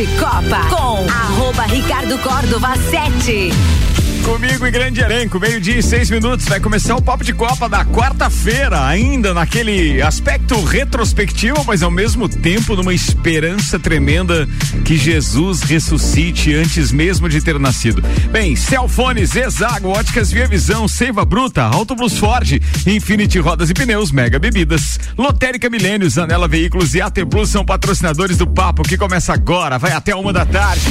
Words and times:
de 0.00 0.06
Copa 0.18 0.66
com 0.70 1.06
arroba 1.10 1.64
Ricardo 1.64 2.16
Córdova 2.20 2.74
7. 2.74 3.89
Comigo 4.24 4.66
em 4.66 4.70
grande 4.70 5.00
elenco, 5.00 5.40
meio-dia 5.40 5.78
e 5.78 5.82
seis 5.82 6.10
minutos. 6.10 6.46
Vai 6.46 6.60
começar 6.60 6.94
o 6.94 7.02
Papo 7.02 7.24
de 7.24 7.32
Copa 7.32 7.68
da 7.68 7.84
quarta-feira, 7.84 8.86
ainda 8.86 9.34
naquele 9.34 10.00
aspecto 10.00 10.62
retrospectivo, 10.62 11.64
mas 11.66 11.82
ao 11.82 11.90
mesmo 11.90 12.28
tempo 12.28 12.76
numa 12.76 12.94
esperança 12.94 13.78
tremenda 13.78 14.48
que 14.84 14.96
Jesus 14.96 15.62
ressuscite 15.62 16.54
antes 16.54 16.92
mesmo 16.92 17.28
de 17.28 17.40
ter 17.40 17.58
nascido. 17.58 18.02
Bem, 18.30 18.54
Celfones, 18.54 19.34
Exago, 19.34 19.88
Óticas 19.88 20.30
Via 20.30 20.46
Visão, 20.46 20.86
Seiva 20.86 21.24
Bruta, 21.24 21.62
Autobus 21.62 22.18
Ford, 22.18 22.60
Infinity 22.86 23.38
Rodas 23.38 23.70
e 23.70 23.74
Pneus, 23.74 24.12
Mega 24.12 24.38
Bebidas, 24.38 25.00
Lotérica 25.16 25.68
Milênios, 25.68 26.18
Anela 26.18 26.46
Veículos 26.46 26.94
e 26.94 27.00
AT 27.00 27.18
Plus 27.28 27.50
são 27.50 27.64
patrocinadores 27.64 28.36
do 28.36 28.46
Papo 28.46 28.82
que 28.82 28.96
começa 28.96 29.32
agora, 29.32 29.78
vai 29.78 29.92
até 29.92 30.14
uma 30.14 30.32
da 30.32 30.44
tarde. 30.44 30.90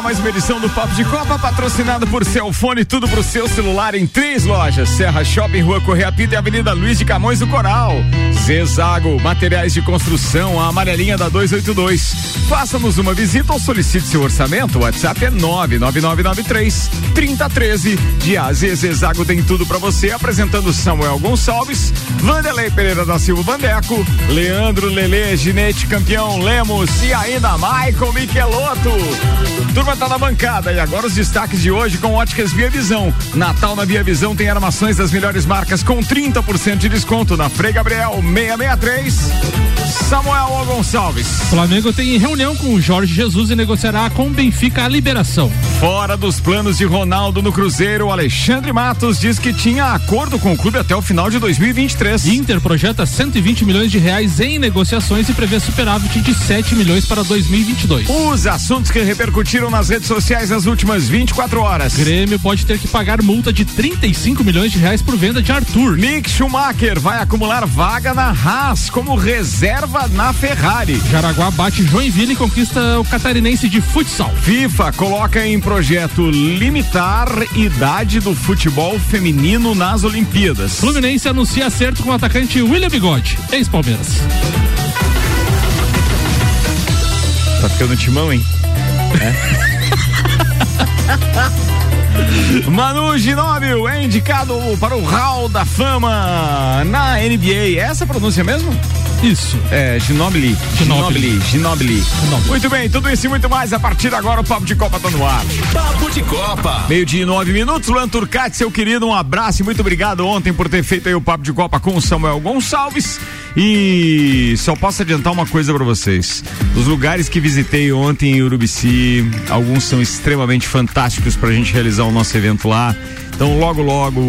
Agora 0.00 0.14
mais 0.14 0.18
uma 0.18 0.30
edição 0.30 0.58
do 0.58 0.70
Papo 0.70 0.94
de 0.94 1.04
Copa, 1.04 1.38
patrocinado 1.38 2.06
por 2.06 2.24
Celfone, 2.24 2.86
tudo 2.86 3.06
pro 3.06 3.22
seu 3.22 3.46
celular 3.46 3.94
em 3.94 4.06
três 4.06 4.46
lojas: 4.46 4.88
Serra 4.88 5.22
Shopping, 5.22 5.60
Rua 5.60 5.78
Correia 5.82 6.10
Pita 6.10 6.34
e 6.34 6.38
Avenida 6.38 6.72
Luiz 6.72 6.96
de 6.96 7.04
Camões 7.04 7.40
do 7.40 7.46
Coral. 7.46 7.92
Zezago, 8.32 9.20
materiais 9.20 9.74
de 9.74 9.82
construção, 9.82 10.58
a 10.58 10.68
amarelinha 10.68 11.18
da 11.18 11.28
282. 11.28 12.30
Faça-nos 12.48 12.96
uma 12.96 13.12
visita 13.12 13.52
ou 13.52 13.60
solicite 13.60 14.06
seu 14.06 14.22
orçamento. 14.22 14.78
O 14.78 14.82
WhatsApp 14.82 15.26
é 15.26 15.30
99993 15.30 16.90
3013. 17.14 17.96
De 17.96 18.38
AZ 18.38 18.58
Zezago 18.58 19.24
tem 19.26 19.42
tudo 19.42 19.66
para 19.66 19.76
você, 19.76 20.12
apresentando 20.12 20.72
Samuel 20.72 21.18
Gonçalves, 21.18 21.92
Vanderlei 22.20 22.70
Pereira 22.70 23.04
da 23.04 23.18
Silva 23.18 23.42
Vandeco, 23.42 24.04
Leandro 24.30 24.88
Lele, 24.88 25.36
Ginete 25.36 25.86
Campeão 25.86 26.38
Lemos 26.38 26.90
e 27.02 27.12
ainda 27.12 27.52
Michael 27.58 28.12
Michelotto. 28.14 28.90
Turma 29.74 29.89
tá 29.96 30.08
na 30.08 30.18
bancada 30.18 30.72
e 30.72 30.78
agora 30.78 31.06
os 31.06 31.14
destaques 31.14 31.60
de 31.60 31.70
hoje 31.70 31.98
com 31.98 32.14
óticas 32.14 32.52
Via 32.52 32.70
Visão. 32.70 33.12
Natal 33.34 33.74
na 33.74 33.84
Via 33.84 34.04
Visão 34.04 34.36
tem 34.36 34.48
armações 34.48 34.96
das 34.96 35.10
melhores 35.10 35.44
marcas 35.46 35.82
com 35.82 36.00
30% 36.00 36.76
de 36.76 36.88
desconto 36.88 37.36
na 37.36 37.48
Frei 37.48 37.72
Gabriel 37.72 38.22
663. 38.22 39.70
Samuel 40.08 40.64
Gonçalves. 40.66 41.26
Flamengo 41.48 41.92
tem 41.92 42.16
reunião 42.16 42.54
com 42.56 42.74
o 42.74 42.80
Jorge 42.80 43.12
Jesus 43.12 43.50
e 43.50 43.56
negociará 43.56 44.08
com 44.10 44.30
Benfica 44.30 44.84
a 44.84 44.88
liberação. 44.88 45.50
Fora 45.78 46.16
dos 46.16 46.38
planos 46.40 46.78
de 46.78 46.84
Ronaldo 46.84 47.42
no 47.42 47.52
Cruzeiro, 47.52 48.10
Alexandre 48.10 48.72
Matos 48.72 49.18
diz 49.18 49.38
que 49.38 49.52
tinha 49.52 49.86
acordo 49.86 50.38
com 50.38 50.52
o 50.52 50.56
clube 50.56 50.78
até 50.78 50.94
o 50.94 51.02
final 51.02 51.30
de 51.30 51.38
2023. 51.38 52.26
Inter 52.26 52.60
projeta 52.60 53.04
120 53.06 53.64
milhões 53.64 53.90
de 53.90 53.98
reais 53.98 54.40
em 54.40 54.58
negociações 54.58 55.28
e 55.28 55.32
prevê 55.32 55.58
superávit 55.58 56.20
de 56.20 56.34
7 56.34 56.74
milhões 56.74 57.04
para 57.04 57.22
2022. 57.22 58.08
Os 58.08 58.46
assuntos 58.46 58.90
que 58.90 59.00
repercutiram 59.00 59.70
nas 59.80 59.88
redes 59.88 60.08
sociais 60.08 60.50
nas 60.50 60.66
últimas 60.66 61.08
24 61.08 61.58
horas. 61.62 61.94
Grêmio 61.94 62.38
pode 62.38 62.66
ter 62.66 62.78
que 62.78 62.86
pagar 62.86 63.22
multa 63.22 63.50
de 63.50 63.64
35 63.64 64.44
milhões 64.44 64.70
de 64.70 64.76
reais 64.76 65.00
por 65.00 65.16
venda 65.16 65.40
de 65.40 65.50
Arthur. 65.50 65.96
Mick 65.96 66.28
Schumacher 66.28 67.00
vai 67.00 67.16
acumular 67.16 67.64
vaga 67.64 68.12
na 68.12 68.28
Haas 68.28 68.90
como 68.90 69.14
reserva 69.14 70.06
na 70.08 70.34
Ferrari. 70.34 71.00
Jaraguá 71.10 71.50
bate 71.50 71.82
Joinville 71.82 72.34
e 72.34 72.36
conquista 72.36 73.00
o 73.00 73.04
catarinense 73.06 73.70
de 73.70 73.80
futsal. 73.80 74.30
FIFA 74.42 74.92
coloca 74.92 75.46
em 75.46 75.58
projeto 75.58 76.28
limitar 76.30 77.28
idade 77.56 78.20
do 78.20 78.34
futebol 78.34 79.00
feminino 79.00 79.74
nas 79.74 80.04
Olimpíadas. 80.04 80.78
Fluminense 80.78 81.26
anuncia 81.26 81.66
acerto 81.66 82.02
com 82.02 82.10
o 82.10 82.12
atacante 82.12 82.60
William 82.60 82.90
Bigode, 82.90 83.38
ex-Palmeiras. 83.50 84.18
Tá 87.62 87.68
ficando 87.70 87.96
timão, 87.96 88.30
hein? 88.30 88.44
É. 89.18 89.70
Manu 92.70 93.16
Ginóbio 93.18 93.88
é 93.88 94.02
indicado 94.04 94.54
para 94.78 94.96
o 94.96 95.04
Hall 95.04 95.48
da 95.48 95.64
Fama 95.64 96.84
na 96.84 97.16
NBA. 97.16 97.76
É 97.76 97.78
essa 97.78 98.04
a 98.04 98.06
pronúncia 98.06 98.44
mesmo? 98.44 98.72
Isso. 99.22 99.58
É, 99.70 99.98
Ginobili. 100.00 100.56
Ginobili. 100.76 101.40
Ginobili. 101.50 102.02
Muito 102.46 102.70
bem, 102.70 102.88
tudo 102.88 103.10
isso 103.10 103.26
e 103.26 103.28
muito 103.28 103.50
mais. 103.50 103.72
A 103.72 103.78
partir 103.78 104.08
de 104.08 104.14
agora 104.14 104.40
o 104.40 104.44
Papo 104.44 104.64
de 104.64 104.74
Copa 104.74 104.98
tá 104.98 105.10
no 105.10 105.26
ar. 105.26 105.44
Papo 105.72 106.10
de 106.10 106.22
Copa. 106.22 106.86
Meio 106.88 107.04
dia 107.04 107.22
e 107.22 107.26
nove 107.26 107.52
minutos. 107.52 107.88
Luan 107.88 108.08
Turcati, 108.08 108.56
seu 108.56 108.70
querido, 108.70 109.06
um 109.06 109.14
abraço 109.14 109.60
e 109.60 109.64
muito 109.64 109.80
obrigado 109.80 110.26
ontem 110.26 110.52
por 110.52 110.68
ter 110.68 110.82
feito 110.82 111.08
aí 111.08 111.14
o 111.14 111.20
Papo 111.20 111.44
de 111.44 111.52
Copa 111.52 111.78
com 111.78 111.94
o 111.94 112.00
Samuel 112.00 112.40
Gonçalves. 112.40 113.20
E 113.56 114.54
só 114.58 114.76
posso 114.76 115.02
adiantar 115.02 115.32
uma 115.32 115.46
coisa 115.46 115.72
para 115.74 115.84
vocês. 115.84 116.44
Os 116.76 116.86
lugares 116.86 117.28
que 117.28 117.40
visitei 117.40 117.92
ontem 117.92 118.36
em 118.36 118.42
Urubici, 118.42 119.24
alguns 119.48 119.84
são 119.84 120.00
extremamente 120.00 120.68
fantásticos 120.68 121.36
pra 121.36 121.50
gente 121.50 121.72
realizar 121.72 122.04
o 122.04 122.12
nosso 122.12 122.36
evento 122.36 122.68
lá. 122.68 122.94
Então 123.40 123.58
logo, 123.58 123.80
logo 123.80 124.20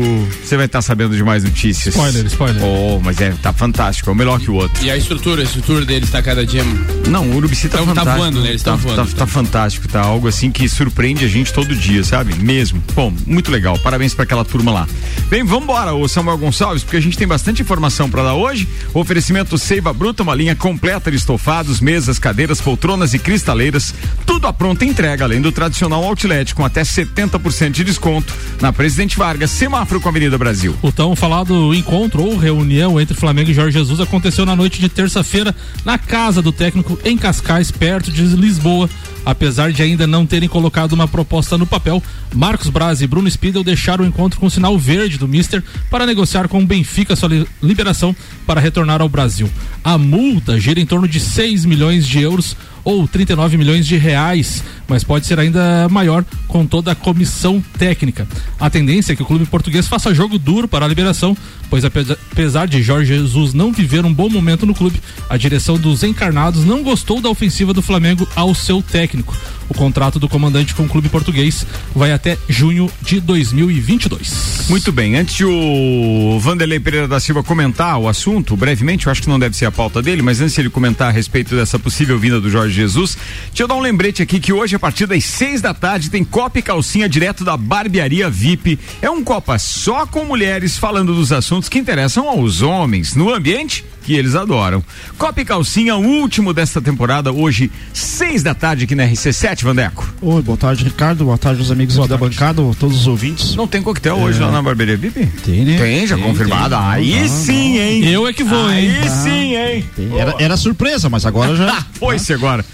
você 0.42 0.56
vai 0.56 0.68
estar 0.68 0.78
tá 0.78 0.82
sabendo 0.82 1.14
de 1.14 1.22
mais 1.22 1.44
notícias. 1.44 1.94
Spoiler, 1.94 2.26
spoiler. 2.28 2.64
Oh, 2.64 2.98
mas 3.04 3.20
é, 3.20 3.32
tá 3.32 3.52
fantástico, 3.52 4.10
é 4.10 4.14
o 4.14 4.16
melhor 4.16 4.40
que 4.40 4.50
o 4.50 4.54
outro. 4.54 4.82
E 4.86 4.90
a 4.90 4.96
estrutura, 4.96 5.42
a 5.42 5.44
estrutura 5.44 5.84
deles 5.84 6.10
tá 6.10 6.24
cada 6.24 6.46
dia. 6.46 6.64
Não, 7.10 7.30
o 7.30 7.36
Urubici 7.36 7.68
tá, 7.68 7.82
Então, 7.82 7.94
tá 7.94 8.06
fantástico. 8.06 8.24
voando, 8.24 8.42
né? 8.42 8.52
Eles 8.52 8.64
tá, 8.64 8.74
voando, 8.78 8.96
tá, 8.96 9.06
tá. 9.06 9.18
tá 9.18 9.28
fantástico, 9.28 9.86
tá 9.90 10.00
algo 10.00 10.30
assim 10.30 10.50
que 10.50 10.70
surpreende 10.70 11.26
a 11.26 11.28
gente 11.28 11.52
todo 11.52 11.76
dia, 11.76 12.06
sabe? 12.06 12.36
Mesmo. 12.36 12.82
Bom, 12.96 13.14
muito 13.28 13.52
legal. 13.52 13.78
Parabéns 13.80 14.14
para 14.14 14.24
aquela 14.24 14.46
turma 14.46 14.72
lá. 14.72 14.88
Bem, 15.30 15.44
vamos 15.44 15.66
embora, 15.66 15.94
o 15.94 16.08
Samuel 16.08 16.38
Gonçalves, 16.38 16.82
porque 16.82 16.96
a 16.96 17.02
gente 17.02 17.18
tem 17.18 17.28
bastante 17.28 17.62
informação 17.62 18.10
para 18.10 18.24
dar 18.24 18.36
hoje. 18.36 18.66
O 18.94 19.00
oferecimento 19.02 19.58
Seiva 19.58 19.92
Bruta, 19.92 20.24
uma 20.24 20.34
linha 20.34 20.56
completa 20.56 21.12
de 21.12 21.18
estofados, 21.18 21.82
mesas, 21.82 22.18
cadeiras, 22.18 22.62
poltronas 22.62 23.14
e 23.14 23.20
cristaleiras, 23.20 23.94
tudo 24.26 24.48
à 24.48 24.54
pronta 24.54 24.86
entrega, 24.86 25.26
além 25.26 25.42
do 25.42 25.52
tradicional 25.52 26.02
outlet 26.02 26.56
com 26.56 26.64
até 26.64 26.84
70% 26.84 27.72
de 27.72 27.84
desconto 27.84 28.34
na 28.62 28.72
Presidente 29.02 29.18
Vargas, 29.18 29.50
semáforo 29.50 30.00
com 30.00 30.10
a 30.10 30.12
Avenida 30.12 30.38
Brasil. 30.38 30.76
O 30.80 30.92
tão 30.92 31.16
falado 31.16 31.74
encontro 31.74 32.24
ou 32.24 32.38
reunião 32.38 33.02
entre 33.02 33.18
Flamengo 33.18 33.50
e 33.50 33.54
Jorge 33.54 33.76
Jesus 33.80 34.00
aconteceu 34.00 34.46
na 34.46 34.56
noite 34.56 34.80
de 34.80 34.88
terça-feira 34.90 35.56
na 35.84 35.98
casa 35.98 36.40
do 36.40 36.52
técnico 36.52 37.00
em 37.04 37.18
Cascais, 37.18 37.72
perto 37.72 38.12
de 38.12 38.22
Lisboa. 38.22 38.88
Apesar 39.26 39.72
de 39.72 39.82
ainda 39.82 40.06
não 40.06 40.26
terem 40.26 40.48
colocado 40.48 40.94
uma 40.94 41.08
proposta 41.08 41.58
no 41.58 41.66
papel, 41.66 42.02
Marcos 42.34 42.70
Braz 42.70 43.02
e 43.02 43.08
Bruno 43.08 43.28
Spindel 43.28 43.64
deixaram 43.64 44.04
o 44.04 44.08
encontro 44.08 44.40
com 44.40 44.46
o 44.46 44.52
sinal 44.52 44.78
verde 44.78 45.18
do 45.18 45.28
Mister 45.28 45.64
para 45.90 46.06
negociar 46.06 46.48
com 46.48 46.60
o 46.62 46.66
Benfica 46.66 47.16
sua 47.16 47.30
li- 47.30 47.48
liberação 47.62 48.16
para 48.46 48.62
retornar 48.62 49.02
ao 49.02 49.10
Brasil. 49.10 49.50
A 49.84 49.98
multa 49.98 50.60
gira 50.60 50.80
em 50.80 50.86
torno 50.86 51.08
de 51.08 51.20
6 51.20 51.66
milhões 51.66 52.06
de 52.08 52.20
euros 52.22 52.56
ou 52.84 53.08
39 53.08 53.58
milhões 53.58 53.86
de 53.86 53.98
reais, 53.98 54.64
mas 54.88 55.04
pode 55.04 55.26
ser 55.26 55.40
ainda 55.40 55.88
maior 55.90 56.24
com 56.48 56.66
toda 56.66 56.92
a 56.92 56.96
comissão 56.96 57.64
técnica. 57.78 58.28
A 58.60 58.70
tendência 58.70 59.14
é 59.14 59.16
que 59.16 59.24
o 59.24 59.26
clube 59.26 59.46
português 59.46 59.88
faça 59.88 60.14
jogo 60.14 60.38
duro 60.38 60.68
para 60.68 60.86
a 60.86 60.88
liberação, 60.88 61.36
pois 61.70 61.86
apesa- 61.86 62.18
apesar 62.32 62.68
de 62.68 62.82
Jorge 62.82 63.14
Jesus 63.14 63.54
não 63.54 63.72
viver 63.72 64.06
um 64.06 64.14
bom 64.14 64.30
momento 64.30 64.66
no 64.66 64.74
clube, 64.74 65.02
a 65.30 65.38
direção 65.38 65.78
dos 65.78 66.04
encarnados 66.04 66.66
não 66.66 66.84
gostou 66.84 67.22
da 67.22 67.30
ofensiva 67.30 67.74
do 67.74 67.82
Flamengo 67.82 68.28
ao 68.36 68.54
seu 68.56 68.82
técnico. 68.82 69.36
O 69.70 69.74
contrato 69.74 70.20
do 70.20 70.28
comandante 70.28 70.74
com 70.76 70.84
o 70.84 70.90
clube 70.90 71.10
português 71.10 71.66
vai 71.96 72.12
até 72.12 72.38
junho 72.48 72.92
de 73.02 73.20
2022. 73.20 74.66
Muito 74.70 74.92
bem, 74.92 75.16
antes 75.16 75.40
o 75.42 76.40
Vanderlei 76.40 76.80
Pereira 76.80 77.08
da 77.08 77.20
Silva 77.20 77.44
comentar 77.44 77.98
o 77.98 78.08
assunto, 78.08 78.56
brevemente, 78.56 79.08
eu 79.08 79.12
acho 79.12 79.22
que 79.22 79.30
não 79.30 79.40
deve 79.40 79.56
ser 79.56 79.66
a 79.66 79.72
pauta 79.72 80.02
dele, 80.02 80.22
mas 80.22 80.42
antes 80.42 80.58
ele 80.58 80.70
comentar 80.70 81.10
a 81.10 81.12
respeito 81.12 81.56
dessa 81.56 81.80
possível 81.80 82.18
vinda 82.18 82.40
do 82.40 82.50
Jorge 82.50 82.76
Jesus, 82.76 83.18
deixa 83.48 83.64
eu 83.64 83.68
dar 83.68 83.76
um 83.76 83.82
lembrete 83.82 84.22
aqui 84.22 84.40
que 84.40 84.54
hoje, 84.54 84.76
a 84.76 84.80
partir 84.80 85.06
das 85.06 85.24
seis 85.24 85.62
da 85.62 85.74
tarde, 85.74 86.10
tem 86.10 86.24
Copa 86.24 86.60
e 86.60 86.62
Calcinha 86.62 87.10
direto 87.10 87.44
da 87.44 87.58
Barbearia 87.58 88.30
VIP. 88.30 88.80
É 89.02 89.10
um 89.10 89.24
Copa 89.24 89.58
só 89.60 90.06
com 90.06 90.26
mulheres 90.26 90.78
falando 90.78 91.14
dos 91.14 91.32
assuntos 91.32 91.70
que 91.70 91.80
interessam 91.80 92.28
aos 92.28 92.62
homens, 92.62 93.16
no 93.16 93.34
ambiente 93.34 93.84
que 94.04 94.14
eles 94.16 94.36
adoram. 94.36 94.84
Copa 95.18 95.42
e 95.42 95.46
Calcinha, 95.46 95.96
o 95.96 96.04
último 96.06 96.54
desta 96.54 96.82
temporada, 96.82 97.32
hoje, 97.32 97.72
seis 97.94 98.44
da 98.44 98.54
tarde 98.54 98.86
aqui 98.86 98.96
na 98.96 99.04
RC7, 99.06 99.64
Vandeco. 99.64 100.08
Oi, 100.22 100.42
boa 100.42 100.58
tarde, 100.58 100.84
Ricardo. 100.84 101.26
Boa 101.26 101.38
tarde 101.38 101.62
aos 101.62 101.72
amigos 101.72 101.98
aqui 101.98 102.08
da 102.08 102.18
bancada, 102.18 102.62
todos 102.80 103.02
os 103.02 103.08
ouvintes. 103.08 103.56
Não 103.56 103.68
tem 103.68 103.82
coquetel 103.82 104.18
hoje 104.18 104.40
lá 104.40 104.52
na 104.52 104.62
Barbearia 104.62 104.98
VIP? 104.98 105.26
Tem, 105.44 105.66
né? 105.66 105.78
Tem, 105.78 106.08
já 106.08 106.16
Tem, 106.16 106.24
confirmado. 106.24 106.76
tem. 106.76 106.84
Aí 106.86 107.16
Não, 107.16 107.22
não, 107.22 107.28
sim, 107.28 107.78
hein? 107.80 108.06
Eu 108.08 108.28
é 108.28 108.34
que 108.34 108.44
vou, 108.44 108.72
hein? 108.72 108.92
Aí 109.02 109.10
sim, 109.10 109.56
hein? 109.56 109.86
Tem. 109.96 110.18
Era, 110.18 110.36
era 110.40 110.58
surpresa, 110.58 111.10
mas 111.10 111.26
agora 111.26 111.56
já. 111.56 111.86
Foi-se 111.94 112.34
agora. 112.34 112.66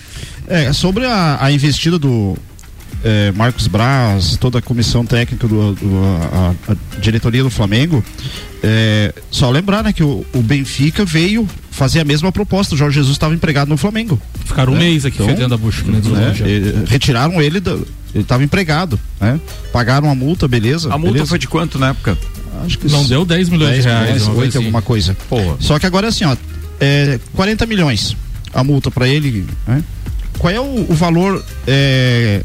É, 0.48 0.72
sobre 0.72 1.06
a, 1.06 1.38
a 1.42 1.52
investida 1.52 2.00
do 2.00 2.38
é, 3.04 3.32
Marcos 3.32 3.68
Braz, 3.68 4.38
toda 4.38 4.60
a 4.60 4.62
comissão 4.62 5.06
técnica 5.06 5.48
do, 5.48 5.74
do 5.74 6.02
a, 6.34 6.54
a, 6.72 7.00
diretoria 7.00 7.44
do 7.44 7.50
Flamengo, 7.50 8.04
é, 8.64 9.14
só 9.30 9.50
lembrar, 9.50 9.84
né, 9.84 9.94
que 9.94 10.04
o, 10.04 10.26
o, 10.34 10.42
Benfica 10.42 11.06
veio 11.06 11.48
fazer 11.70 12.00
a 12.00 12.04
mesma 12.04 12.32
proposta. 12.32 12.76
O 12.76 12.78
Jorge 12.78 12.96
Jesus 12.96 13.16
estava 13.16 13.34
empregado 13.34 13.70
no 13.70 13.78
Flamengo. 13.78 14.20
Ficaram 14.46 14.74
né? 14.74 14.80
um 14.80 14.82
mês 14.82 15.06
aqui 15.06 15.22
então, 15.22 15.28
fedendo 15.28 15.54
a 15.54 15.58
bucha. 15.58 15.84
Né, 15.84 16.02
né, 16.02 16.84
retiraram 16.88 17.42
ele, 17.42 17.60
do, 17.60 17.88
ele 18.14 18.24
estava 18.24 18.44
empregado, 18.44 19.00
né? 19.22 19.40
Pagaram 19.72 20.10
a 20.10 20.16
multa, 20.16 20.48
beleza. 20.48 20.92
A 20.92 20.98
multa 20.98 21.14
beleza? 21.14 21.30
foi 21.30 21.40
de 21.40 21.48
quanto 21.48 21.78
na 21.78 21.90
época? 21.90 22.18
Acho 22.66 22.80
que 22.80 22.90
não 22.90 23.06
deu 23.06 23.24
10 23.24 23.50
milhões 23.50 23.72
10 23.72 23.84
de 23.84 23.90
reais. 23.90 24.22
Milhões, 24.24 24.38
8 24.40 24.50
assim. 24.50 24.58
alguma 24.58 24.82
coisa. 24.82 25.16
Porra. 25.30 25.58
Só 25.60 25.78
que 25.78 25.86
agora 25.86 26.08
assim, 26.08 26.26
ó, 26.26 26.36
é 26.80 27.20
40 27.36 27.66
milhões 27.66 28.18
a 28.54 28.64
multa 28.64 28.90
para 28.90 29.08
ele, 29.08 29.46
né? 29.68 29.84
Qual 30.40 30.54
é 30.54 30.60
o, 30.60 30.86
o 30.90 30.94
valor 30.94 31.44
é, 31.66 32.44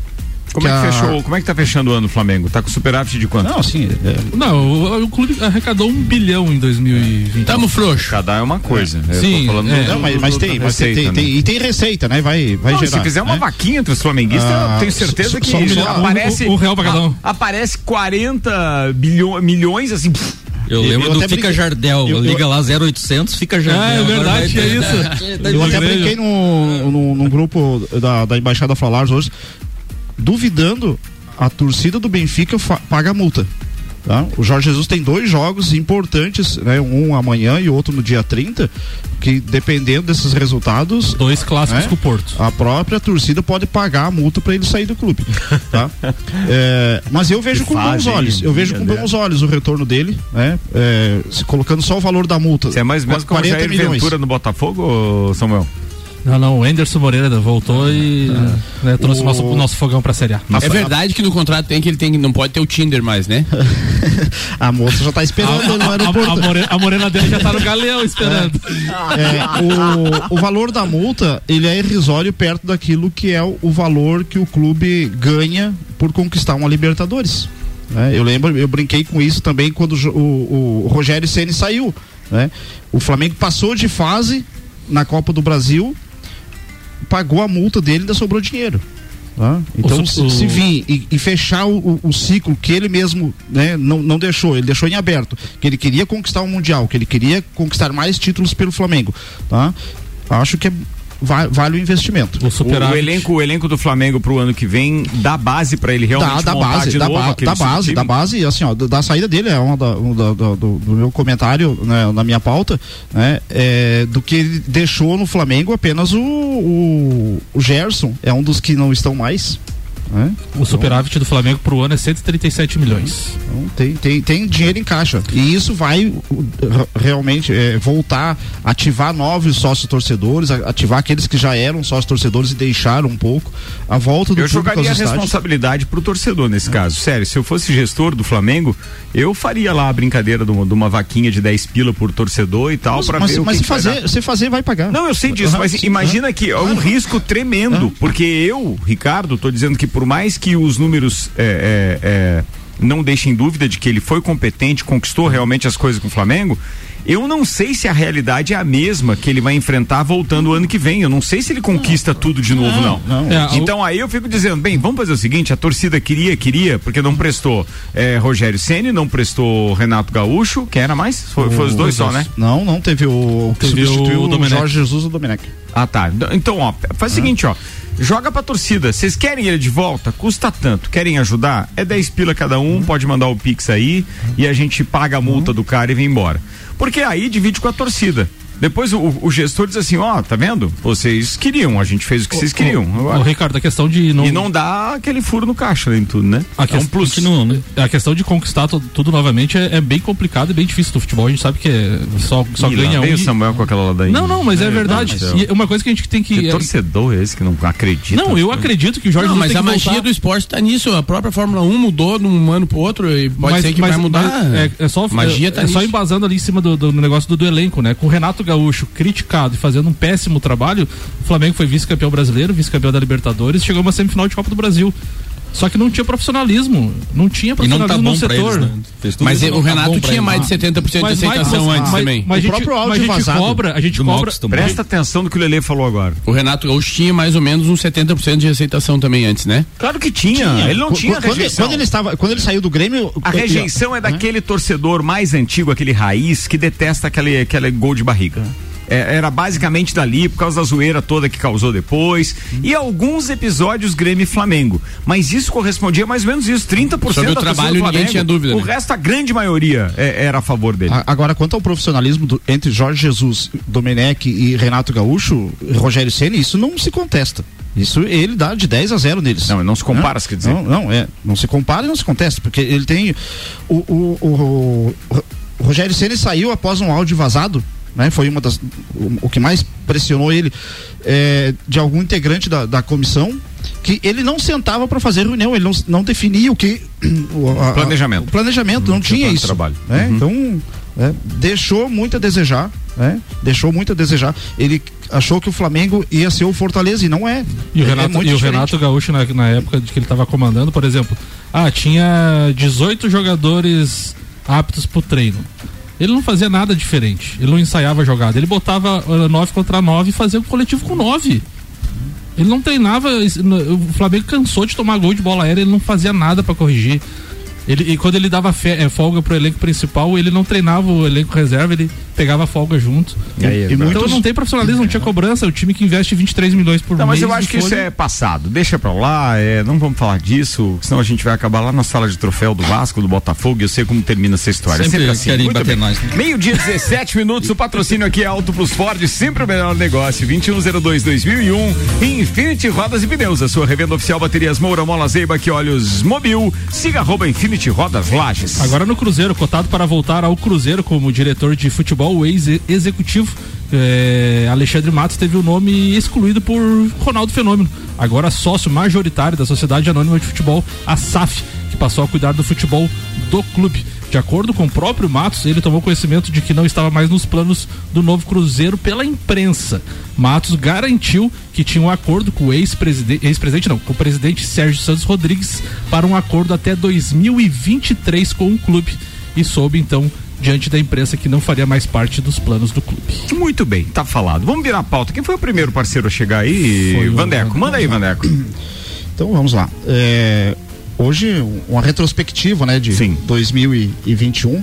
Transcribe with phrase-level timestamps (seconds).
[0.53, 0.93] como é que a...
[0.93, 1.23] fechou?
[1.23, 2.51] Como é que tá fechando o ano o Flamengo?
[2.51, 3.49] Tá com superávit de quanto?
[3.49, 3.89] Não, sim.
[4.05, 4.37] É...
[4.37, 7.45] Não, o, o, clube arrecadou um bilhão em 2020.
[7.45, 8.11] Tamo frouxo.
[8.11, 9.03] Cada é uma coisa.
[9.09, 9.15] É.
[9.15, 9.47] Sim.
[9.47, 9.89] falando é.
[9.89, 12.21] Não, mas, mas tem, mas tem, tem, tem, e tem receita, né?
[12.21, 12.99] Vai, vai não, gerar.
[12.99, 13.41] Se fizer uma né?
[13.41, 16.75] vaquinha entre os flamenguistas, ah, eu tenho certeza que um milhão, aparece um, um real
[16.75, 17.15] pra cada um.
[17.23, 20.11] aparece 40 bilhão, milhões assim.
[20.11, 20.35] Pff,
[20.69, 21.53] eu lembro eu do Fica brinquei.
[21.53, 22.09] Jardel.
[22.09, 22.49] Eu, Liga eu...
[22.49, 23.83] lá 0800, Fica Jardel.
[23.83, 25.49] Ah, é verdade, é isso.
[25.49, 29.31] eu até brinquei num, num, num grupo da, da Embaixada Falares hoje,
[30.19, 30.99] duvidando
[31.39, 32.57] a torcida do Benfica
[32.89, 33.47] paga a multa.
[34.05, 34.27] Tá?
[34.37, 36.81] O Jorge Jesus tem dois jogos importantes, né?
[36.81, 38.69] um amanhã e outro no dia 30,
[39.21, 41.15] que dependendo desses resultados.
[41.15, 41.89] Dois clássicos né?
[41.89, 42.35] com o Porto.
[42.43, 45.25] A própria torcida pode pagar a multa para ele sair do clube.
[45.71, 45.89] Tá?
[46.49, 48.43] é, mas eu vejo que com bons olhos.
[48.43, 50.59] Eu vejo com bons olhos o retorno dele, né?
[50.75, 52.73] É, colocando só o valor da multa.
[52.73, 53.93] Você é mais mesmo que o Jair milhões.
[53.93, 55.67] Ventura no Botafogo, Samuel?
[56.25, 58.87] Não, não, o Enderson Moreira voltou e é.
[58.87, 60.41] né, trouxe o nosso, o nosso fogão pra Série A.
[60.63, 63.27] É verdade que no contrato tem que ele tem, não pode ter o Tinder mais,
[63.27, 63.45] né?
[64.59, 66.31] a moça já tá esperando a, no aeroporto.
[66.31, 68.61] A, a, morena, a, morena, dele já tá no galeão esperando.
[69.17, 73.59] É, é, o, o valor da multa, ele é irrisório perto daquilo que é o,
[73.61, 77.49] o valor que o clube ganha por conquistar uma Libertadores.
[77.97, 81.93] É, eu lembro, eu brinquei com isso também quando o, o, o Rogério Ceni saiu.
[82.31, 82.51] Né?
[82.93, 84.45] O Flamengo passou de fase
[84.89, 85.95] na Copa do Brasil
[87.09, 88.81] pagou a multa dele e ainda sobrou dinheiro.
[89.37, 89.63] Tá?
[89.79, 93.79] Então, o, se, se vir e, e fechar o, o, ciclo que ele mesmo né,
[93.79, 97.07] não, não deixou, ele deixou em aberto, que ele queria conquistar o Mundial, que ele
[97.07, 99.15] queria conquistar mais títulos pelo Flamengo,
[99.49, 99.73] tá?
[100.29, 100.73] Acho que é
[101.23, 102.39] vale o investimento.
[102.45, 105.95] O, o, o, elenco, o elenco do Flamengo pro ano que vem dá base para
[105.95, 108.75] ele realmente dá, dá base, de dá, novo ba dá base, dá base, assim, ó,
[108.75, 112.41] da, saída dele é uma da, um da, do, do, meu comentário né, na minha
[112.41, 112.81] pauta,
[113.13, 118.43] né, é, do que ele deixou no Flamengo apenas o, o, o Gerson é um
[118.43, 119.59] dos que não estão mais.
[120.13, 120.31] Né?
[120.59, 123.39] O superávit do Flamengo pro ano é 137 milhões.
[123.47, 125.23] Então, tem, tem, tem dinheiro em caixa.
[125.33, 126.13] E isso vai
[126.95, 132.55] realmente é, voltar, ativar novos sócios torcedores, ativar aqueles que já eram sócios torcedores e
[132.55, 133.51] deixaram um pouco
[133.89, 136.73] a volta do Eu jogaria a responsabilidade pro torcedor nesse é.
[136.73, 136.97] caso.
[136.97, 138.77] Sério, se eu fosse gestor do Flamengo,
[139.15, 142.73] eu faria lá a brincadeira de uma, de uma vaquinha de 10 pila por torcedor
[142.73, 144.93] e tal, para ver mas se fazer, se fazer vai pagar.
[144.93, 149.39] Não, eu sei disso, mas sim, imagina que é um risco tremendo, porque eu, Ricardo,
[149.39, 152.45] tô dizendo que por por mais que os números é, é, é,
[152.81, 156.59] não deixem dúvida de que ele foi competente, conquistou realmente as coisas com o Flamengo,
[157.07, 160.53] eu não sei se a realidade é a mesma que ele vai enfrentar voltando o
[160.55, 161.03] ano que vem.
[161.03, 163.01] Eu não sei se ele conquista tudo de novo, não.
[163.07, 163.25] não.
[163.27, 163.33] não.
[163.33, 166.81] É, então aí eu fico dizendo, bem, vamos fazer o seguinte: a torcida queria, queria,
[166.81, 167.65] porque não prestou
[167.95, 170.67] é, Rogério Ceni, não prestou Renato Gaúcho.
[170.67, 171.27] Quem era mais?
[171.33, 172.27] Foi, foi os dois só, né?
[172.37, 175.45] Não, não teve o que teve substituiu o, o Jorge Jesus e o Domenech.
[175.73, 176.11] Ah, tá.
[176.33, 177.55] Então, ó, faz o seguinte, ó
[178.03, 178.93] joga pra torcida.
[178.93, 180.11] Vocês querem ele de volta?
[180.11, 180.91] Custa tanto.
[180.91, 181.71] Querem ajudar?
[181.77, 182.83] É 10 pila cada um, uhum.
[182.83, 184.05] pode mandar o Pix aí
[184.37, 185.55] e a gente paga a multa uhum.
[185.55, 186.41] do cara e vem embora.
[186.77, 188.29] Porque aí divide com a torcida.
[188.63, 190.73] Depois o, o, gestor diz assim, ó, oh, tá vendo?
[190.85, 192.85] Vocês queriam, a gente fez o que vocês queriam.
[192.85, 193.19] Agora.
[193.19, 194.25] O Ricardo, a questão de não...
[194.25, 196.45] E não dá aquele furo no caixa em tudo, né?
[196.57, 197.19] A é um plus.
[197.19, 197.59] Não, né?
[197.77, 201.01] A questão de conquistar tudo, tudo novamente é, é, bem complicado e bem difícil do
[201.01, 201.27] futebol.
[201.27, 203.15] A gente sabe que é, só, só e ganha lá um.
[203.15, 204.13] o Samuel com aquela ladainha.
[204.13, 205.21] Não, não, mas é, é verdade.
[205.21, 206.43] Não, mas é uma coisa que a gente tem que.
[206.43, 208.23] Que torcedor é esse que não acredita?
[208.23, 210.03] Não, eu acredito que o Jorge não, mas a magia voltar.
[210.03, 210.95] do esporte tá nisso.
[210.95, 213.81] A própria Fórmula 1 mudou de um ano pro outro e pode mas, ser que
[213.81, 214.55] mas, vai mudar.
[214.55, 217.37] é, é, só, magia tá é, só embasando ali em cima do, do negócio do,
[217.37, 217.93] do elenco, né?
[217.95, 220.87] Com o Renato Gaúcho criticando e fazendo um péssimo trabalho,
[221.21, 224.93] o Flamengo foi vice-campeão brasileiro, vice-campeão da Libertadores, chegou uma semifinal de Copa do Brasil.
[225.53, 226.95] Só que não tinha profissionalismo.
[227.15, 228.71] Não tinha profissionalismo tá no setor.
[229.05, 229.25] Eles, né?
[229.25, 232.25] Mas o Renato tá tinha mais de 70% mas, de aceitação mas, antes mas, também.
[232.27, 234.33] Mas, o próprio áudio mas a gente cobra, a gente cobra.
[234.49, 236.15] Presta atenção no que o Lele falou agora.
[236.27, 239.65] O Renato Gaúcho tinha mais ou menos uns 70% de aceitação também antes, né?
[239.79, 240.55] Claro que tinha.
[240.55, 240.71] tinha.
[240.71, 241.67] Ele não tinha quando, rejeição.
[241.67, 243.13] Quando ele, estava, quando ele saiu do Grêmio.
[243.23, 248.03] A rejeição é daquele torcedor mais antigo, aquele raiz, que detesta aquele, aquele gol de
[248.03, 248.43] barriga.
[248.93, 252.35] É, era basicamente dali, por causa da zoeira toda que causou depois.
[252.53, 252.61] Hum.
[252.63, 254.81] E alguns episódios Grêmio e Flamengo.
[255.07, 258.57] Mas isso correspondia mais ou menos isso, 30% Sobre o trabalho, ninguém tinha dúvida.
[258.57, 258.75] O né?
[258.75, 260.93] resto, a grande maioria é, era a favor dele.
[260.93, 266.39] A, agora, quanto ao profissionalismo do, entre Jorge Jesus, Domenech e Renato Gaúcho, Rogério Ceni,
[266.39, 267.45] isso não se contesta.
[267.77, 269.49] Isso ele dá de 10 a 0 neles.
[269.49, 270.53] Não, não se compara, não, quer dizer.
[270.53, 271.09] Não, não, é.
[271.25, 273.15] Não se compara e não se contesta, porque ele tem.
[273.69, 274.95] O, o, o,
[275.59, 277.65] o Rogério Ceni saiu após um áudio vazado.
[277.95, 278.59] Né, foi uma das
[279.21, 280.51] o, que mais pressionou ele
[281.05, 283.39] é, de algum integrante da, da comissão
[283.83, 286.81] que ele não sentava para fazer reunião, ele não, não definia o que
[287.35, 289.77] o a, planejamento, o planejamento não, não tinha isso, trabalho.
[289.89, 290.07] Né?
[290.07, 290.17] Uhum.
[290.17, 290.63] Então
[290.99, 293.21] é, deixou muito a desejar, né?
[293.43, 294.35] deixou muito a desejar.
[294.59, 297.45] Ele achou que o Flamengo ia ser o Fortaleza e não é.
[297.75, 300.05] E o é, Renato, é e o Renato Gaúcho, na, na época de que ele
[300.05, 301.17] estava comandando, por exemplo,
[301.53, 304.15] ah, tinha 18 jogadores
[304.47, 305.39] aptos para o treino.
[306.03, 307.39] Ele não fazia nada diferente.
[307.41, 308.37] Ele não ensaiava jogada.
[308.37, 311.41] Ele botava 9 uh, contra 9 e fazia um coletivo com 9.
[312.37, 313.09] Ele não treinava.
[313.09, 317.01] O Flamengo cansou de tomar gol de bola aérea, ele não fazia nada para corrigir.
[317.67, 321.07] Ele, e quando ele dava fe, é, folga pro elenco principal, ele não treinava o
[321.07, 323.17] elenco reserva, ele pegava folga junto.
[323.39, 324.11] E aí, e então muitos...
[324.11, 327.07] não tem profissionalismo, não tinha cobrança, é o time que investe 23 milhões por não,
[327.07, 327.21] mês.
[327.21, 327.67] Mas eu acho que folha.
[327.67, 328.49] isso é passado.
[328.49, 331.85] Deixa pra lá, é, não vamos falar disso, senão a gente vai acabar lá na
[331.85, 334.85] sala de troféu do Vasco, do Botafogo, e eu sei como termina essa história.
[334.85, 335.31] Sempre, sempre assim.
[335.31, 336.01] Querem bater nós.
[336.03, 336.17] Né?
[336.17, 340.27] Meio-dia, 17 minutos, o patrocínio aqui é Auto Plus Ford, sempre o melhor negócio.
[340.27, 346.03] 2102-2001, Infinity Rodas e Pneus, a sua revenda oficial baterias Moura, Mola Zeiba, que olhos
[346.03, 346.53] Mobil.
[346.71, 348.25] Siga arroba Infinity Rodas lá.
[348.25, 348.61] Lages.
[348.61, 353.33] Agora no Cruzeiro, cotado para voltar ao Cruzeiro como diretor de futebol, o ex-executivo
[353.73, 356.61] é, Alexandre Matos teve o nome excluído por
[357.01, 362.09] Ronaldo Fenômeno, agora sócio majoritário da Sociedade Anônima de Futebol, a SAF, que passou a
[362.09, 362.89] cuidar do futebol
[363.31, 363.85] do clube.
[364.13, 367.25] De acordo com o próprio Matos, ele tomou conhecimento de que não estava mais nos
[367.25, 369.81] planos do novo Cruzeiro pela imprensa.
[370.19, 374.83] Matos garantiu que tinha um acordo com o ex-presidente, ex-presidente não, com o presidente Sérgio
[374.83, 378.95] Santos Rodrigues para um acordo até 2023 com o clube
[379.35, 383.15] e soube então diante da imprensa que não faria mais parte dos planos do clube.
[383.33, 384.45] Muito bem, tá falado.
[384.45, 385.11] Vamos virar a pauta.
[385.11, 386.97] Quem foi o primeiro parceiro a chegar aí?
[386.97, 387.59] Foi Vandeco.
[387.59, 388.27] Manda aí, Vandeco.
[389.15, 389.71] Então vamos lá.
[389.87, 390.55] É,
[390.99, 393.17] hoje uma retrospectiva, né, de Sim.
[393.27, 394.63] 2021.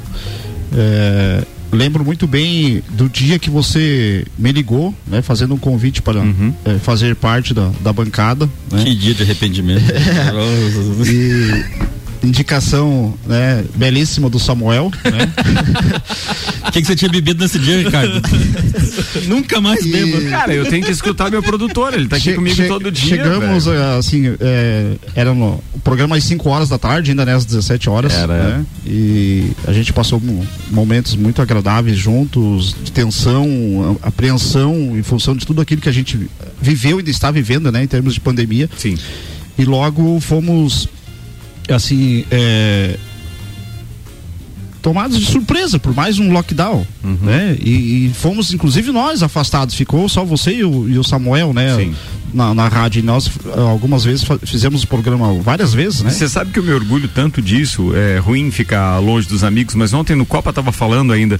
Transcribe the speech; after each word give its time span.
É, 0.71 1.43
lembro 1.71 2.03
muito 2.03 2.27
bem 2.27 2.81
do 2.89 3.09
dia 3.09 3.39
que 3.39 3.49
você 3.49 4.25
me 4.37 4.51
ligou, 4.51 4.93
né, 5.07 5.21
fazendo 5.21 5.53
um 5.53 5.57
convite 5.57 6.01
para 6.01 6.19
uhum. 6.19 6.53
é, 6.65 6.77
fazer 6.79 7.15
parte 7.15 7.53
da, 7.53 7.71
da 7.81 7.93
bancada. 7.93 8.49
Né? 8.71 8.83
Que 8.83 8.95
dia 8.95 9.13
de 9.13 9.23
arrependimento. 9.23 9.83
e 11.05 11.89
indicação 12.23 13.13
né, 13.25 13.63
belíssima 13.75 14.29
do 14.29 14.39
Samuel. 14.39 14.91
Né? 15.03 15.31
O 16.69 16.71
que, 16.71 16.81
que, 16.81 16.87
você 16.87 16.95
tinha 16.95 17.09
bebido 17.09 17.41
nesse 17.41 17.57
dia, 17.57 17.79
Ricardo? 17.79 18.21
Nunca 19.27 19.59
mais 19.59 19.83
e... 19.83 19.91
bebo. 19.91 20.29
Cara, 20.29 20.53
eu 20.53 20.67
tenho 20.67 20.85
que 20.85 20.91
escutar 20.91 21.31
meu 21.31 21.41
produtor, 21.41 21.95
ele 21.95 22.07
tá 22.07 22.17
aqui 22.17 22.25
che 22.29 22.35
comigo 22.35 22.55
che 22.55 22.67
todo 22.67 22.91
dia. 22.91 23.17
Chegamos, 23.17 23.65
velho. 23.65 23.97
assim, 23.97 24.35
é, 24.39 24.93
era 25.15 25.33
no 25.33 25.59
o 25.73 25.79
programa 25.79 26.15
às 26.15 26.23
5 26.25 26.47
horas 26.47 26.69
da 26.69 26.77
tarde, 26.77 27.09
ainda 27.11 27.25
nessas 27.25 27.45
17 27.45 27.89
horas. 27.89 28.13
Era. 28.13 28.33
Né? 28.33 28.65
E 28.85 29.51
a 29.65 29.73
gente 29.73 29.91
passou 29.91 30.21
momentos 30.69 31.15
muito 31.15 31.41
agradáveis 31.41 31.97
juntos, 31.97 32.75
de 32.83 32.91
tensão, 32.91 33.97
apreensão, 34.01 34.97
em 34.97 35.01
função 35.01 35.35
de 35.35 35.47
tudo 35.47 35.61
aquilo 35.61 35.81
que 35.81 35.89
a 35.89 35.93
gente 35.93 36.29
viveu 36.61 36.97
e 36.97 36.99
ainda 36.99 37.09
está 37.09 37.31
vivendo, 37.31 37.71
né, 37.71 37.83
em 37.83 37.87
termos 37.87 38.13
de 38.13 38.19
pandemia. 38.19 38.69
Sim. 38.77 38.97
E 39.57 39.65
logo 39.65 40.19
fomos 40.19 40.87
assim, 41.73 42.25
é, 42.31 42.97
tomados 44.81 45.19
de 45.19 45.25
surpresa 45.25 45.77
por 45.79 45.93
mais 45.93 46.19
um 46.19 46.31
lockdown, 46.31 46.85
uhum. 47.03 47.17
né? 47.21 47.57
E, 47.59 48.07
e, 48.07 48.13
fomos, 48.13 48.53
inclusive, 48.53 48.91
nós 48.91 49.21
afastados. 49.21 49.75
Ficou 49.75 50.07
só 50.07 50.23
você 50.23 50.51
e 50.55 50.63
o, 50.63 50.89
e 50.89 50.97
o 50.97 51.03
Samuel, 51.03 51.53
né? 51.53 51.75
Sim. 51.75 51.95
Na, 52.33 52.53
na 52.53 52.67
rádio. 52.67 52.99
E 52.99 53.01
nós, 53.01 53.29
algumas 53.55 54.03
vezes, 54.03 54.25
fizemos 54.45 54.83
o 54.83 54.87
programa 54.87 55.33
várias 55.41 55.73
vezes, 55.73 56.01
né? 56.01 56.09
Você 56.09 56.29
sabe 56.29 56.51
que 56.51 56.59
eu 56.59 56.63
me 56.63 56.71
orgulho 56.71 57.07
tanto 57.07 57.41
disso. 57.41 57.95
É 57.95 58.19
ruim 58.19 58.51
ficar 58.51 58.97
longe 58.99 59.27
dos 59.27 59.43
amigos, 59.43 59.75
mas 59.75 59.93
ontem 59.93 60.15
no 60.15 60.25
Copa 60.25 60.53
tava 60.53 60.71
falando 60.71 61.11
ainda 61.11 61.39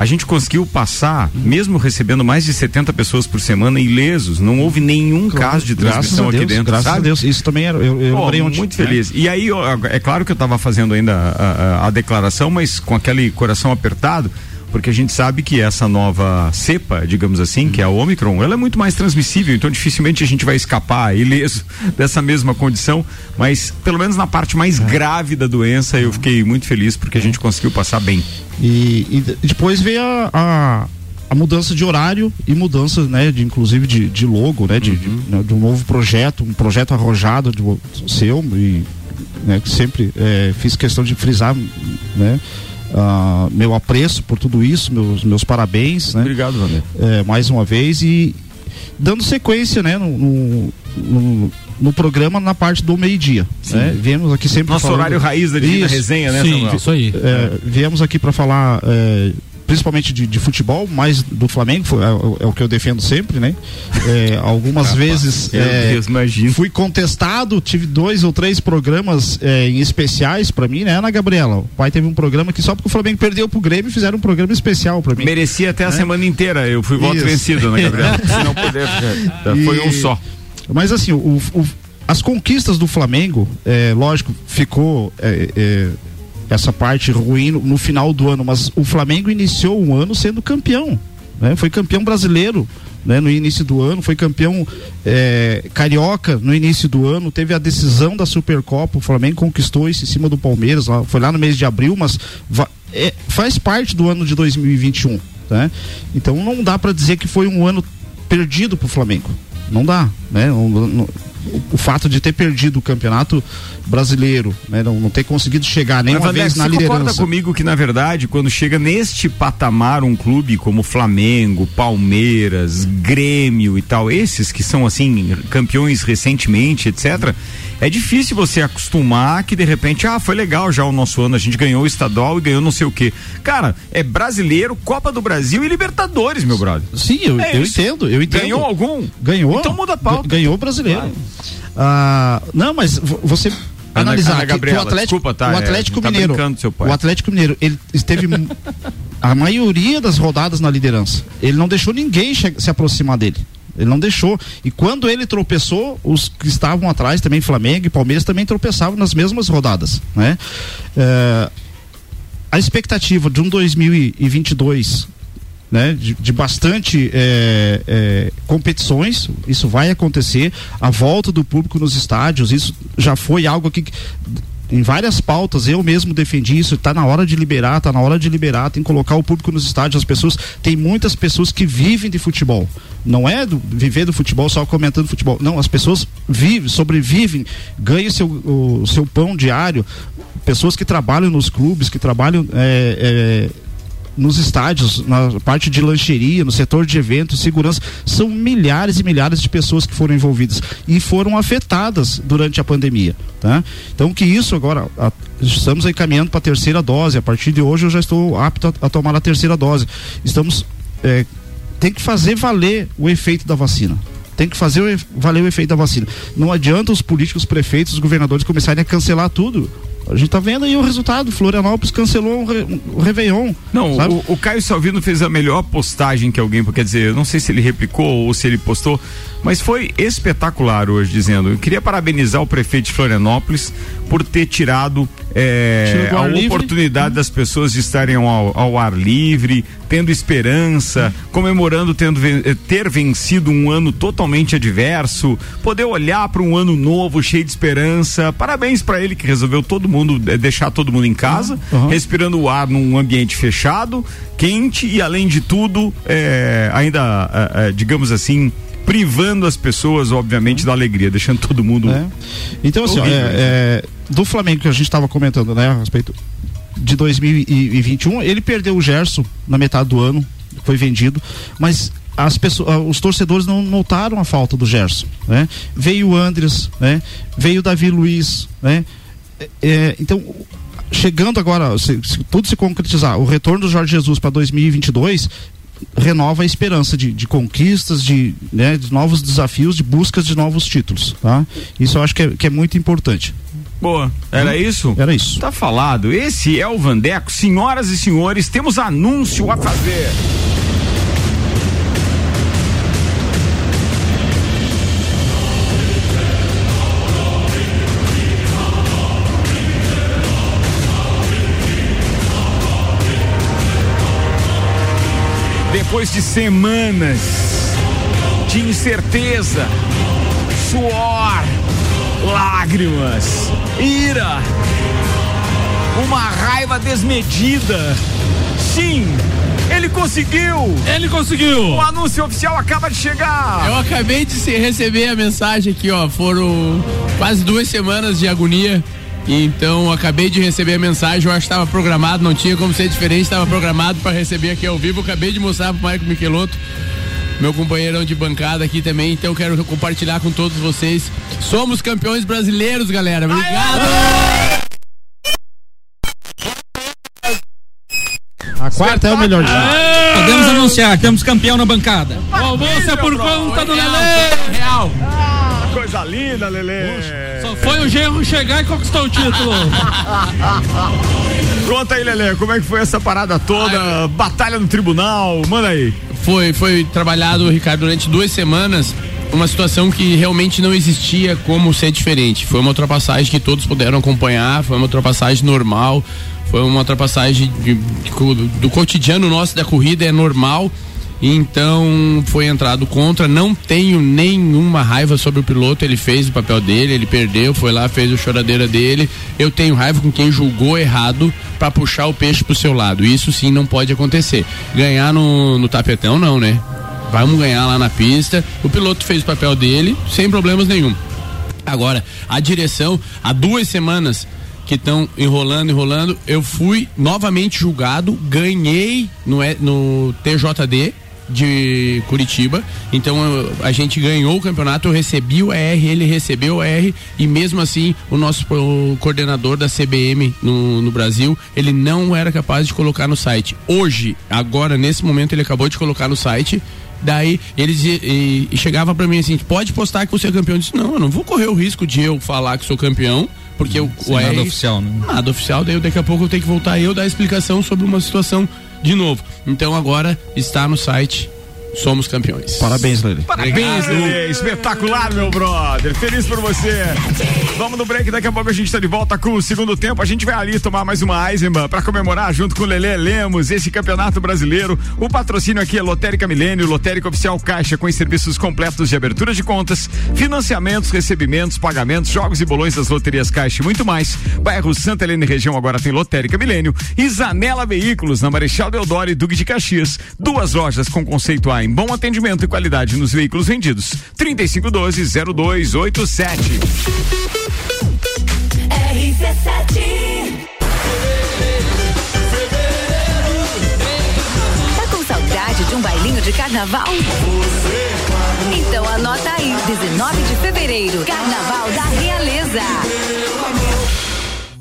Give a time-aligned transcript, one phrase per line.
[0.00, 4.40] a gente conseguiu passar, mesmo recebendo mais de 70 pessoas por semana, ilesos.
[4.40, 6.64] Não houve nenhum claro, caso de transmissão Deus, aqui dentro.
[6.64, 6.98] Graças sabe?
[6.98, 7.22] a Deus.
[7.22, 7.76] Isso também era.
[7.76, 8.86] Eu, eu oh, muito né?
[8.86, 9.12] feliz.
[9.14, 9.48] E aí,
[9.90, 13.70] é claro que eu estava fazendo ainda a, a, a declaração, mas com aquele coração
[13.70, 14.30] apertado
[14.70, 18.54] porque a gente sabe que essa nova cepa, digamos assim, que é a Omicron, ela
[18.54, 21.64] é muito mais transmissível, então dificilmente a gente vai escapar ileso
[21.96, 23.04] dessa mesma condição,
[23.36, 24.84] mas pelo menos na parte mais é.
[24.84, 28.22] grave da doença eu fiquei muito feliz porque a gente conseguiu passar bem.
[28.60, 29.06] E,
[29.42, 30.86] e depois veio a, a,
[31.30, 34.96] a, mudança de horário e mudança, né, de, inclusive de, de logo, né, de, uhum.
[34.96, 37.62] de, né, de, um novo projeto, um projeto arrojado de,
[38.10, 38.84] seu e
[39.46, 41.54] né, que sempre é, fiz questão de frisar,
[42.16, 42.38] né,
[42.90, 46.14] Uh, meu apreço por tudo isso, meus, meus parabéns.
[46.14, 46.22] Né?
[46.22, 46.82] Obrigado, Vander.
[46.98, 48.34] É, mais uma vez e
[48.98, 53.46] dando sequência né, no, no, no, no programa na parte do meio-dia.
[53.70, 53.96] Né?
[53.96, 54.72] Viemos aqui sempre.
[54.72, 55.00] Nosso falando...
[55.00, 56.74] horário raiz da Divina Resenha, né, Sim, Samuel?
[56.74, 57.14] Isso aí.
[57.14, 59.32] É, viemos aqui para falar é,
[59.70, 62.08] principalmente de, de, futebol, mais do Flamengo, foi, é,
[62.40, 63.54] é, o que eu defendo sempre, né?
[64.04, 66.06] É, algumas vezes é, Deus,
[66.52, 71.58] fui contestado, tive dois ou três programas é, em especiais para mim, né, Ana Gabriela?
[71.58, 74.20] O pai teve um programa que só porque o Flamengo perdeu pro Grêmio fizeram um
[74.20, 75.24] programa especial para mim.
[75.24, 75.96] Merecia até a né?
[75.96, 77.26] semana inteira, eu fui voto Isso.
[77.26, 78.18] vencido, Ana Gabriela.
[78.26, 78.88] Se não puder,
[79.64, 79.88] foi e...
[79.88, 80.20] um só.
[80.68, 81.64] Mas assim, o, o,
[82.08, 85.90] as conquistas do Flamengo, é, lógico, ficou é,
[86.50, 90.42] essa parte ruim no, no final do ano, mas o Flamengo iniciou um ano sendo
[90.42, 90.98] campeão,
[91.40, 91.54] né?
[91.56, 92.68] Foi campeão brasileiro.
[93.02, 94.68] Né, no início do ano, foi campeão
[95.06, 100.04] é, carioca no início do ano, teve a decisão da Supercopa, o Flamengo conquistou isso
[100.04, 102.18] em cima do Palmeiras, lá, foi lá no mês de abril, mas
[102.92, 105.18] é, faz parte do ano de 2021.
[105.48, 105.70] Né?
[106.14, 107.82] Então não dá para dizer que foi um ano
[108.28, 109.30] perdido para o Flamengo.
[109.70, 110.52] Não dá, né?
[110.52, 111.08] O, o,
[111.72, 113.42] o fato de ter perdido o campeonato
[113.86, 114.82] brasileiro, né?
[114.82, 116.98] não, não ter conseguido chegar nenhuma Mas, vez na você liderança.
[116.98, 123.76] concorda comigo que na verdade quando chega neste patamar um clube como Flamengo, Palmeiras, Grêmio
[123.78, 127.34] e tal, esses que são assim campeões recentemente, etc.
[127.80, 131.38] É difícil você acostumar que de repente, ah, foi legal já o nosso ano, a
[131.38, 133.10] gente ganhou o estadual e ganhou não sei o quê.
[133.42, 136.86] Cara, é brasileiro, Copa do Brasil e Libertadores, meu brother.
[136.94, 138.42] Sim, eu, é eu entendo, eu entendo.
[138.42, 139.06] Ganhou algum?
[139.22, 139.58] Ganhou.
[139.58, 140.28] Então muda a pauta.
[140.28, 141.10] Ganhou o brasileiro.
[141.76, 143.52] Ah, não, mas você
[143.94, 147.30] analisar Ana, Ana Gabriela, o Atlético, desculpa, tá, o Atlético é, Mineiro, tá o Atlético
[147.30, 148.26] Mineiro, ele esteve
[149.20, 151.24] a maioria das rodadas na liderança.
[151.42, 153.36] Ele não deixou ninguém se aproximar dele.
[153.76, 154.38] Ele não deixou.
[154.64, 159.14] E quando ele tropeçou, os que estavam atrás também, Flamengo e Palmeiras, também tropeçavam nas
[159.14, 160.02] mesmas rodadas.
[160.14, 160.36] Né?
[160.96, 161.50] É,
[162.50, 165.08] a expectativa de um 2022
[165.70, 171.94] né, de, de bastante é, é, competições, isso vai acontecer, a volta do público nos
[171.94, 173.84] estádios, isso já foi algo que
[174.70, 178.18] em várias pautas eu mesmo defendi isso, está na hora de liberar, está na hora
[178.18, 181.66] de liberar, tem que colocar o público nos estádios, as pessoas, tem muitas pessoas que
[181.66, 182.68] vivem de futebol.
[183.04, 185.38] Não é do, viver do futebol só comentando futebol.
[185.40, 187.44] Não, as pessoas vivem, sobrevivem,
[187.78, 189.84] ganham seu, o seu pão diário.
[190.44, 193.50] Pessoas que trabalham nos clubes, que trabalham é, é,
[194.20, 199.40] nos estádios, na parte de lancheria, no setor de eventos, segurança, são milhares e milhares
[199.40, 203.64] de pessoas que foram envolvidas e foram afetadas durante a pandemia, tá?
[203.94, 205.10] Então que isso agora a,
[205.40, 207.16] estamos aí caminhando para a terceira dose.
[207.16, 209.86] A partir de hoje eu já estou apto a, a tomar a terceira dose.
[210.22, 210.66] Estamos
[211.02, 211.24] é,
[211.80, 213.98] tem que fazer valer o efeito da vacina
[214.36, 216.06] tem que fazer valer o efeito da vacina.
[216.34, 219.70] Não adianta os políticos, prefeitos, os governadores começarem a cancelar tudo.
[220.08, 221.30] A gente tá vendo aí o resultado.
[221.30, 223.54] Florianópolis cancelou o, re, o Réveillon.
[223.72, 227.24] Não, o, o, Caio Salvino fez a melhor postagem que alguém, quer dizer, eu não
[227.24, 229.00] sei se ele replicou ou se ele postou,
[229.42, 231.50] mas foi espetacular hoje, dizendo.
[231.50, 233.72] Eu queria parabenizar o prefeito de Florianópolis
[234.08, 236.46] por ter tirado é, a livre.
[236.48, 242.90] oportunidade das pessoas de estarem ao, ao, ar livre, tendo esperança, comemorando tendo, eh, ter
[242.90, 248.32] vencido um ano totalmente adverso, poder olhar para um ano novo cheio de esperança.
[248.32, 251.88] Parabéns para ele que resolveu todo mundo eh, deixar todo mundo em casa, uhum.
[251.88, 254.04] respirando o ar num ambiente fechado,
[254.36, 258.50] quente e além de tudo, é, ainda, digamos assim,
[258.84, 261.90] privando as pessoas, obviamente, da alegria, deixando todo mundo.
[261.90, 262.06] É.
[262.62, 266.14] Então, assim, é, é, do Flamengo que a gente estava comentando, né, a respeito
[266.76, 270.24] de 2021, ele perdeu o Gerson na metade do ano,
[270.64, 271.20] foi vendido,
[271.58, 275.48] mas as pessoas, ah, os torcedores não notaram a falta do Gerson, né?
[275.74, 277.02] Veio o Andres, né?
[277.36, 278.84] Veio o Davi Luiz, né?
[279.38, 280.22] É, é então,
[280.90, 285.28] chegando agora, se, se, tudo se concretizar, o retorno do Jorge Jesus para 2022
[285.96, 290.64] renova a esperança de, de conquistas, de, né, de novos desafios, de buscas de novos
[290.64, 291.16] títulos.
[291.20, 291.46] Tá?
[291.78, 293.34] Isso eu acho que é, que é muito importante.
[293.80, 294.12] Boa.
[294.30, 294.54] Era hum?
[294.54, 294.94] isso?
[294.98, 295.40] Era isso.
[295.40, 296.12] Tá falado.
[296.12, 297.32] Esse é o Vandeco.
[297.32, 300.10] Senhoras e senhores, temos anúncio a fazer.
[316.00, 317.20] Depois de semanas
[318.48, 319.68] de incerteza,
[320.70, 321.44] suor,
[322.24, 324.38] lágrimas, ira,
[326.02, 327.94] uma raiva desmedida.
[328.58, 329.06] Sim,
[329.76, 330.74] ele conseguiu!
[330.86, 331.74] Ele conseguiu!
[331.74, 333.66] O anúncio oficial acaba de chegar!
[333.66, 336.08] Eu acabei de receber a mensagem aqui, ó.
[336.08, 336.82] Foram
[337.18, 338.82] quase duas semanas de agonia
[339.26, 342.88] então acabei de receber a mensagem, eu acho que estava programado, não tinha como ser
[342.88, 345.00] diferente, estava programado para receber aqui ao vivo.
[345.00, 346.56] Acabei de mostrar pro Marco Michelotto,
[347.40, 351.10] meu companheirão de bancada aqui também, então quero compartilhar com todos vocês.
[351.40, 353.26] Somos campeões brasileiros, galera.
[353.26, 354.60] Obrigado!
[358.60, 359.54] A quarta é o melhor dia.
[360.14, 362.18] Podemos anunciar, temos campeão na bancada.
[362.30, 363.88] O almoço é por conta do Lele.
[364.52, 364.90] Real.
[365.02, 367.29] Ah, coisa linda, Lele.
[367.56, 369.52] Foi o Genro chegar e conquistou o título.
[371.68, 374.08] Conta aí, Lele, como é que foi essa parada toda?
[374.08, 375.92] Batalha no tribunal, manda aí.
[376.22, 378.94] Foi, foi trabalhado, Ricardo, durante duas semanas
[379.32, 382.46] uma situação que realmente não existia como ser diferente.
[382.46, 386.02] Foi uma ultrapassagem que todos puderam acompanhar, foi uma ultrapassagem normal,
[386.50, 390.70] foi uma ultrapassagem de, de, do cotidiano nosso da corrida, é normal
[391.22, 393.28] então foi entrado contra.
[393.28, 395.84] Não tenho nenhuma raiva sobre o piloto.
[395.84, 399.08] Ele fez o papel dele, ele perdeu, foi lá, fez o choradeira dele.
[399.38, 403.04] Eu tenho raiva com quem julgou errado para puxar o peixe pro seu lado.
[403.04, 404.44] Isso sim não pode acontecer.
[404.74, 406.60] Ganhar no, no tapetão, não, né?
[407.10, 408.44] vamos ganhar lá na pista.
[408.62, 410.94] O piloto fez o papel dele, sem problemas nenhum.
[411.66, 414.26] Agora, a direção, há duas semanas
[414.66, 420.94] que estão enrolando, enrolando, eu fui novamente julgado, ganhei no, no TJD
[421.32, 422.62] de Curitiba.
[422.92, 426.92] Então eu- a gente ganhou o campeonato, eu recebi o ER, ele recebeu o ER
[427.18, 432.30] e mesmo assim o nosso o coordenador da CBM no, no Brasil, ele não era
[432.32, 433.56] capaz de colocar no site.
[433.66, 436.60] Hoje, agora nesse momento ele acabou de colocar no site.
[437.02, 440.56] Daí ele dizia- e, e chegava pra mim assim: pode postar que você é campeão.
[440.56, 443.26] Eu disse: não, eu não vou correr o risco de eu falar que sou campeão,
[443.56, 445.00] porque o, Sem o nada ER oficial, né?
[445.06, 448.00] nada oficial, daí daqui a pouco eu tenho que voltar eu dar explicação sobre uma
[448.02, 448.46] situação
[448.82, 449.22] de novo.
[449.46, 451.30] Então agora está no site
[451.74, 452.54] Somos Campeões.
[452.54, 453.22] Parabéns, Lele.
[453.22, 454.30] Parabéns, Lelê.
[454.30, 455.94] Espetacular, meu brother.
[455.94, 456.84] Feliz por você.
[457.56, 460.02] Vamos no break, daqui a pouco a gente tá de volta com o segundo tempo.
[460.02, 463.50] A gente vai ali tomar mais uma Eisenbahn pra comemorar junto com o Lelê Lemos
[463.50, 464.78] esse campeonato brasileiro.
[464.96, 469.32] O patrocínio aqui é Lotérica Milênio, Lotérica Oficial Caixa com os serviços completos de abertura
[469.32, 474.16] de contas, financiamentos, recebimentos, pagamentos, jogos e bolões das loterias Caixa e muito mais.
[474.40, 479.10] Bairro Santa Helena e região agora tem Lotérica Milênio e Zanela Veículos na Marechal Deodoro
[479.10, 479.98] e Duque de Caxias.
[480.18, 483.94] Duas lojas com conceito A em bom atendimento e qualidade nos veículos vendidos.
[484.18, 486.38] 3512-0287.
[494.76, 496.84] Tá com saudade de um bailinho de carnaval?
[498.52, 502.60] Então anota aí, 19 de fevereiro, Carnaval da Realeza.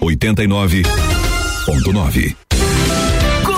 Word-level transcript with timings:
89.9. 0.00 2.51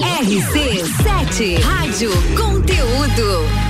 RC7 0.00 1.62
Rádio 1.62 2.10
Conteúdo. 2.34 3.69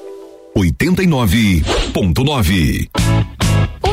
89.9. 0.55 3.00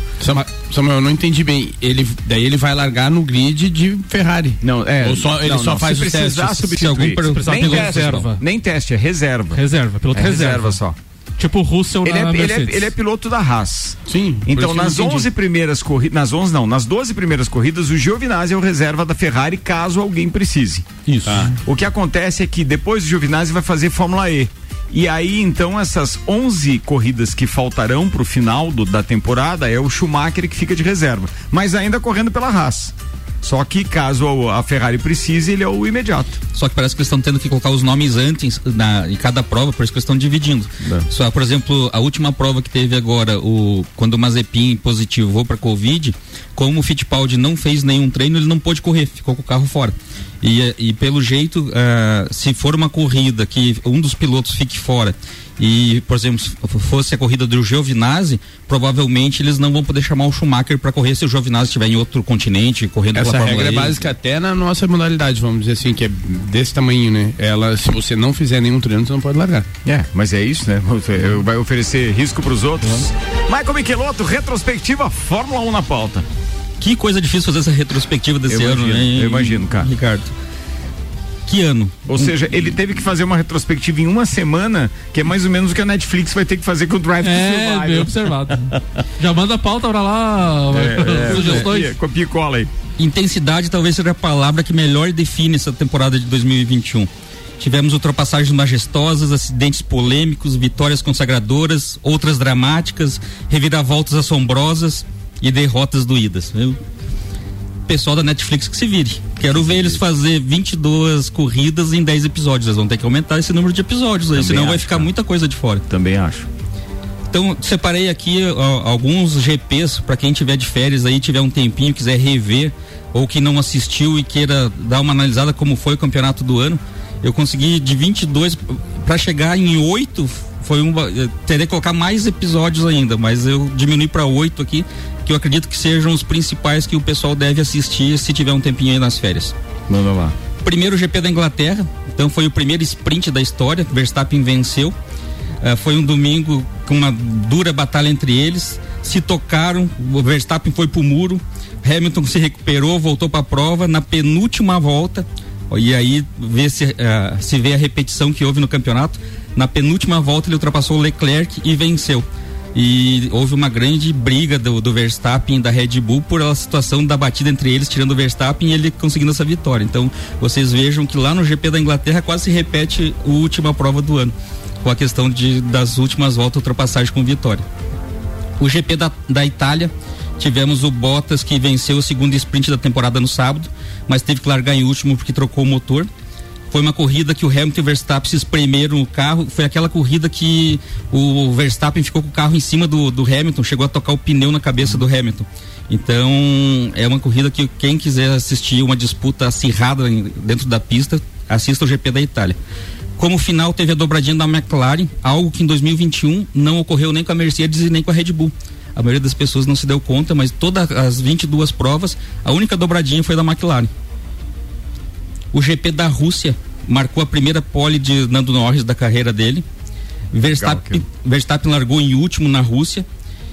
Samuel, 0.72 0.96
eu 0.98 1.02
não 1.02 1.12
entendi 1.12 1.44
bem. 1.44 1.72
Ele, 1.82 2.06
daí 2.26 2.44
ele 2.44 2.58
vai 2.58 2.76
largar 2.76 3.10
no 3.10 3.22
grid 3.22 3.70
de 3.70 3.98
Ferrari. 4.10 4.58
Não, 4.62 4.86
é. 4.86 5.08
Ou 5.08 5.16
só, 5.16 5.40
ele 5.40 5.50
não, 5.50 5.60
só 5.60 5.72
não, 5.72 5.80
faz 5.80 5.98
se 5.98 6.12
testes. 6.12 6.58
substituir. 6.58 6.78
Se 6.78 6.88
algum 6.88 7.34
precisar 7.34 7.52
nem 7.54 7.62
piloto 7.62 7.78
teste, 7.82 8.00
reserva. 8.00 8.38
Nem 8.42 8.60
teste, 8.60 8.94
é 8.94 8.98
reserva. 8.98 9.56
Reserva, 9.56 10.00
piloto 10.00 10.20
É 10.20 10.24
reserva. 10.24 10.46
reserva 10.54 10.72
só. 10.74 10.96
Tipo 11.38 11.60
o 11.60 11.62
Russell 11.62 12.04
Ele 12.08 12.18
é, 12.18 12.24
na 12.24 12.30
ele, 12.30 12.38
é, 12.42 12.48
Mercedes. 12.48 12.76
ele 12.76 12.86
é 12.86 12.90
piloto 12.92 13.30
da 13.30 13.38
Haas. 13.40 13.96
Sim. 14.08 14.38
Então, 14.48 14.74
nas 14.74 14.98
não 14.98 15.06
entendi. 15.06 15.16
11 15.18 15.32
primeiras 15.32 15.84
corridas, 15.84 16.16
nas 16.16 16.34
11 16.34 16.52
não, 16.52 16.66
nas 16.66 16.84
12 16.86 17.14
primeiras 17.14 17.48
corridas, 17.48 17.90
o 17.92 17.98
Giovinazzi 17.98 18.54
é 18.54 18.58
o 18.58 18.60
reserva 18.60 19.06
da 19.06 19.14
Ferrari 19.14 19.56
caso 19.58 20.02
alguém 20.02 20.30
precise. 20.30 20.84
Isso. 21.08 21.30
O 21.66 21.76
que 21.76 21.86
acontece 21.86 22.42
é 22.42 22.48
que 22.48 22.64
depois 22.64 23.04
o 23.04 23.08
Giovinazzi 23.08 23.54
vai 23.54 23.62
fazer 23.62 23.90
Fórmula 23.92 24.30
E. 24.32 24.50
E 24.90 25.08
aí, 25.08 25.42
então, 25.42 25.78
essas 25.80 26.18
11 26.28 26.80
corridas 26.80 27.34
que 27.36 27.46
faltarão 27.46 28.10
pro 28.10 28.24
final 28.24 28.72
do- 28.72 28.86
da 28.86 29.04
temporada 29.04 29.70
é 29.70 29.78
o 29.80 29.90
Schumacher 29.90 30.50
que 30.50 30.56
fica 30.56 30.74
de 30.76 30.82
reserva. 30.82 31.28
Mas 31.52 31.76
ainda 31.76 32.00
correndo 32.00 32.32
pela 32.32 32.48
Haas. 32.48 32.94
Só 33.42 33.64
que 33.64 33.84
caso 33.84 34.50
a 34.50 34.62
Ferrari 34.64 34.98
precise, 34.98 35.52
ele 35.54 35.64
é 35.64 35.68
o 35.68 35.86
imediato. 35.88 36.30
Só 36.54 36.68
que 36.68 36.76
parece 36.76 36.96
que 36.96 37.02
eles 37.02 37.08
estão 37.08 37.22
tendo 37.22 37.40
que 37.40 37.48
colocar 37.48 37.70
os 37.70 37.84
nomes 37.84 38.16
antes 38.16 38.60
na, 38.66 39.10
em 39.10 39.16
cada 39.16 39.42
prova, 39.42 39.72
por 39.72 39.84
isso 39.84 39.94
que 39.94 39.98
eles 39.98 40.04
estão 40.04 40.18
dividindo. 40.18 40.68
Só, 41.10 41.30
por 41.32 41.42
exemplo, 41.42 41.90
a 41.94 42.00
última 42.00 42.32
prova 42.32 42.62
que 42.62 42.70
teve 42.70 42.96
agora, 42.96 43.40
o, 43.40 43.86
quando 43.96 44.16
o 44.16 44.18
Mazepin 44.18 44.76
positivou 44.78 45.46
para 45.46 45.56
Covid, 45.56 46.14
como 46.56 46.80
o 46.80 46.84
Fittipaldi 46.84 47.38
não 47.38 47.56
fez 47.56 47.84
nenhum 47.84 48.10
treino, 48.10 48.38
ele 48.38 48.48
não 48.48 48.60
pôde 48.60 48.82
correr, 48.82 49.06
ficou 49.06 49.36
com 49.36 49.42
o 49.42 49.46
carro 49.46 49.66
fora. 49.66 49.94
E, 50.42 50.76
e 50.78 50.94
pelo 50.94 51.22
jeito, 51.22 51.72
ah, 51.74 52.28
se 52.32 52.54
for 52.54 52.76
uma 52.76 52.90
corrida 52.90 53.46
que 53.46 53.78
um 53.86 54.00
dos 54.00 54.14
pilotos 54.14 54.52
fique 54.52 54.78
fora 54.78 55.16
e, 55.60 56.02
por 56.02 56.16
exemplo, 56.16 56.40
se 56.40 56.56
fosse 56.80 57.16
a 57.16 57.18
corrida 57.18 57.48
do 57.48 57.64
Giovinazzi, 57.64 58.40
provavelmente 58.68 59.42
eles 59.42 59.58
não 59.58 59.72
vão 59.72 59.84
poder 59.84 60.02
chamar 60.02 60.28
o 60.28 60.32
Schumacher 60.32 60.78
para 60.78 60.92
correr 60.92 61.16
se 61.16 61.26
o 61.26 61.28
Giovinazzi 61.28 61.66
estiver 61.66 61.88
em 61.88 61.96
outro 61.96 62.22
continente, 62.22 62.88
correndo 62.88 63.18
Essa 63.18 63.32
pela 63.32 63.46
regra 63.46 63.64
é 63.64 63.66
Fórmula 63.66 63.84
E. 63.84 63.88
básica 63.88 64.12
até 64.12 64.40
na 64.40 64.54
nossa 64.54 64.88
modalidade, 64.88 65.42
vamos 65.42 65.62
dizer 65.62 65.74
assim, 65.74 65.94
que 65.94 66.06
é 66.06 66.10
desse 66.52 66.74
tamanho, 66.74 67.12
né? 67.12 67.34
Ela, 67.38 67.76
se 67.76 67.90
você 67.92 68.16
não 68.16 68.34
fizer 68.34 68.62
nenhum 68.62 68.80
treino, 68.80 69.06
você 69.06 69.14
não 69.14 69.22
pode 69.22 69.38
largar. 69.38 69.66
É, 69.86 70.06
mas 70.14 70.34
é 70.34 70.42
isso, 70.42 70.70
né? 70.70 70.82
Vai 71.44 71.58
oferecer 71.58 72.12
risco 72.12 72.42
pros 72.42 72.64
outros. 72.64 72.92
Michael 73.50 73.74
Michelotto, 73.74 74.24
retrospectiva 74.24 75.10
Fórmula 75.10 75.62
1 75.62 75.72
na 75.72 75.82
pauta. 75.82 76.24
Que 76.80 76.96
coisa 76.96 77.20
difícil 77.20 77.52
fazer 77.52 77.60
essa 77.60 77.72
retrospectiva 77.72 78.38
desse 78.38 78.62
Eu 78.62 78.72
ano, 78.72 78.84
imagino, 78.88 79.18
né? 79.18 79.24
eu 79.24 79.30
imagino, 79.30 79.68
cara. 79.68 79.86
Ricardo. 79.86 80.24
Que 81.48 81.62
ano? 81.62 81.90
Ou 82.08 82.18
seja, 82.18 82.48
ele 82.52 82.72
teve 82.72 82.94
que 82.94 83.02
fazer 83.02 83.24
uma 83.24 83.38
retrospectiva 83.38 84.02
em 84.02 84.08
uma 84.08 84.26
semana, 84.26 84.92
que 85.14 85.22
é 85.22 85.24
mais 85.24 85.46
ou 85.46 85.50
menos 85.50 85.72
o 85.72 85.76
que 85.76 85.82
a 85.82 85.86
Netflix 85.86 86.34
vai 86.34 86.44
ter 86.46 86.58
que 86.58 86.64
fazer 86.64 86.88
com 86.88 86.98
o 86.98 87.00
Drive 87.00 87.26
É, 87.26 87.80
bem 87.88 88.00
observado. 88.00 88.60
Já 89.22 89.34
manda 89.34 89.54
a 89.56 89.58
pauta 89.58 89.88
pra 89.88 90.02
lá, 90.02 90.72
É, 90.76 91.32
é, 91.32 91.36
sugestões. 91.36 91.86
é, 91.86 91.94
Copia 91.94 92.24
e 92.24 92.28
cola 92.28 92.58
aí. 92.58 92.68
Intensidade 93.00 93.70
talvez 93.72 93.96
seja 93.96 94.12
a 94.12 94.14
palavra 94.14 94.62
que 94.62 94.74
melhor 94.74 95.12
define 95.14 95.56
essa 95.56 95.72
temporada 95.72 96.20
de 96.20 96.26
2021. 96.26 97.08
Tivemos 97.60 97.94
ultrapassagens 97.94 98.52
majestosas, 98.52 99.32
acidentes 99.32 99.82
polêmicos, 99.82 100.56
vitórias 100.56 101.02
consagradoras, 101.02 101.98
outras 102.04 102.38
dramáticas, 102.38 103.20
reviravoltas 103.50 104.14
assombrosas 104.16 105.06
e 105.42 105.50
derrotas 105.52 106.06
doídas. 106.06 106.52
viu? 106.54 106.76
Pessoal 107.88 108.16
da 108.16 108.24
Netflix 108.24 108.68
que 108.68 108.76
se 108.76 108.86
vire. 108.86 109.22
Quero 109.40 109.64
ver 109.64 109.76
eles 109.76 109.96
fazer 109.96 110.40
22 110.40 111.30
corridas 111.30 111.94
em 111.94 112.04
10 112.04 112.26
episódios. 112.26 112.68
Eles 112.68 112.76
vão 112.76 112.88
ter 112.88 112.98
que 112.98 113.06
aumentar 113.06 113.40
esse 113.40 113.54
número 113.54 113.74
de 113.74 113.82
episódios 113.82 114.30
aí, 114.30 114.38
Também 114.38 114.48
senão 114.48 114.66
vai 114.66 114.76
acho, 114.76 114.84
ficar 114.84 114.96
cara. 114.96 115.04
muita 115.04 115.24
coisa 115.24 115.48
de 115.48 115.56
fora. 115.56 115.80
Também 115.88 116.18
acho. 116.18 116.48
Então, 117.30 117.56
separei 117.62 118.10
aqui 118.10 118.44
ó, 118.46 118.88
alguns 118.88 119.34
GPs 119.34 120.00
para 120.02 120.18
quem 120.18 120.34
tiver 120.34 120.58
de 120.58 120.66
férias 120.66 121.06
aí, 121.06 121.20
tiver 121.20 121.42
um 121.42 121.50
tempinho, 121.50 121.94
quiser 121.94 122.18
rever 122.18 122.72
ou 123.14 123.28
que 123.28 123.40
não 123.40 123.58
assistiu 123.58 124.18
e 124.20 124.24
queira 124.24 124.72
dar 124.80 125.02
uma 125.02 125.12
analisada 125.12 125.54
como 125.54 125.76
foi 125.76 125.94
o 125.96 125.98
campeonato 125.98 126.44
do 126.44 126.60
ano. 126.60 126.80
Eu 127.24 127.34
consegui 127.34 127.80
de 127.80 127.96
22 127.96 128.58
para 129.06 129.18
chegar 129.18 129.58
em 129.58 129.78
8, 129.78 130.30
foi 130.62 130.82
um 130.82 130.94
eu 131.10 131.28
teria 131.46 131.66
que 131.66 131.70
colocar 131.70 131.94
mais 131.94 132.28
episódios 132.28 132.86
ainda, 132.86 133.18
mas 133.18 133.46
eu 133.46 133.72
diminui 133.76 134.08
para 134.08 134.26
8 134.26 134.62
aqui, 134.62 134.86
que 135.28 135.34
eu 135.34 135.36
acredito 135.36 135.68
que 135.68 135.78
sejam 135.78 136.14
os 136.14 136.24
principais 136.24 136.88
que 136.88 136.96
o 136.96 137.02
pessoal 137.02 137.36
deve 137.36 137.60
assistir 137.60 138.18
se 138.18 138.32
tiver 138.32 138.54
um 138.54 138.62
tempinho 138.62 138.94
aí 138.94 139.00
nas 139.00 139.20
férias. 139.20 139.54
Manda 139.90 140.14
lá. 140.14 140.32
Primeiro 140.64 140.98
GP 140.98 141.20
da 141.20 141.30
Inglaterra, 141.30 141.86
então 142.08 142.30
foi 142.30 142.48
o 142.48 142.52
primeiro 142.52 142.82
sprint 142.82 143.30
da 143.30 143.42
história, 143.42 143.86
Verstappen 143.92 144.42
venceu. 144.42 144.94
Eh, 145.62 145.76
foi 145.76 145.98
um 145.98 146.04
domingo 146.04 146.66
com 146.86 146.98
uma 146.98 147.12
dura 147.12 147.74
batalha 147.74 148.08
entre 148.08 148.38
eles. 148.38 148.80
Se 149.04 149.20
tocaram, 149.20 149.90
o 150.14 150.24
Verstappen 150.24 150.72
foi 150.72 150.88
pro 150.88 151.04
muro, 151.04 151.42
Hamilton 151.84 152.26
se 152.26 152.40
recuperou, 152.40 152.98
voltou 152.98 153.28
para 153.28 153.42
a 153.42 153.44
prova 153.44 153.86
na 153.86 154.00
penúltima 154.00 154.80
volta. 154.80 155.28
E 155.76 155.94
aí 155.94 156.24
vê 156.40 156.70
se, 156.70 156.96
eh, 156.98 157.38
se 157.42 157.60
vê 157.60 157.74
a 157.74 157.78
repetição 157.78 158.32
que 158.32 158.46
houve 158.46 158.62
no 158.62 158.68
campeonato. 158.68 159.20
Na 159.58 159.68
penúltima 159.68 160.22
volta 160.22 160.48
ele 160.48 160.56
ultrapassou 160.56 160.98
o 160.98 161.02
Leclerc 161.02 161.62
e 161.66 161.76
venceu. 161.76 162.24
E 162.80 163.28
houve 163.32 163.56
uma 163.56 163.70
grande 163.70 164.14
briga 164.14 164.60
do, 164.60 164.80
do 164.80 164.94
Verstappen 164.94 165.60
da 165.60 165.72
Red 165.72 166.00
Bull 166.00 166.22
por 166.22 166.44
a 166.44 166.54
situação 166.54 167.04
da 167.04 167.18
batida 167.18 167.50
entre 167.50 167.74
eles, 167.74 167.90
tirando 167.90 168.12
o 168.12 168.16
Verstappen 168.16 168.70
e 168.70 168.74
ele 168.74 168.92
conseguindo 168.92 169.32
essa 169.32 169.44
vitória. 169.44 169.84
Então, 169.84 170.12
vocês 170.40 170.72
vejam 170.72 171.04
que 171.04 171.18
lá 171.18 171.34
no 171.34 171.44
GP 171.44 171.72
da 171.72 171.80
Inglaterra 171.80 172.22
quase 172.22 172.44
se 172.44 172.52
repete 172.52 173.16
a 173.26 173.30
última 173.30 173.74
prova 173.74 174.00
do 174.00 174.20
ano, 174.20 174.32
com 174.84 174.92
a 174.92 174.96
questão 174.96 175.28
de, 175.28 175.60
das 175.60 175.98
últimas 175.98 176.36
voltas 176.36 176.58
ultrapassagem 176.58 177.12
com 177.12 177.24
vitória. 177.24 177.66
O 178.60 178.70
GP 178.70 178.96
da, 178.96 179.12
da 179.28 179.44
Itália, 179.44 179.90
tivemos 180.38 180.84
o 180.84 180.92
Bottas 180.92 181.44
que 181.44 181.58
venceu 181.58 181.98
o 181.98 182.02
segundo 182.04 182.36
sprint 182.36 182.70
da 182.70 182.78
temporada 182.78 183.20
no 183.20 183.28
sábado, 183.28 183.68
mas 184.08 184.22
teve 184.22 184.40
que 184.40 184.48
largar 184.48 184.76
em 184.76 184.84
último 184.84 185.18
porque 185.18 185.34
trocou 185.34 185.64
o 185.64 185.68
motor. 185.68 186.06
Foi 186.78 186.84
uma 186.84 186.94
corrida 186.94 187.34
que 187.34 187.44
o 187.44 187.50
Hamilton 187.50 187.80
e 187.80 187.82
o 187.82 187.84
Verstappen 187.86 188.30
se 188.30 188.36
espremeram 188.36 189.02
o 189.02 189.06
carro. 189.08 189.48
Foi 189.50 189.66
aquela 189.66 189.90
corrida 189.90 190.30
que 190.30 190.80
o 191.12 191.52
Verstappen 191.52 192.04
ficou 192.04 192.22
com 192.22 192.30
o 192.30 192.32
carro 192.32 192.56
em 192.56 192.60
cima 192.60 192.86
do, 192.86 193.10
do 193.10 193.24
Hamilton, 193.24 193.64
chegou 193.64 193.84
a 193.84 193.90
tocar 193.90 194.14
o 194.14 194.18
pneu 194.18 194.52
na 194.52 194.60
cabeça 194.60 194.96
do 194.96 195.06
Hamilton. 195.06 195.44
Então, 195.90 196.30
é 196.94 197.08
uma 197.08 197.18
corrida 197.18 197.50
que 197.50 197.68
quem 197.80 197.98
quiser 197.98 198.30
assistir 198.30 198.84
uma 198.84 198.96
disputa 198.96 199.48
acirrada 199.48 200.08
dentro 200.36 200.68
da 200.68 200.80
pista, 200.80 201.20
assista 201.50 201.84
o 201.84 201.88
GP 201.88 202.12
da 202.12 202.22
Itália. 202.22 202.56
Como 203.18 203.40
final, 203.40 203.74
teve 203.74 203.94
a 203.94 203.96
dobradinha 203.96 204.36
da 204.36 204.46
McLaren, 204.46 205.08
algo 205.24 205.50
que 205.50 205.64
em 205.64 205.66
2021 205.66 206.46
não 206.54 206.78
ocorreu 206.78 207.12
nem 207.12 207.24
com 207.24 207.32
a 207.32 207.36
Mercedes 207.36 207.82
e 207.82 207.90
nem 207.90 208.04
com 208.04 208.12
a 208.12 208.14
Red 208.14 208.32
Bull. 208.32 208.52
A 208.96 209.02
maioria 209.02 209.20
das 209.20 209.34
pessoas 209.34 209.66
não 209.66 209.76
se 209.76 209.88
deu 209.88 210.00
conta, 210.00 210.36
mas 210.36 210.52
todas 210.52 210.92
as 210.92 211.20
22 211.20 211.72
provas, 211.72 212.16
a 212.46 212.52
única 212.52 212.78
dobradinha 212.78 213.24
foi 213.24 213.36
da 213.36 213.42
McLaren. 213.42 213.88
O 215.52 215.60
GP 215.60 215.92
da 215.92 216.06
Rússia 216.08 216.56
marcou 216.88 217.22
a 217.22 217.26
primeira 217.26 217.62
pole 217.62 218.00
de 218.00 218.28
Nando 218.28 218.54
Norris 218.54 218.84
da 218.84 218.96
carreira 218.96 219.34
dele. 219.34 219.64
Verstappen, 220.32 221.06
Verstappen 221.26 221.72
largou 221.72 222.02
em 222.02 222.14
último 222.14 222.50
na 222.50 222.60
Rússia 222.60 223.06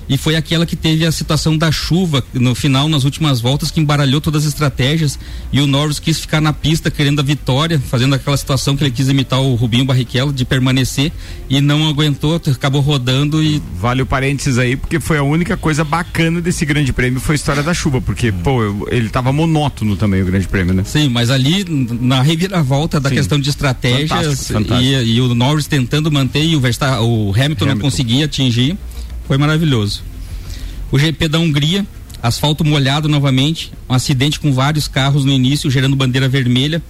e 0.09 0.17
foi 0.17 0.37
aquela 0.37 0.67
que 0.67 0.77
teve 0.77 1.05
a 1.07 1.13
situação 1.13 1.57
da 1.57 1.71
chuva 1.73 2.23
no 2.33 2.55
final, 2.55 2.89
nas 2.89 3.05
últimas 3.05 3.41
voltas, 3.41 3.71
que 3.71 3.81
embaralhou 3.81 4.21
todas 4.21 4.43
as 4.45 4.49
estratégias 4.49 5.19
e 5.53 5.61
o 5.61 5.67
Norris 5.67 5.99
quis 5.99 6.19
ficar 6.21 6.41
na 6.41 6.53
pista 6.53 6.91
querendo 6.91 7.21
a 7.21 7.23
vitória, 7.23 7.79
fazendo 7.79 8.15
aquela 8.15 8.37
situação 8.37 8.77
que 8.77 8.85
ele 8.85 8.91
quis 8.91 9.09
imitar 9.09 9.41
o 9.41 9.55
Rubinho 9.55 9.85
Barrichello 9.85 10.33
de 10.33 10.45
permanecer 10.45 11.11
e 11.49 11.61
não 11.61 11.89
aguentou, 11.89 12.37
acabou 12.37 12.81
rodando 12.81 13.43
e 13.43 13.63
Vale 13.81 14.03
o 14.03 14.07
parênteses 14.07 14.59
aí, 14.59 14.77
porque 14.77 14.99
foi 15.01 15.19
a 15.19 15.23
única 15.23 15.57
coisa 15.57 15.85
bacana 15.85 16.41
desse 16.41 16.65
grande 16.65 16.93
prêmio 16.93 17.21
foi 17.21 17.35
a 17.35 17.37
história 17.37 17.63
da 17.63 17.73
chuva, 17.75 18.01
porque, 18.01 18.31
pô, 18.33 18.63
eu- 18.63 18.89
ele 18.91 19.09
tava 19.09 19.33
monótono 19.33 19.97
também 19.97 20.23
o 20.23 20.27
grande 20.27 20.47
prêmio, 20.49 20.73
né? 20.75 20.85
Sim, 20.85 21.09
mas 21.09 21.31
ali 21.31 21.65
na 22.01 22.23
reviravolta 22.23 22.99
da 23.01 23.09
Sim. 23.09 23.15
questão 23.17 23.39
de 23.39 23.49
estratégias 23.51 24.09
Fantástico, 24.09 24.53
fantástico. 24.53 24.83
E, 24.83 25.15
e 25.17 25.21
o 25.21 25.35
Norris 25.35 25.67
tentando 25.67 26.11
manter 26.11 26.45
e 26.45 26.57
o, 26.57 26.61
Versta, 26.61 27.01
o 27.01 27.33
Hamilton, 27.35 27.67
não 27.67 27.79
conseguia 27.79 28.25
atingir, 28.27 28.77
foi 29.27 29.37
maravilhoso. 29.39 30.03
O 30.91 30.99
GP 30.99 31.29
da 31.29 31.39
Hungria, 31.39 31.87
asfalto 32.23 32.65
molhado 32.65 33.09
novamente, 33.09 33.73
um 33.89 33.95
acidente 33.95 34.39
com 34.39 34.53
vários 34.53 34.87
carros 34.89 35.25
no 35.25 35.33
início, 35.33 35.71
gerando 35.71 35.97
bandeira 35.97 36.29
vermelha 36.29 36.83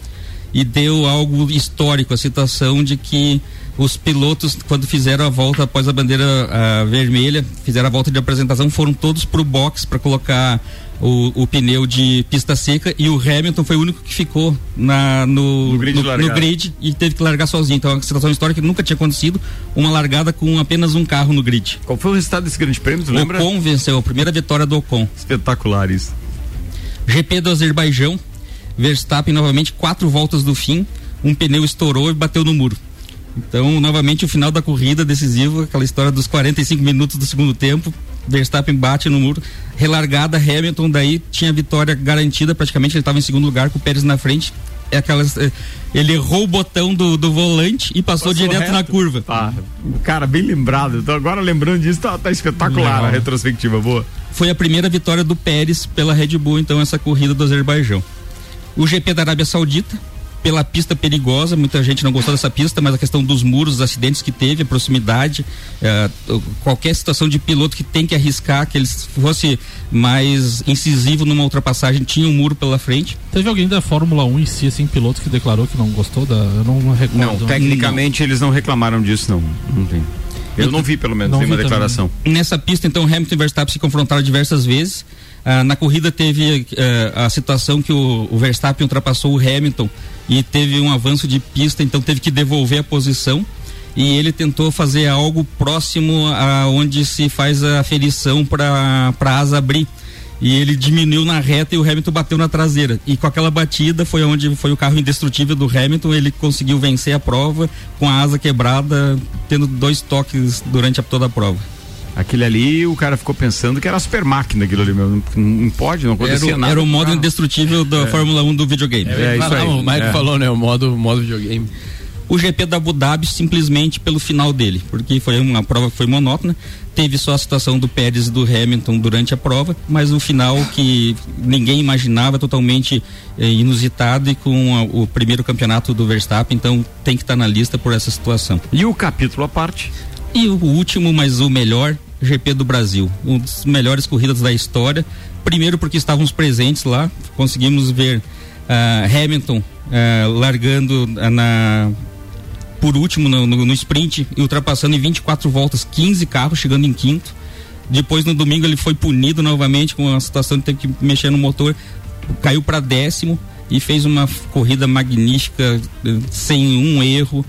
e 0.54 0.64
deu 0.64 1.04
algo 1.04 1.50
histórico, 1.50 2.14
a 2.14 2.16
situação 2.16 2.82
de 2.82 2.96
que 2.96 3.42
os 3.76 3.96
pilotos, 3.96 4.56
quando 4.68 4.86
fizeram 4.86 5.26
a 5.26 5.28
volta 5.28 5.64
após 5.64 5.88
a 5.88 5.92
bandeira 5.92 6.24
ah, 6.48 6.84
vermelha, 6.84 7.44
fizeram 7.64 7.88
a 7.88 7.90
volta 7.90 8.08
de 8.08 8.18
apresentação, 8.18 8.70
foram 8.70 8.92
todos 8.92 9.24
pro 9.24 9.42
box 9.44 9.84
para 9.84 9.98
colocar 9.98 10.60
o, 11.00 11.42
o 11.42 11.46
pneu 11.46 11.86
de 11.86 12.24
pista 12.30 12.54
seca 12.54 12.94
e 12.96 13.08
o 13.08 13.20
Hamilton 13.20 13.64
foi 13.64 13.76
o 13.76 13.80
único 13.80 14.00
que 14.02 14.14
ficou 14.14 14.56
na, 14.76 15.26
no, 15.26 15.72
No 15.72 15.78
grid 15.78 16.00
no, 16.00 16.18
no 16.18 16.34
grid 16.34 16.72
e 16.80 16.94
teve 16.94 17.16
que 17.16 17.22
largar 17.22 17.48
sozinho. 17.48 17.76
Então 17.76 17.90
é 17.90 17.94
uma 17.94 18.02
situação 18.02 18.30
histórica 18.30 18.60
que 18.60 18.66
nunca 18.66 18.82
tinha 18.82 18.94
acontecido, 18.94 19.40
uma 19.74 19.90
largada 19.90 20.32
com 20.32 20.58
apenas 20.60 20.94
um 20.94 21.04
carro 21.04 21.32
no 21.32 21.42
grid. 21.42 21.80
Qual 21.84 21.98
foi 21.98 22.12
o 22.12 22.14
resultado 22.14 22.44
desse 22.44 22.58
grande 22.58 22.80
prêmio, 22.80 23.04
tu 23.04 23.10
O 23.10 23.14
lembra? 23.14 23.42
Ocon 23.42 23.60
venceu 23.60 23.98
a 23.98 24.02
primeira 24.02 24.30
vitória 24.30 24.64
do 24.64 24.76
Ocon. 24.76 25.08
Espetacular 25.16 25.90
isso. 25.90 26.14
GP 27.06 27.40
do 27.40 27.50
Azerbaijão, 27.50 28.18
Verstappen 28.76 29.32
novamente 29.32 29.72
quatro 29.72 30.08
voltas 30.08 30.42
do 30.42 30.54
fim, 30.54 30.86
um 31.22 31.34
pneu 31.34 31.64
estourou 31.64 32.10
e 32.10 32.14
bateu 32.14 32.44
no 32.44 32.52
muro. 32.52 32.76
Então, 33.36 33.80
novamente, 33.80 34.24
o 34.24 34.28
final 34.28 34.50
da 34.50 34.62
corrida 34.62 35.04
decisivo, 35.04 35.62
aquela 35.62 35.84
história 35.84 36.12
dos 36.12 36.26
45 36.26 36.82
minutos 36.82 37.16
do 37.16 37.26
segundo 37.26 37.52
tempo. 37.52 37.92
Verstappen 38.26 38.74
bate 38.74 39.08
no 39.10 39.20
muro, 39.20 39.42
relargada, 39.76 40.38
Hamilton 40.38 40.88
daí 40.88 41.22
tinha 41.30 41.52
vitória 41.52 41.94
garantida, 41.94 42.54
praticamente 42.54 42.94
ele 42.94 43.00
estava 43.00 43.18
em 43.18 43.22
segundo 43.22 43.44
lugar 43.44 43.68
com 43.68 43.78
o 43.78 43.82
Pérez 43.82 44.02
na 44.02 44.16
frente. 44.16 44.52
É 44.90 44.96
aquelas, 44.96 45.36
eh, 45.36 45.50
ele 45.94 46.12
errou 46.12 46.44
o 46.44 46.46
botão 46.46 46.94
do, 46.94 47.16
do 47.16 47.32
volante 47.32 47.92
e 47.94 48.02
passou, 48.02 48.32
direto 48.32 48.60
reto. 48.60 48.72
na 48.72 48.84
curva. 48.84 49.20
Tá, 49.20 49.52
cara, 50.02 50.26
bem 50.26 50.42
lembrado. 50.42 50.98
Então, 50.98 51.14
agora 51.14 51.40
lembrando 51.40 51.82
disso, 51.82 52.00
tá, 52.00 52.16
tá 52.16 52.30
espetacular 52.30 52.96
Legal. 52.96 53.04
a 53.04 53.10
retrospectiva, 53.10 53.80
boa. 53.80 54.06
Foi 54.32 54.48
a 54.48 54.54
primeira 54.54 54.88
vitória 54.88 55.24
do 55.24 55.36
Pérez 55.36 55.84
pela 55.84 56.14
Red 56.14 56.38
Bull, 56.38 56.58
então, 56.58 56.80
essa 56.80 56.98
corrida 56.98 57.34
do 57.34 57.44
Azerbaijão. 57.44 58.02
O 58.76 58.86
GP 58.86 59.14
da 59.14 59.22
Arábia 59.22 59.44
Saudita, 59.44 59.98
pela 60.42 60.62
pista 60.62 60.94
perigosa, 60.94 61.56
muita 61.56 61.82
gente 61.82 62.04
não 62.04 62.12
gostou 62.12 62.34
dessa 62.34 62.50
pista, 62.50 62.80
mas 62.82 62.92
a 62.94 62.98
questão 62.98 63.24
dos 63.24 63.42
muros, 63.42 63.76
os 63.76 63.80
acidentes 63.80 64.20
que 64.20 64.30
teve, 64.30 64.62
a 64.62 64.66
proximidade, 64.66 65.44
eh, 65.80 66.10
qualquer 66.62 66.94
situação 66.94 67.26
de 67.28 67.38
piloto 67.38 67.74
que 67.74 67.82
tem 67.82 68.06
que 68.06 68.14
arriscar, 68.14 68.66
que 68.66 68.76
ele 68.76 68.86
fosse 68.86 69.58
mais 69.90 70.62
incisivo 70.66 71.24
numa 71.24 71.42
ultrapassagem, 71.44 72.04
tinha 72.04 72.28
um 72.28 72.32
muro 72.34 72.54
pela 72.54 72.78
frente. 72.78 73.16
Teve 73.32 73.48
alguém 73.48 73.66
da 73.66 73.80
Fórmula 73.80 74.24
1 74.24 74.38
em 74.40 74.44
si, 74.46 74.66
assim, 74.66 74.86
piloto 74.86 75.22
que 75.22 75.30
declarou 75.30 75.66
que 75.66 75.78
não 75.78 75.88
gostou 75.90 76.26
da. 76.26 76.34
Eu 76.34 76.64
não 76.64 76.92
recordo. 76.94 77.40
Não, 77.40 77.46
tecnicamente 77.46 78.22
eles 78.22 78.40
não 78.40 78.50
reclamaram 78.50 79.00
disso, 79.00 79.30
não. 79.30 79.42
Não 79.74 79.86
tem. 79.86 80.02
Eu 80.58 80.70
não 80.70 80.82
vi, 80.82 80.96
pelo 80.96 81.16
menos, 81.16 81.32
Não 81.32 81.38
nenhuma 81.38 81.56
vi 81.56 81.62
também. 81.62 81.70
declaração. 81.70 82.10
Nessa 82.24 82.56
pista, 82.58 82.86
então, 82.86 83.04
Hamilton 83.04 83.34
e 83.34 83.38
Verstappen 83.38 83.72
se 83.72 83.78
confrontaram 83.78 84.22
diversas 84.22 84.64
vezes. 84.66 85.04
Ah, 85.44 85.62
na 85.62 85.76
corrida 85.76 86.10
teve 86.10 86.66
eh, 86.74 87.12
a 87.14 87.28
situação 87.28 87.82
que 87.82 87.92
o, 87.92 88.28
o 88.30 88.38
Verstappen 88.38 88.84
ultrapassou 88.84 89.34
o 89.34 89.38
Hamilton 89.38 89.90
e 90.26 90.42
teve 90.42 90.80
um 90.80 90.90
avanço 90.90 91.28
de 91.28 91.38
pista, 91.38 91.82
então 91.82 92.00
teve 92.00 92.18
que 92.20 92.30
devolver 92.30 92.78
a 92.80 92.82
posição. 92.82 93.44
E 93.96 94.16
ele 94.16 94.32
tentou 94.32 94.70
fazer 94.72 95.06
algo 95.06 95.44
próximo 95.56 96.26
a 96.28 96.66
onde 96.66 97.04
se 97.04 97.28
faz 97.28 97.62
a 97.62 97.80
aferição 97.80 98.44
para 98.44 99.14
a 99.20 99.38
asa 99.38 99.58
abrir. 99.58 99.86
E 100.40 100.52
ele 100.52 100.74
diminuiu 100.74 101.24
na 101.24 101.38
reta 101.38 101.76
e 101.76 101.78
o 101.78 101.82
Hamilton 101.82 102.10
bateu 102.10 102.36
na 102.36 102.48
traseira. 102.48 102.98
E 103.06 103.16
com 103.16 103.26
aquela 103.26 103.52
batida 103.52 104.04
foi 104.04 104.24
onde 104.24 104.54
foi 104.56 104.72
o 104.72 104.76
carro 104.76 104.98
indestrutível 104.98 105.54
do 105.54 105.66
Hamilton. 105.66 106.12
Ele 106.12 106.32
conseguiu 106.32 106.78
vencer 106.78 107.14
a 107.14 107.20
prova 107.20 107.70
com 107.98 108.08
a 108.08 108.20
asa 108.20 108.36
quebrada, 108.36 109.16
tendo 109.48 109.66
dois 109.66 110.00
toques 110.00 110.60
durante 110.66 110.98
a, 110.98 111.02
toda 111.02 111.26
a 111.26 111.28
prova. 111.28 111.58
Aquele 112.16 112.44
ali, 112.44 112.86
o 112.86 112.94
cara 112.94 113.16
ficou 113.16 113.34
pensando 113.34 113.80
que 113.80 113.88
era 113.88 113.98
super 113.98 114.24
máquina 114.24 114.64
aquilo 114.64 114.82
ali 114.82 114.92
mesmo. 114.94 115.22
Não, 115.36 115.42
não 115.42 115.70
pode, 115.70 116.06
não 116.06 116.12
acontecia 116.14 116.48
Era, 116.50 116.56
o- 116.56 116.58
nada. 116.60 116.72
era 116.72 116.82
o 116.82 116.86
modo 116.86 117.06
carro. 117.06 117.16
indestrutível 117.18 117.84
da 117.84 117.98
É. 118.02 118.06
Fórmula 118.06 118.42
1 118.42 118.54
do 118.54 118.66
videogame. 118.66 119.10
É, 119.10 119.36
isso 119.36 119.52
aí. 119.54 119.66
O 119.66 119.78
Mike 119.82 120.00
É. 120.06 120.12
falou, 120.12 120.38
né? 120.38 120.48
O 120.48 120.56
modo, 120.56 120.96
modo 120.96 121.20
videogame. 121.22 121.66
O 122.26 122.38
GP 122.38 122.64
da 122.66 122.78
Abu 122.78 122.92
Dhabi 122.92 123.26
simplesmente 123.26 124.00
pelo 124.00 124.18
final 124.18 124.50
dele, 124.52 124.80
porque 124.90 125.20
foi 125.20 125.38
uma 125.40 125.62
prova 125.62 125.90
que 125.90 125.96
foi 125.96 126.06
monótona. 126.06 126.56
Teve 126.94 127.18
só 127.18 127.34
a 127.34 127.38
situação 127.38 127.78
do 127.78 127.86
Pérez 127.88 128.28
e 128.28 128.30
do 128.30 128.44
Hamilton 128.44 128.98
durante 128.98 129.34
a 129.34 129.36
prova, 129.36 129.76
mas 129.88 130.10
o 130.12 130.18
final 130.20 130.56
que 130.72 131.14
ninguém 131.36 131.80
imaginava, 131.80 132.38
totalmente 132.38 133.02
eh, 133.36 133.48
inusitado 133.50 134.30
e 134.30 134.34
com 134.36 134.74
a- 134.76 134.82
o 134.84 135.06
primeiro 135.06 135.42
campeonato 135.44 135.92
do 135.92 136.06
Verstappen, 136.06 136.56
então 136.56 136.86
tem 137.02 137.16
que 137.16 137.24
estar 137.24 137.34
na 137.36 137.46
lista 137.48 137.76
por 137.76 137.92
essa 137.92 138.10
situação. 138.10 138.60
E 138.72 138.84
o 138.86 138.94
capítulo 138.94 139.44
à 139.44 139.48
parte? 139.48 139.92
E 140.34 140.48
o 140.48 140.54
último, 140.62 141.12
mas 141.12 141.40
o 141.40 141.48
melhor, 141.48 141.96
GP 142.20 142.54
do 142.54 142.64
Brasil. 142.64 143.10
Um 143.24 143.38
dos 143.38 143.64
melhores 143.64 144.06
corridas 144.06 144.40
da 144.40 144.52
história. 144.52 145.04
Primeiro 145.44 145.78
porque 145.78 145.96
estávamos 145.96 146.32
presentes 146.32 146.84
lá, 146.84 147.10
conseguimos 147.36 147.90
ver 147.90 148.22
ah, 148.68 149.04
Hamilton 149.06 149.62
ah, 149.92 150.26
largando 150.28 151.08
ah, 151.18 151.30
na 151.30 151.90
por 152.80 152.96
último 152.96 153.28
no, 153.30 153.46
no- 153.46 153.64
no 153.64 153.72
sprint 153.72 154.26
e 154.36 154.40
ultrapassando 154.42 154.94
em 154.94 154.98
24 154.98 155.48
voltas 155.48 155.86
15 155.90 156.26
carros, 156.26 156.58
chegando 156.58 156.86
em 156.86 156.92
quinto. 156.92 157.34
Depois 157.88 158.24
no 158.24 158.34
domingo 158.34 158.66
ele 158.66 158.76
foi 158.76 158.94
punido 158.94 159.42
novamente 159.42 159.94
com 159.94 160.14
a 160.14 160.18
situação 160.20 160.58
de 160.58 160.64
ter 160.64 160.74
que 160.76 160.88
mexer 161.00 161.30
no 161.30 161.38
motor, 161.38 161.74
caiu 162.42 162.60
para 162.62 162.80
décimo 162.80 163.38
e 163.70 163.80
fez 163.80 164.04
uma 164.04 164.28
corrida 164.50 164.86
magnífica, 164.86 165.80
eh, 166.04 166.18
sem 166.30 166.76
um 166.78 167.02
erro, 167.02 167.44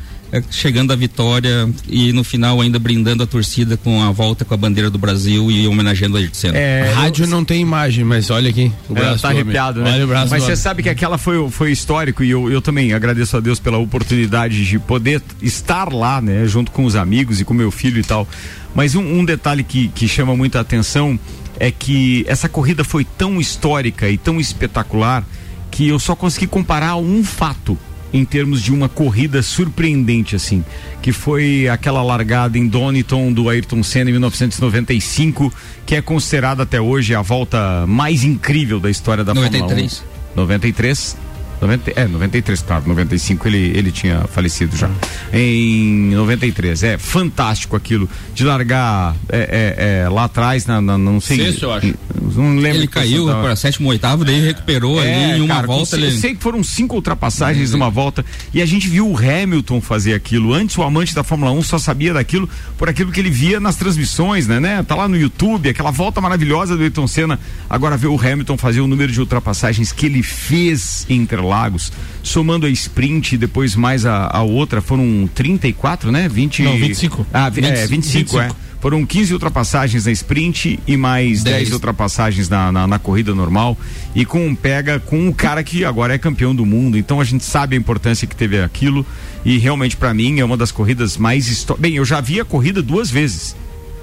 chegando 0.51 0.91
à 0.93 0.95
vitória 0.95 1.69
e 1.87 2.11
no 2.13 2.23
final 2.23 2.61
ainda 2.61 2.77
brindando 2.79 3.23
a 3.23 3.27
torcida 3.27 3.75
com 3.77 4.01
a 4.01 4.11
volta 4.11 4.45
com 4.45 4.53
a 4.53 4.57
bandeira 4.57 4.89
do 4.89 4.97
Brasil 4.97 5.49
e 5.51 5.67
homenageando 5.67 6.17
a 6.17 6.19
Ayrton 6.19 6.35
Senna. 6.35 6.57
Rádio 6.93 7.27
não 7.27 7.43
tem 7.45 7.61
imagem, 7.61 8.03
mas 8.03 8.29
olha 8.29 8.49
aqui. 8.49 8.71
O 8.89 8.93
É, 8.93 8.99
braço 9.01 9.21
tá 9.21 9.27
do 9.29 9.31
homem. 9.31 9.41
arrepiado, 9.43 9.81
né? 9.81 9.93
Olha 9.93 10.05
o 10.05 10.07
braço 10.07 10.31
Mas 10.31 10.43
você 10.43 10.51
homem. 10.51 10.55
sabe 10.57 10.83
que 10.83 10.89
aquela 10.89 11.17
foi, 11.17 11.49
foi 11.49 11.71
histórico 11.71 12.23
e 12.23 12.29
eu, 12.31 12.49
eu 12.51 12.61
também 12.61 12.93
agradeço 12.93 13.37
a 13.37 13.39
Deus 13.39 13.59
pela 13.59 13.77
oportunidade 13.77 14.65
de 14.65 14.79
poder 14.79 15.21
estar 15.41 15.91
lá, 15.93 16.21
né? 16.21 16.45
Junto 16.47 16.71
com 16.71 16.85
os 16.85 16.95
amigos 16.95 17.39
e 17.39 17.45
com 17.45 17.53
meu 17.53 17.71
filho 17.71 17.99
e 17.99 18.03
tal. 18.03 18.27
Mas 18.73 18.95
um, 18.95 19.01
um 19.19 19.23
detalhe 19.25 19.63
que, 19.63 19.87
que 19.89 20.07
chama 20.07 20.35
muita 20.35 20.59
atenção 20.59 21.19
é 21.59 21.71
que 21.71 22.25
essa 22.27 22.49
corrida 22.49 22.83
foi 22.83 23.05
tão 23.05 23.39
histórica 23.39 24.09
e 24.09 24.17
tão 24.17 24.39
espetacular 24.39 25.25
que 25.71 25.87
eu 25.87 25.97
só 25.99 26.15
consegui 26.15 26.47
comparar 26.47 26.95
um 26.97 27.23
fato 27.23 27.77
em 28.15 28.23
termos 28.23 28.61
de 28.61 28.71
uma 28.71 28.87
corrida 28.87 29.41
surpreendente 29.41 30.35
assim, 30.35 30.63
que 31.01 31.11
foi 31.11 31.67
aquela 31.67 32.01
largada 32.01 32.57
em 32.57 32.65
Donington 32.67 33.33
do 33.33 33.49
Ayrton 33.49 33.83
Senna 33.83 34.09
em 34.09 34.13
1995, 34.13 35.51
que 35.85 35.95
é 35.95 36.01
considerada 36.01 36.63
até 36.63 36.79
hoje 36.79 37.13
a 37.13 37.21
volta 37.21 37.85
mais 37.87 38.23
incrível 38.23 38.79
da 38.79 38.89
história 38.89 39.23
da 39.23 39.33
93. 39.33 39.97
Fórmula 39.97 40.11
1. 40.35 40.37
93. 40.37 41.17
90, 41.61 41.91
é, 41.95 42.05
93, 42.05 42.61
claro, 42.63 42.83
95 42.85 43.47
ele, 43.47 43.71
ele 43.77 43.89
tinha 43.89 44.25
falecido 44.27 44.75
já. 44.75 44.89
Em 45.31 46.09
93, 46.13 46.83
é 46.83 46.97
fantástico 46.97 47.77
aquilo 47.77 48.09
de 48.33 48.43
largar 48.43 49.15
é, 49.29 49.37
é, 49.79 50.03
é, 50.03 50.09
lá 50.09 50.25
atrás, 50.25 50.65
na, 50.65 50.81
na- 50.81 50.97
não 50.97 51.21
sei. 51.21 51.37
Sexto, 51.37 51.63
eu 51.63 51.73
acho. 51.73 51.93
Não 52.35 52.55
lembro 52.55 52.79
Ele 52.79 52.87
que 52.87 52.93
caiu 52.93 53.25
tava. 53.27 53.41
para 53.43 53.55
sétimo, 53.55 53.89
oitavo, 53.89 54.25
daí 54.25 54.41
recuperou 54.41 54.99
ali 54.99 55.09
em 55.09 55.41
uma 55.41 55.53
É, 55.53 55.55
cara, 55.57 55.67
volta. 55.67 55.95
Ele... 55.95 56.07
Eu 56.07 56.11
sei 56.11 56.35
que 56.35 56.41
foram 56.41 56.63
cinco 56.63 56.95
ultrapassagens 56.95 57.71
numa 57.71 57.89
volta 57.89 58.25
e 58.53 58.61
a 58.61 58.65
gente 58.65 58.87
viu 58.87 59.09
o 59.09 59.17
Hamilton 59.17 59.81
fazer 59.81 60.13
aquilo. 60.13 60.53
Antes 60.53 60.77
o 60.77 60.83
amante 60.83 61.13
da 61.15 61.23
Fórmula 61.23 61.51
1 61.51 61.63
só 61.63 61.77
sabia 61.77 62.13
daquilo 62.13 62.49
por 62.77 62.89
aquilo 62.89 63.11
que 63.11 63.19
ele 63.19 63.29
via 63.29 63.59
nas 63.59 63.75
transmissões, 63.75 64.47
né? 64.47 64.59
né? 64.59 64.83
Tá 64.83 64.95
lá 64.95 65.07
no 65.07 65.17
YouTube, 65.17 65.69
aquela 65.69 65.91
volta 65.91 66.19
maravilhosa 66.21 66.75
do 66.75 66.83
Ayrton 66.83 67.07
Senna. 67.07 67.39
Agora 67.69 67.97
ver 67.97 68.07
o 68.07 68.19
Hamilton 68.19 68.57
fazer 68.57 68.81
o 68.81 68.87
número 68.87 69.11
de 69.11 69.19
ultrapassagens 69.19 69.91
que 69.91 70.05
ele 70.05 70.21
fez 70.23 71.05
em 71.09 71.15
Interlagos, 71.17 71.91
somando 72.21 72.65
a 72.65 72.69
sprint 72.69 73.35
e 73.35 73.37
depois 73.37 73.75
mais 73.75 74.05
a, 74.05 74.27
a 74.31 74.41
outra, 74.43 74.81
foram 74.81 75.29
34, 75.33 76.11
né? 76.11 76.27
20 76.29 76.63
Não, 76.63 76.77
25. 76.77 77.25
Ah, 77.33 77.49
vi- 77.49 77.65
é, 77.65 77.87
25, 77.87 78.39
é. 78.39 78.49
25. 78.85 78.89
Foram 78.95 79.03
15 79.05 79.33
ultrapassagens 79.33 80.05
na 80.05 80.11
sprint 80.11 80.79
e 80.85 80.95
mais 80.95 81.41
10, 81.43 81.55
Dez. 81.57 81.71
ultrapassagens 81.73 82.47
na, 82.47 82.71
na, 82.71 82.85
na 82.85 82.99
corrida 82.99 83.33
normal. 83.33 83.75
E 84.13 84.23
com 84.25 84.45
um 84.47 84.53
pega 84.55 84.99
com 84.99 85.27
um 85.27 85.31
cara 85.33 85.63
que 85.63 85.83
agora 85.83 86.13
é 86.13 86.17
campeão 86.19 86.53
do 86.55 86.65
mundo. 86.65 86.95
Então 86.97 87.19
a 87.19 87.23
gente 87.23 87.43
sabe 87.43 87.75
a 87.75 87.79
importância 87.79 88.27
que 88.27 88.35
teve 88.35 88.61
aquilo. 88.61 89.03
E 89.43 89.57
realmente, 89.57 89.97
pra 89.97 90.13
mim, 90.13 90.39
é 90.39 90.45
uma 90.45 90.55
das 90.57 90.71
corridas 90.71 91.17
mais 91.17 91.47
históricas. 91.47 91.81
Bem, 91.81 91.95
eu 91.97 92.05
já 92.05 92.21
vi 92.21 92.39
a 92.39 92.45
corrida 92.45 92.81
duas 92.81 93.09
vezes. 93.09 93.55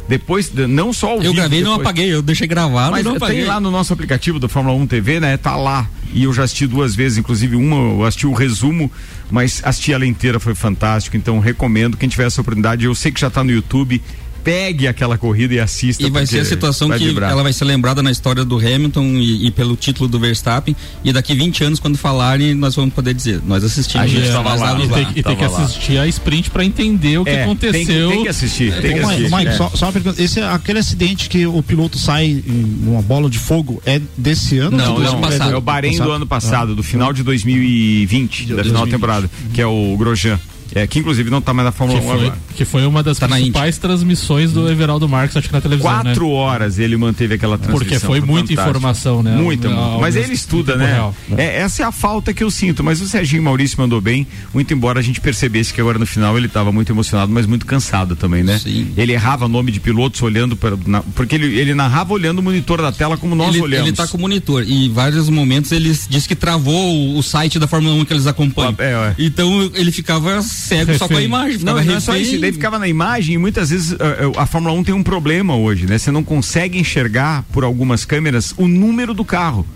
Depois, 0.09 0.49
de- 0.49 0.67
não 0.67 0.93
só 0.93 1.11
ao 1.11 1.23
Eu 1.23 1.33
gravei 1.33 1.61
e 1.61 1.63
não 1.63 1.75
apaguei, 1.75 2.13
eu 2.13 2.21
deixei 2.21 2.49
gravado 2.49 2.91
mas 2.91 3.05
não 3.05 3.13
tem 3.13 3.17
apaguei. 3.19 3.45
lá 3.45 3.61
no 3.61 3.71
nosso 3.71 3.93
aplicativo 3.93 4.41
do 4.41 4.49
Fórmula 4.49 4.77
1 4.77 4.87
TV, 4.89 5.21
né? 5.21 5.37
Tá 5.37 5.55
lá. 5.55 5.89
E 6.13 6.25
eu 6.25 6.33
já 6.35 6.43
assisti 6.43 6.67
duas 6.67 6.95
vezes, 6.95 7.19
inclusive 7.19 7.55
uma 7.55 7.77
eu 7.77 8.05
assisti 8.05 8.27
o 8.27 8.33
resumo, 8.33 8.91
mas 9.31 9.63
assisti 9.65 9.93
ela 9.93 10.05
inteira, 10.05 10.41
foi 10.41 10.57
fantástico. 10.57 11.17
Então 11.17 11.39
recomendo, 11.39 11.97
quem 11.97 12.09
tiver 12.09 12.27
essa 12.27 12.41
oportunidade, 12.41 12.85
eu 12.85 12.95
sei 12.97 13.13
que 13.13 13.21
já 13.21 13.31
tá 13.31 13.45
no 13.45 13.53
YouTube, 13.53 14.03
pegue 14.45 14.87
aquela 14.87 15.17
corrida 15.19 15.55
e 15.55 15.61
assista. 15.61 16.03
E 16.03 16.11
vai 16.11 16.27
ser 16.27 16.41
a 16.41 16.45
situação 16.45 16.91
que 16.91 16.99
vibrar. 16.99 17.31
ela 17.31 17.43
vai 17.43 17.53
ser 17.53 17.65
lembrada 17.65 18.03
na 18.03 18.11
história 18.11 18.45
do 18.45 18.57
Hamilton 18.59 19.05
e, 19.19 19.47
e 19.47 19.51
pelo 19.51 19.77
título 19.77 20.09
do 20.09 20.19
Verstappen. 20.19 20.75
E 21.05 21.13
daqui 21.13 21.35
20 21.35 21.65
anos, 21.65 21.79
quando 21.81 21.97
falarem, 21.97 22.55
nós 22.55 22.75
vamos 22.75 22.95
poder 22.95 23.15
dizer: 23.15 23.41
nós 23.47 23.63
assistimos. 23.65 24.05
A 24.05 24.09
gente 24.09 24.25
nós 24.29 24.33
tava 24.33 24.55
lá, 24.55 24.79
E 24.85 24.89
tem, 24.89 25.03
e 25.03 25.05
tem 25.05 25.37
que 25.37 25.43
Tava 25.43 25.49
lá. 25.49 25.65
assistir 25.65 25.99
a 25.99 26.07
sprint 26.09 26.51
pra 26.51 26.65
entender 26.65 27.19
o 27.19 27.25
que 27.25 27.31
É, 27.31 27.43
aconteceu. 27.45 27.73
tem 27.73 27.87
que- 27.87 28.15
tem 28.15 28.23
que 28.23 28.29
assistir, 28.29 28.73
tem 28.81 28.95
que 28.95 28.99
assistir. 29.01 29.31
Mike, 29.31 29.47
É. 29.49 29.53
só, 29.57 29.71
só 29.75 29.87
uma 29.87 29.93
pergunta. 29.93 30.23
Esse, 30.23 30.41
é 30.41 30.45
aquele 30.49 30.79
acidente 30.79 31.29
que 31.29 31.47
o 31.47 31.63
piloto 31.63 31.99
sai 31.99 32.27
em 32.27 32.79
uma 32.87 33.03
bola 33.03 33.29
de 33.31 33.39
fogo 33.39 33.83
é 33.87 34.01
desse 34.17 34.59
ano? 34.59 34.77
Não, 34.77 34.79
De 34.79 34.85
não, 34.85 34.95
dois- 35.21 35.41
é 35.41 35.57
o 35.57 35.61
Bahrein 35.61 35.97
do 35.97 36.11
ano 36.11 36.27
passado, 36.27 36.75
do 36.75 36.83
final 36.83 37.13
de 37.13 37.23
2020, 37.23 38.47
da 38.55 38.65
final 38.65 38.85
da 38.87 38.91
temporada, 38.93 39.31
que 39.53 39.61
é 39.61 39.67
o 39.67 39.97
Grosjean. 39.97 40.39
É, 40.75 40.87
que 40.87 40.99
inclusive 40.99 41.29
não 41.31 41.41
tá 41.41 41.53
mais 41.53 41.67
na 41.67 41.73
Fórmula 41.73 42.01
Que 42.01 42.07
1 42.07 42.09
foi, 42.11 42.21
agora. 42.27 42.39
que 42.57 42.65
foi 42.65 42.87
uma 42.87 43.03
das 43.03 43.19
Tá 43.19 43.29
principais 43.29 43.79
transmissões 43.79 44.53
do 44.53 44.69
Everaldo 44.71 45.09
Marques, 45.09 45.37
acho 45.37 45.49
que 45.49 45.53
na 45.55 45.61
televisão, 45.61 45.91
Quatro 45.91 46.27
né? 46.27 46.33
horas 46.33 46.79
ele 46.79 46.97
manteve 46.97 47.35
aquela 47.35 47.59
transmissão. 47.59 47.87
Porque 47.89 47.99
foi 48.05 48.21
muita 48.21 48.49
fantástico. 48.49 48.71
informação, 48.71 49.23
né? 49.23 49.37
Muita, 49.37 49.69
Ao- 49.73 50.01
mas 50.01 50.17
ele 50.17 50.33
estuda, 50.33 50.77
né? 50.77 50.93
real. 50.95 51.15
É, 51.37 51.61
essa 51.61 51.83
é 51.83 51.87
a 51.87 51.93
falta 51.93 52.33
que 52.33 52.43
eu 52.43 52.51
sinto. 52.51 52.83
Mas 52.83 53.01
o 53.01 53.09
Serginho 53.09 53.43
Maurício 53.43 53.79
mandou 53.81 54.01
bem, 54.01 54.27
muito 54.55 54.73
embora 54.73 54.99
a 55.01 55.03
gente 55.03 55.21
percebesse 55.21 55.73
que 55.75 55.81
agora 55.81 55.99
no 55.99 56.07
final 56.07 56.37
ele 56.37 56.47
estava 56.47 56.73
muito 56.73 56.91
emocionado, 56.93 57.31
mas 57.33 57.47
muito 57.47 57.67
cansado 57.67 58.17
também, 58.17 58.43
né? 58.43 58.59
Sim. 58.59 58.93
Ele 58.97 59.13
errava 59.13 59.47
nome 59.49 59.71
de 59.73 59.81
pilotos 59.81 60.21
olhando 60.23 60.57
para. 60.57 60.77
na- 60.87 61.03
porque 61.15 61.35
ele, 61.35 61.59
ele 61.59 61.75
narrava 61.75 62.13
olhando 62.13 62.39
o 62.39 62.43
monitor 62.43 62.81
da 62.81 62.91
tela 62.93 63.17
como 63.17 63.35
nós 63.35 63.55
ele, 63.55 63.63
olhamos. 63.63 63.89
ele 63.89 63.97
tá 63.97 64.07
com 64.09 64.17
o 64.17 64.21
monitor 64.21 64.65
e 64.67 64.87
em 64.87 64.93
vários 64.93 65.29
momentos 65.29 65.71
ele 65.73 65.93
disse 66.09 66.27
que 66.29 66.35
travou 66.35 66.95
o, 66.95 67.19
o 67.19 67.23
site 67.23 67.59
da 67.59 67.67
Fórmula 67.67 67.95
1 67.97 68.05
que 68.05 68.13
eles 68.13 68.27
acompanham. 68.27 68.75
É, 68.79 68.93
é. 68.93 69.15
Então 69.19 69.71
ele 69.75 69.93
ficava 69.93 70.41
cego 70.63 70.95
só 70.97 71.09
com 71.09 71.17
a 71.17 71.23
imagem. 71.23 71.61
Não, 71.63 71.83
não 71.83 71.95
é 71.95 72.01
só 72.01 72.17
isso, 72.17 72.39
daí 72.41 72.53
ficava 72.53 72.79
na 72.79 72.89
imagem 72.89 73.35
e 73.35 73.39
muitas 73.39 73.71
vezes 73.71 73.93
eh, 73.93 74.33
a, 74.37 74.47
Fórmula 74.47 74.75
1 74.75 74.85
tem 74.85 74.95
um 74.95 75.03
problema 75.03 75.57
hoje, 75.57 75.87
né? 75.87 75.99
Você 75.99 76.11
não 76.11 76.25
consegue 76.25 76.79
enxergar 76.79 77.45
por 77.53 77.65
algumas 77.65 78.05
câmeras 78.05 78.55
o 78.57 78.67
número 78.67 79.13
do 79.15 79.25
carro. 79.25 79.67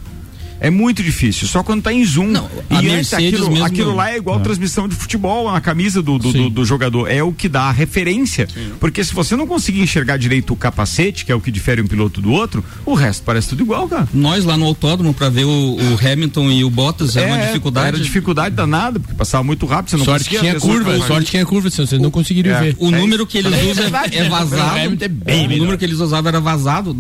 É 0.60 0.70
muito 0.70 1.02
difícil, 1.02 1.46
só 1.46 1.62
quando 1.62 1.82
tá 1.82 1.92
em 1.92 2.04
zoom. 2.04 2.28
Não, 2.28 2.48
e 2.70 2.74
a 2.74 2.78
antes 2.94 3.12
aquilo, 3.12 3.50
mesmo- 3.50 3.64
aquilo 3.64 3.94
lá 3.94 4.10
é 4.10 4.16
igual 4.16 4.40
transmissão 4.40 4.88
de 4.88 4.94
futebol 4.94 5.50
na 5.52 5.60
camisa 5.60 6.02
do, 6.02 6.18
do, 6.18 6.32
Sim. 6.32 6.42
do- 6.44 6.50
do 6.50 6.64
jogador. 6.64 7.10
É 7.10 7.22
o 7.22 7.32
que 7.32 7.48
dá 7.48 7.62
a 7.64 7.72
referência. 7.72 8.48
Porque 8.80 9.02
se 9.04 9.12
você 9.14 9.36
não 9.36 9.46
conseguir 9.46 9.80
enxergar 9.80 10.16
direito 10.16 10.52
o 10.52 10.56
capacete, 10.56 11.24
que 11.24 11.32
é 11.32 11.34
o 11.34 11.40
que 11.40 11.50
difere 11.50 11.80
um 11.82 11.86
piloto 11.86 12.20
do 12.20 12.30
outro, 12.32 12.64
o 12.84 12.94
resto 12.94 13.22
parece 13.24 13.48
tudo 13.50 13.62
igual, 13.62 13.88
cara. 13.88 14.08
Nós 14.14 14.44
lá 14.44 14.56
no 14.56 14.64
autódromo 14.66 15.12
pra 15.14 15.28
ver 15.28 15.44
o, 15.44 15.76
o 15.76 15.98
Hamilton 16.00 16.50
e 16.50 16.64
o 16.64 16.70
Bottas 16.70 17.16
era 17.16 17.26
uma 17.26 17.38
dificuldade. 17.46 17.88
Era 17.88 17.98
dificuldade 18.00 18.54
danada, 18.54 18.98
porque 19.00 19.14
passava 19.14 19.42
muito 19.44 19.66
rápido, 19.66 19.90
você 19.90 19.96
não 19.96 20.04
sorte 20.04 20.24
que 20.28 20.36
conseguia 20.36 20.58
tinha 20.58 20.60
curva, 20.60 21.06
sorte 21.06 21.24
que 21.26 21.30
tinha 21.32 21.46
curva, 21.46 21.70
senão 21.70 21.86
vocês 21.86 22.00
não 22.00 22.10
conseguiriam 22.10 22.56
É. 22.56 22.60
ver. 22.60 22.76
O 22.78 22.90
número 22.90 23.26
que 23.26 23.38
eles 23.38 23.52
É 23.52 23.64
usam 23.70 23.84
é, 23.84 24.16
é 24.16 24.28
vazado. 24.28 24.76
O 24.78 25.30
é 25.30 25.46
número 25.58 25.76
que 25.78 25.84
eles 25.84 25.98
usavam 25.98 26.28
era 26.28 26.40
vazado. 26.40 26.96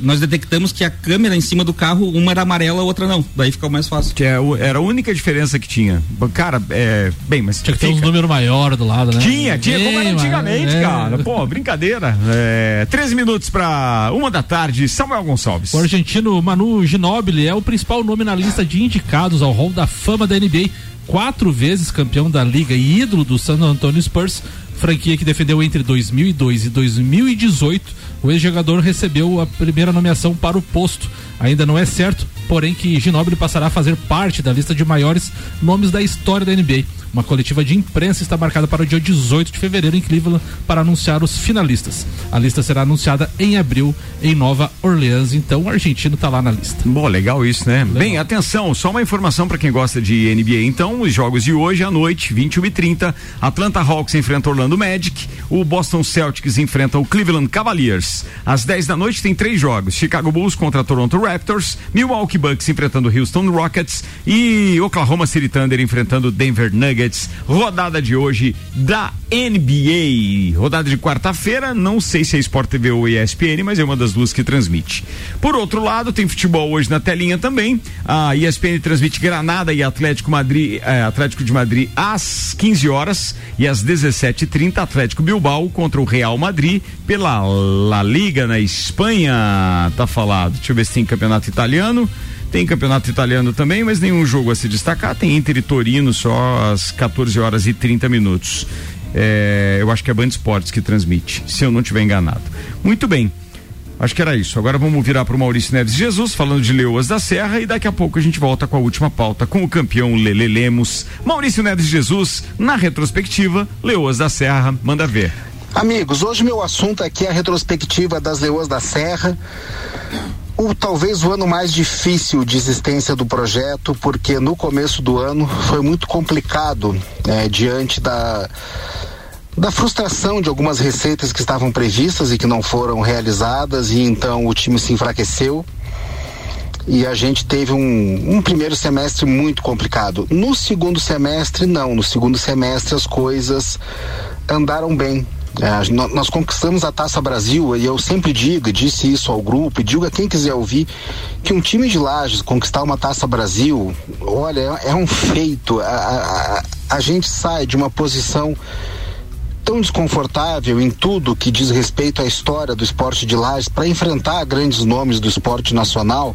nós 0.00 0.20
detectamos 0.20 0.72
que 0.72 0.84
a 0.84 0.90
câmera 0.90 1.34
em 1.36 1.40
cima 1.40 1.64
do 1.64 1.72
carro, 1.74 2.08
uma 2.10 2.30
era 2.32 2.42
amarela, 2.42 2.80
a 2.80 2.84
outra 2.84 2.91
não. 3.00 3.24
Daí 3.34 3.50
ficou 3.52 3.68
mais 3.70 3.88
fácil. 3.88 4.14
Que 4.14 4.24
é 4.24 4.36
era 4.60 4.78
a 4.78 4.82
única 4.82 5.14
diferença 5.14 5.58
que 5.58 5.66
tinha. 5.68 6.02
Cara, 6.34 6.62
é. 6.70 7.12
Bem, 7.28 7.42
mas. 7.42 7.62
Tinha 7.62 7.74
que 7.74 7.80
ter 7.80 7.88
uns 7.88 7.94
fica- 7.96 8.06
números 8.06 8.28
maiores 8.28 8.76
do 8.78 8.84
lado, 8.86 9.12
né? 9.12 9.20
Tinha, 9.20 9.58
tinha, 9.58 9.78
como 9.78 9.98
era 10.00 10.10
antigamente, 10.10 10.66
maior, 10.74 10.78
é. 10.78 10.82
cara. 10.82 11.18
Pô, 11.18 11.46
brincadeira. 11.46 12.16
É, 12.28 12.86
13 12.90 13.14
minutos 13.14 13.50
pra 13.50 14.10
uma 14.14 14.30
da 14.30 14.42
tarde, 14.42 14.88
Samuel 14.88 15.24
Gonçalves. 15.24 15.72
O 15.74 15.78
argentino 15.78 16.40
Manu 16.42 16.84
Ginóbili 16.86 17.46
é 17.46 17.54
o 17.54 17.62
principal 17.62 18.02
nome 18.04 18.24
na 18.24 18.34
lista 18.34 18.64
de 18.64 18.82
indicados 18.82 19.42
ao 19.42 19.52
Hall 19.52 19.70
da 19.70 19.86
Fama 19.86 20.26
da 20.26 20.38
NBA. 20.38 20.68
Quatro 21.06 21.50
vezes 21.50 21.90
campeão 21.90 22.30
da 22.30 22.44
liga 22.44 22.74
e 22.74 23.00
ídolo 23.00 23.24
do 23.24 23.36
San 23.38 23.60
Antonio 23.60 24.00
Spurs, 24.00 24.42
franquia 24.78 25.16
que 25.16 25.24
defendeu 25.24 25.62
entre 25.62 25.82
2002 25.82 26.66
e 26.66 26.68
2018. 26.70 28.01
O 28.22 28.30
ex-jogador 28.30 28.80
recebeu 28.80 29.40
a 29.40 29.46
primeira 29.46 29.92
nomeação 29.92 30.34
para 30.34 30.56
o 30.56 30.62
posto. 30.62 31.10
Ainda 31.40 31.66
não 31.66 31.76
é 31.76 31.84
certo, 31.84 32.26
porém, 32.46 32.72
que 32.72 33.00
Ginóbili 33.00 33.34
passará 33.34 33.66
a 33.66 33.70
fazer 33.70 33.96
parte 33.96 34.42
da 34.42 34.52
lista 34.52 34.74
de 34.74 34.84
maiores 34.84 35.32
nomes 35.60 35.90
da 35.90 36.00
história 36.00 36.46
da 36.46 36.54
NBA. 36.54 36.84
Uma 37.12 37.22
coletiva 37.22 37.64
de 37.64 37.76
imprensa 37.76 38.22
está 38.22 38.36
marcada 38.36 38.66
para 38.66 38.82
o 38.82 38.86
dia 38.86 38.98
18 38.98 39.52
de 39.52 39.58
fevereiro 39.58 39.96
em 39.96 40.00
Cleveland 40.00 40.42
para 40.66 40.80
anunciar 40.80 41.22
os 41.22 41.36
finalistas. 41.36 42.06
A 42.30 42.38
lista 42.38 42.62
será 42.62 42.82
anunciada 42.82 43.30
em 43.38 43.58
abril 43.58 43.94
em 44.22 44.34
Nova 44.34 44.72
Orleans, 44.80 45.34
então 45.34 45.62
o 45.62 45.68
argentino 45.68 46.14
está 46.14 46.28
lá 46.28 46.40
na 46.40 46.50
lista. 46.50 46.82
Bom, 46.86 47.06
legal 47.06 47.44
isso, 47.44 47.68
né? 47.68 47.84
Bem, 47.84 48.16
atenção, 48.16 48.74
só 48.74 48.90
uma 48.90 49.02
informação 49.02 49.46
para 49.46 49.58
quem 49.58 49.70
gosta 49.70 50.00
de 50.00 50.34
NBA. 50.34 50.62
Então, 50.62 51.02
os 51.02 51.12
jogos 51.12 51.44
de 51.44 51.52
hoje 51.52 51.84
à 51.84 51.90
noite, 51.90 52.32
21 52.32 52.66
e 52.66 52.70
30 52.70 53.14
Atlanta 53.40 53.80
Hawks 53.80 54.14
enfrenta 54.14 54.48
Orlando 54.48 54.78
Magic, 54.78 55.28
o 55.50 55.62
Boston 55.64 56.02
Celtics 56.02 56.56
enfrenta 56.56 56.98
o 56.98 57.04
Cleveland 57.04 57.48
Cavaliers. 57.48 58.24
Às 58.46 58.64
10 58.64 58.86
da 58.86 58.96
noite 58.96 59.22
tem 59.22 59.34
três 59.34 59.60
jogos: 59.60 59.94
Chicago 59.94 60.32
Bulls 60.32 60.54
contra 60.54 60.82
Toronto 60.82 61.20
Raptors, 61.20 61.76
Milwaukee 61.92 62.38
Bucks 62.38 62.68
enfrentando 62.68 63.08
Houston 63.08 63.50
Rockets 63.50 64.02
e 64.26 64.80
Oklahoma 64.80 65.26
City 65.26 65.48
Thunder 65.48 65.78
enfrentando 65.78 66.30
Denver 66.30 66.72
Nuggets. 66.72 67.01
Rodada 67.46 68.00
de 68.00 68.14
hoje 68.14 68.54
da 68.74 69.12
NBA. 69.30 70.58
Rodada 70.58 70.88
de 70.88 70.96
quarta-feira, 70.98 71.72
não 71.72 72.00
sei 72.00 72.24
se 72.24 72.36
é 72.36 72.40
Sport 72.40 72.68
TV 72.68 72.90
ou 72.90 73.08
ESPN, 73.08 73.62
mas 73.64 73.78
é 73.78 73.84
uma 73.84 73.96
das 73.96 74.12
duas 74.12 74.32
que 74.32 74.44
transmite. 74.44 75.04
Por 75.40 75.56
outro 75.56 75.82
lado, 75.82 76.12
tem 76.12 76.28
futebol 76.28 76.70
hoje 76.70 76.90
na 76.90 77.00
telinha 77.00 77.38
também. 77.38 77.80
A 78.04 78.36
ESPN 78.36 78.78
transmite 78.80 79.20
Granada 79.20 79.72
e 79.72 79.82
Atlético 79.82 80.30
Madrid, 80.30 80.80
eh, 80.84 81.02
Atlético 81.02 81.42
de 81.42 81.52
Madrid 81.52 81.88
às 81.96 82.54
15 82.58 82.88
horas 82.88 83.34
e 83.58 83.66
às 83.66 83.82
17h30 83.82 84.78
Atlético 84.78 85.22
Bilbao 85.22 85.68
contra 85.70 86.00
o 86.00 86.04
Real 86.04 86.36
Madrid 86.36 86.82
pela 87.06 87.40
La 87.40 88.02
Liga 88.02 88.46
na 88.46 88.58
Espanha. 88.58 89.92
Tá 89.96 90.06
falado. 90.06 90.52
Deixa 90.52 90.72
eu 90.72 90.76
ver 90.76 90.84
se 90.84 90.92
tem 90.92 91.04
campeonato 91.04 91.48
italiano. 91.48 92.08
Tem 92.52 92.66
campeonato 92.66 93.08
italiano 93.08 93.54
também, 93.54 93.82
mas 93.82 93.98
nenhum 93.98 94.26
jogo 94.26 94.50
a 94.50 94.54
se 94.54 94.68
destacar. 94.68 95.16
Tem 95.16 95.34
Inter 95.34 95.56
e 95.56 95.62
Torino 95.62 96.12
só 96.12 96.70
às 96.70 96.90
14 96.90 97.40
horas 97.40 97.66
e 97.66 97.72
30 97.72 98.10
minutos. 98.10 98.66
É, 99.14 99.78
eu 99.80 99.90
acho 99.90 100.04
que 100.04 100.10
é 100.10 100.14
Band 100.14 100.26
Esportes 100.26 100.70
que 100.70 100.82
transmite, 100.82 101.42
se 101.46 101.64
eu 101.64 101.70
não 101.70 101.80
estiver 101.80 102.02
enganado. 102.02 102.42
Muito 102.84 103.08
bem. 103.08 103.32
Acho 103.98 104.14
que 104.14 104.20
era 104.20 104.36
isso. 104.36 104.58
Agora 104.58 104.76
vamos 104.76 105.04
virar 105.04 105.24
para 105.24 105.34
o 105.34 105.38
Maurício 105.38 105.72
Neves 105.72 105.94
Jesus, 105.94 106.34
falando 106.34 106.60
de 106.60 106.74
Leoas 106.74 107.06
da 107.06 107.18
Serra, 107.18 107.58
e 107.58 107.64
daqui 107.64 107.88
a 107.88 107.92
pouco 107.92 108.18
a 108.18 108.22
gente 108.22 108.38
volta 108.38 108.66
com 108.66 108.76
a 108.76 108.80
última 108.80 109.10
pauta 109.10 109.46
com 109.46 109.64
o 109.64 109.68
campeão 109.68 110.14
Lele 110.14 110.46
Lemos. 110.46 111.06
Maurício 111.24 111.62
Neves 111.62 111.86
Jesus, 111.86 112.44
na 112.58 112.76
retrospectiva, 112.76 113.66
Leoas 113.82 114.18
da 114.18 114.28
Serra, 114.28 114.74
manda 114.82 115.06
ver. 115.06 115.32
Amigos, 115.74 116.22
hoje 116.22 116.44
meu 116.44 116.60
assunto 116.60 117.02
aqui 117.02 117.24
é 117.24 117.30
a 117.30 117.32
retrospectiva 117.32 118.20
das 118.20 118.40
Leoas 118.40 118.68
da 118.68 118.78
Serra. 118.78 119.38
O 120.62 120.76
talvez 120.76 121.24
o 121.24 121.32
ano 121.32 121.44
mais 121.44 121.72
difícil 121.72 122.44
de 122.44 122.56
existência 122.56 123.16
do 123.16 123.26
projeto, 123.26 123.96
porque 124.00 124.38
no 124.38 124.54
começo 124.54 125.02
do 125.02 125.18
ano 125.18 125.44
foi 125.44 125.80
muito 125.80 126.06
complicado 126.06 126.96
né, 127.26 127.48
diante 127.48 128.00
da 128.00 128.48
da 129.58 129.72
frustração 129.72 130.40
de 130.40 130.48
algumas 130.48 130.78
receitas 130.78 131.32
que 131.32 131.40
estavam 131.40 131.72
previstas 131.72 132.30
e 132.30 132.38
que 132.38 132.46
não 132.46 132.62
foram 132.62 133.00
realizadas 133.00 133.90
e 133.90 134.02
então 134.02 134.46
o 134.46 134.54
time 134.54 134.78
se 134.78 134.92
enfraqueceu 134.92 135.66
e 136.86 137.04
a 137.04 137.12
gente 137.12 137.44
teve 137.44 137.72
um, 137.72 138.36
um 138.36 138.40
primeiro 138.40 138.76
semestre 138.76 139.26
muito 139.26 139.62
complicado. 139.62 140.28
No 140.30 140.54
segundo 140.54 141.00
semestre, 141.00 141.66
não. 141.66 141.92
No 141.92 142.04
segundo 142.04 142.38
semestre 142.38 142.94
as 142.94 143.04
coisas 143.04 143.80
andaram 144.48 144.96
bem. 144.96 145.26
É, 145.60 145.92
nó- 145.92 146.08
nós 146.08 146.30
conquistamos 146.30 146.82
a 146.82 146.90
Taça 146.90 147.20
Brasil 147.20 147.76
e 147.76 147.84
eu 147.84 147.98
sempre 147.98 148.32
digo, 148.32 148.72
disse 148.72 149.12
isso 149.12 149.30
ao 149.30 149.42
grupo 149.42 149.80
e 149.80 149.84
digo 149.84 150.04
a 150.06 150.10
quem 150.10 150.26
quiser 150.28 150.54
ouvir, 150.54 150.88
que 151.42 151.52
um 151.52 151.60
time 151.60 151.88
de 151.88 151.98
Lages 151.98 152.40
conquistar 152.40 152.82
uma 152.82 152.96
Taça 152.96 153.26
Brasil, 153.26 153.94
olha, 154.20 154.78
é, 154.82 154.90
é 154.90 154.94
um 154.94 155.06
feito. 155.06 155.78
A- 155.80 155.84
a- 155.84 156.62
a 156.96 157.00
gente 157.00 157.28
sai 157.28 157.66
de 157.66 157.76
uma 157.76 157.90
posição 157.90 158.56
tão 159.64 159.80
desconfortável 159.80 160.80
em 160.80 160.90
tudo 160.90 161.36
que 161.36 161.50
diz 161.50 161.70
respeito 161.70 162.22
à 162.22 162.24
história 162.26 162.74
do 162.74 162.82
esporte 162.82 163.26
de 163.26 163.36
Lages 163.36 163.68
para 163.68 163.86
enfrentar 163.86 164.44
grandes 164.44 164.84
nomes 164.84 165.20
do 165.20 165.28
esporte 165.28 165.74
nacional 165.74 166.34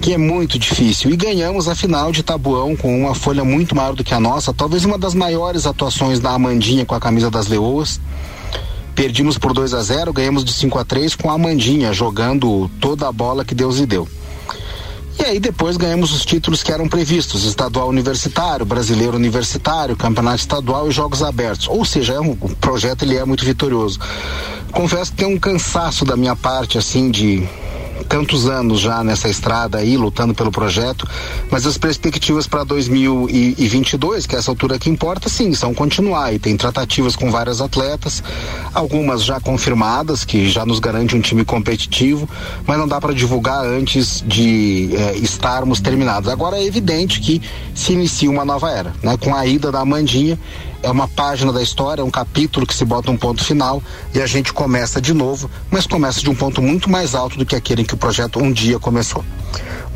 que 0.00 0.12
é 0.12 0.18
muito 0.18 0.58
difícil. 0.58 1.10
E 1.10 1.16
ganhamos 1.16 1.68
a 1.68 1.74
final 1.74 2.12
de 2.12 2.22
Tabuão 2.22 2.76
com 2.76 2.96
uma 3.02 3.14
folha 3.14 3.44
muito 3.44 3.74
maior 3.74 3.94
do 3.94 4.04
que 4.04 4.14
a 4.14 4.20
nossa, 4.20 4.54
talvez 4.54 4.84
uma 4.84 4.98
das 4.98 5.14
maiores 5.14 5.66
atuações 5.66 6.20
da 6.20 6.30
Amandinha 6.30 6.86
com 6.86 6.94
a 6.94 7.00
camisa 7.00 7.30
das 7.30 7.48
Leoas. 7.48 8.00
Perdimos 8.94 9.38
por 9.38 9.52
2 9.52 9.74
a 9.74 9.82
0, 9.82 10.12
ganhamos 10.12 10.44
de 10.44 10.52
5 10.52 10.78
a 10.78 10.84
3 10.84 11.14
com 11.14 11.30
a 11.30 11.34
Amandinha 11.34 11.92
jogando 11.92 12.68
toda 12.80 13.06
a 13.08 13.12
bola 13.12 13.44
que 13.44 13.54
Deus 13.54 13.78
lhe 13.78 13.86
deu. 13.86 14.08
E 15.18 15.24
aí 15.24 15.40
depois 15.40 15.76
ganhamos 15.76 16.12
os 16.12 16.24
títulos 16.24 16.62
que 16.62 16.70
eram 16.70 16.88
previstos, 16.88 17.44
estadual 17.44 17.88
universitário, 17.88 18.64
brasileiro 18.64 19.16
universitário, 19.16 19.96
campeonato 19.96 20.38
estadual 20.38 20.88
e 20.88 20.92
jogos 20.92 21.22
abertos. 21.24 21.66
Ou 21.68 21.84
seja, 21.84 22.14
é 22.14 22.20
um, 22.20 22.36
o 22.40 22.54
projeto 22.56 23.02
ele 23.02 23.16
é 23.16 23.24
muito 23.24 23.44
vitorioso. 23.44 23.98
Confesso 24.70 25.10
que 25.10 25.18
tem 25.18 25.34
um 25.34 25.38
cansaço 25.38 26.04
da 26.04 26.16
minha 26.16 26.36
parte 26.36 26.78
assim 26.78 27.10
de 27.10 27.48
tantos 28.08 28.48
anos 28.48 28.80
já 28.80 29.02
nessa 29.02 29.28
estrada 29.28 29.78
aí, 29.78 29.96
lutando 29.96 30.34
pelo 30.34 30.50
projeto, 30.50 31.08
mas 31.50 31.66
as 31.66 31.78
perspectivas 31.78 32.46
para 32.46 32.64
2022, 32.64 34.26
que 34.26 34.36
é 34.36 34.38
essa 34.38 34.50
altura 34.50 34.78
que 34.78 34.90
importa, 34.90 35.28
sim, 35.28 35.54
são 35.54 35.74
continuar. 35.74 36.32
E 36.32 36.38
tem 36.38 36.56
tratativas 36.56 37.16
com 37.16 37.30
várias 37.30 37.60
atletas, 37.60 38.22
algumas 38.74 39.24
já 39.24 39.40
confirmadas, 39.40 40.24
que 40.24 40.48
já 40.48 40.64
nos 40.64 40.78
garante 40.78 41.16
um 41.16 41.20
time 41.20 41.44
competitivo, 41.44 42.28
mas 42.66 42.78
não 42.78 42.86
dá 42.86 43.00
para 43.00 43.14
divulgar 43.14 43.64
antes 43.64 44.22
de 44.26 44.90
eh, 44.94 45.16
estarmos 45.18 45.80
terminados. 45.80 46.28
Agora 46.28 46.58
é 46.58 46.64
evidente 46.64 47.20
que 47.20 47.40
se 47.74 47.92
inicia 47.92 48.30
uma 48.30 48.44
nova 48.44 48.70
era, 48.70 48.92
né? 49.02 49.16
Com 49.16 49.34
a 49.34 49.46
ida 49.46 49.72
da 49.72 49.80
Amandinha, 49.80 50.38
é 50.82 50.90
uma 50.90 51.08
página 51.08 51.52
da 51.52 51.62
história, 51.62 52.02
é 52.02 52.04
um 52.04 52.10
capítulo 52.10 52.66
que 52.66 52.74
se 52.74 52.84
bota 52.84 53.10
um 53.10 53.16
ponto 53.16 53.44
final 53.44 53.82
e 54.14 54.20
a 54.20 54.26
gente 54.26 54.52
começa 54.52 55.00
de 55.00 55.12
novo, 55.12 55.50
mas 55.70 55.86
começa 55.86 56.20
de 56.20 56.30
um 56.30 56.34
ponto 56.34 56.62
muito 56.62 56.88
mais 56.90 57.14
alto 57.14 57.36
do 57.36 57.44
que 57.44 57.56
aquele 57.56 57.82
em 57.82 57.84
que 57.84 57.94
o 57.94 57.98
projeto 57.98 58.38
um 58.38 58.52
dia 58.52 58.78
começou. 58.78 59.24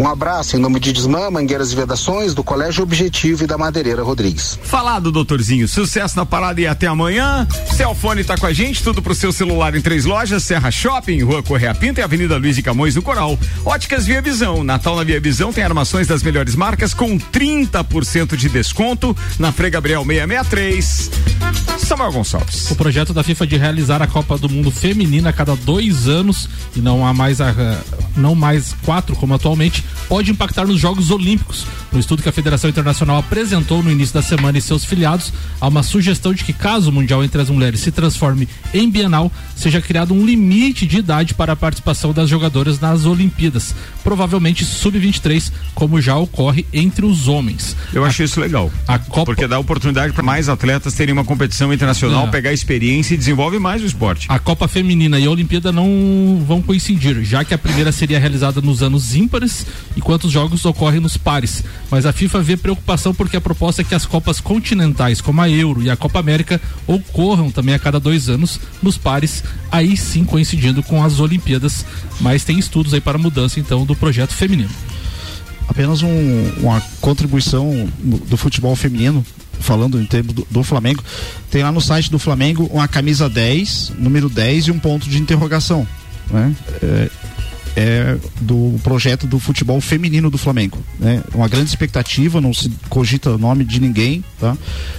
Um 0.02 0.08
abraço 0.08 0.56
em 0.56 0.58
nome 0.58 0.80
de 0.80 0.92
Desmã, 0.92 1.30
Mangueiras 1.30 1.70
e 1.70 1.76
Vedações, 1.76 2.34
do 2.34 2.42
Colégio 2.42 2.82
Objetivo 2.82 3.44
e 3.44 3.46
da 3.46 3.56
Madeireira 3.56 4.02
Rodrigues. 4.02 4.58
Falado, 4.60 5.12
doutorzinho. 5.12 5.68
Sucesso 5.68 6.16
na 6.16 6.26
parada 6.26 6.60
e 6.60 6.66
até 6.66 6.88
amanhã. 6.88 7.46
Celfone 7.76 8.24
tá 8.24 8.36
com 8.36 8.46
a 8.46 8.52
gente, 8.52 8.82
tudo 8.82 9.00
pro 9.00 9.14
seu 9.14 9.32
celular 9.32 9.76
em 9.76 9.80
três 9.80 10.04
lojas: 10.04 10.42
Serra 10.42 10.72
Shopping, 10.72 11.22
Rua 11.22 11.40
Correia 11.40 11.72
Pinta 11.72 12.00
e 12.00 12.02
Avenida 12.02 12.36
Luiz 12.36 12.56
de 12.56 12.62
Camões 12.62 12.94
do 12.94 13.02
Coral. 13.02 13.38
Óticas 13.64 14.04
Via 14.04 14.20
Visão. 14.20 14.64
Natal 14.64 14.96
na 14.96 15.04
Via 15.04 15.20
Visão 15.20 15.52
tem 15.52 15.62
armações 15.62 16.08
das 16.08 16.20
melhores 16.20 16.56
marcas 16.56 16.92
com 16.92 17.16
30% 17.16 18.34
de 18.34 18.48
desconto 18.48 19.16
na 19.38 19.52
Frei 19.52 19.70
Gabriel 19.70 20.04
663. 20.04 21.10
Samuel 21.78 22.12
Gonçalves. 22.12 22.70
O 22.72 22.74
projeto 22.74 23.12
da 23.12 23.22
FIFA 23.22 23.46
de 23.46 23.56
realizar 23.56 24.02
a 24.02 24.06
Copa 24.08 24.36
do 24.36 24.48
Mundo 24.48 24.72
Feminina 24.72 25.30
a 25.30 25.32
cada 25.32 25.54
dois 25.54 26.08
anos 26.08 26.48
e 26.74 26.80
não 26.80 27.06
há 27.06 27.12
mais 27.12 27.40
a, 27.40 27.54
não 28.16 28.34
mais 28.34 28.74
quatro 28.84 29.14
como 29.16 29.34
atualmente 29.34 29.84
pode 30.08 30.30
impactar 30.30 30.66
nos 30.66 30.80
Jogos 30.80 31.10
Olímpicos. 31.10 31.66
No 31.92 31.98
estudo 31.98 32.22
que 32.22 32.28
a 32.28 32.32
Federação 32.32 32.70
Internacional 32.70 33.18
apresentou 33.18 33.82
no 33.82 33.90
início 33.90 34.14
da 34.14 34.22
semana 34.22 34.58
e 34.58 34.62
seus 34.62 34.84
filiados, 34.84 35.32
há 35.60 35.68
uma 35.68 35.82
sugestão 35.82 36.32
de 36.32 36.44
que 36.44 36.52
caso 36.52 36.90
o 36.90 36.92
Mundial 36.92 37.22
entre 37.22 37.40
as 37.40 37.50
mulheres 37.50 37.80
se 37.80 37.90
transforme 37.90 38.48
em 38.72 38.90
bienal, 38.90 39.30
seja 39.62 39.80
criado 39.80 40.12
um 40.12 40.26
limite 40.26 40.86
de 40.86 40.98
idade 40.98 41.34
para 41.34 41.52
a 41.52 41.56
participação 41.56 42.12
das 42.12 42.28
jogadoras 42.28 42.80
nas 42.80 43.04
Olimpíadas, 43.06 43.74
provavelmente 44.02 44.64
sub-23, 44.64 45.52
como 45.74 46.00
já 46.00 46.16
ocorre 46.16 46.66
entre 46.72 47.06
os 47.06 47.28
homens. 47.28 47.76
Eu 47.92 48.04
achei 48.04 48.24
isso 48.26 48.40
legal. 48.40 48.70
A 48.88 48.98
Copa... 48.98 49.26
Porque 49.26 49.46
dá 49.46 49.58
oportunidade 49.58 50.12
para 50.12 50.22
mais 50.22 50.48
atletas 50.48 50.94
terem 50.94 51.12
uma 51.12 51.24
competição 51.24 51.72
internacional, 51.72 52.26
É. 52.26 52.30
pegar 52.30 52.52
experiência 52.52 53.14
e 53.14 53.16
desenvolve 53.16 53.58
mais 53.58 53.82
o 53.82 53.86
esporte. 53.86 54.26
A 54.28 54.38
Copa 54.38 54.66
Feminina 54.66 55.18
e 55.18 55.26
a 55.26 55.30
Olimpíada 55.30 55.70
não 55.70 56.44
vão 56.46 56.60
coincidir, 56.60 57.22
já 57.22 57.44
que 57.44 57.54
a 57.54 57.58
primeira 57.58 57.92
seria 57.92 58.18
realizada 58.18 58.60
nos 58.60 58.82
anos 58.82 59.14
ímpares, 59.14 59.64
enquanto 59.96 60.24
os 60.24 60.32
jogos 60.32 60.64
ocorrem 60.64 61.00
nos 61.00 61.16
pares. 61.16 61.62
Mas 61.90 62.04
a 62.04 62.12
FIFA 62.12 62.42
vê 62.42 62.56
preocupação 62.56 63.14
porque 63.14 63.36
a 63.36 63.40
proposta 63.40 63.82
é 63.82 63.84
que 63.84 63.94
as 63.94 64.06
Copas 64.06 64.40
continentais, 64.40 65.20
como 65.20 65.40
a 65.40 65.48
Euro 65.48 65.82
e 65.82 65.88
a 65.90 65.96
Copa 65.96 66.18
América, 66.18 66.60
ocorram 66.86 67.50
também 67.50 67.74
a 67.74 67.78
cada 67.78 68.00
dois 68.00 68.28
anos 68.28 68.58
nos 68.82 68.98
pares, 68.98 69.44
aí 69.70 69.96
sim 69.96 70.24
coincidindo 70.24 70.82
com 70.82 71.02
as 71.02 71.18
Olimpíadas. 71.20 71.84
Mas 72.20 72.44
tem 72.44 72.58
estudos 72.58 72.92
aí 72.94 73.00
para 73.00 73.18
mudança 73.18 73.58
então 73.60 73.84
do 73.84 73.94
projeto 73.96 74.32
feminino. 74.32 74.70
apenas 75.68 76.02
um- 76.02 76.52
uma 76.60 76.82
contribuição 77.00 77.88
do 78.02 78.36
futebol 78.36 78.76
feminino, 78.76 79.24
falando 79.60 79.98
em 80.00 80.04
termos 80.04 80.34
do, 80.34 80.46
do 80.50 80.62
Flamengo. 80.62 81.02
Tem 81.50 81.62
lá 81.62 81.72
no 81.72 81.80
site 81.80 82.10
do 82.10 82.18
Flamengo 82.18 82.68
uma 82.70 82.86
camisa 82.86 83.26
10, 83.28 83.92
número 83.98 84.28
10 84.28 84.66
e 84.66 84.70
um 84.70 84.78
ponto 84.78 85.08
de 85.08 85.18
interrogação. 85.18 85.86
Né? 86.30 86.54
É, 86.82 87.08
é 87.76 88.16
do 88.40 88.78
projeto 88.82 89.26
do 89.26 89.38
futebol 89.38 89.80
feminino 89.80 90.30
do 90.30 90.38
Flamengo. 90.38 90.78
Né? 90.98 91.22
Uma 91.34 91.48
grande 91.48 91.70
expectativa, 91.70 92.40
não 92.40 92.52
se 92.52 92.70
cogita 92.88 93.30
o 93.30 93.38
nome 93.38 93.64
de 93.64 93.80
ninguém. 93.80 94.24
Tá? 94.38 94.56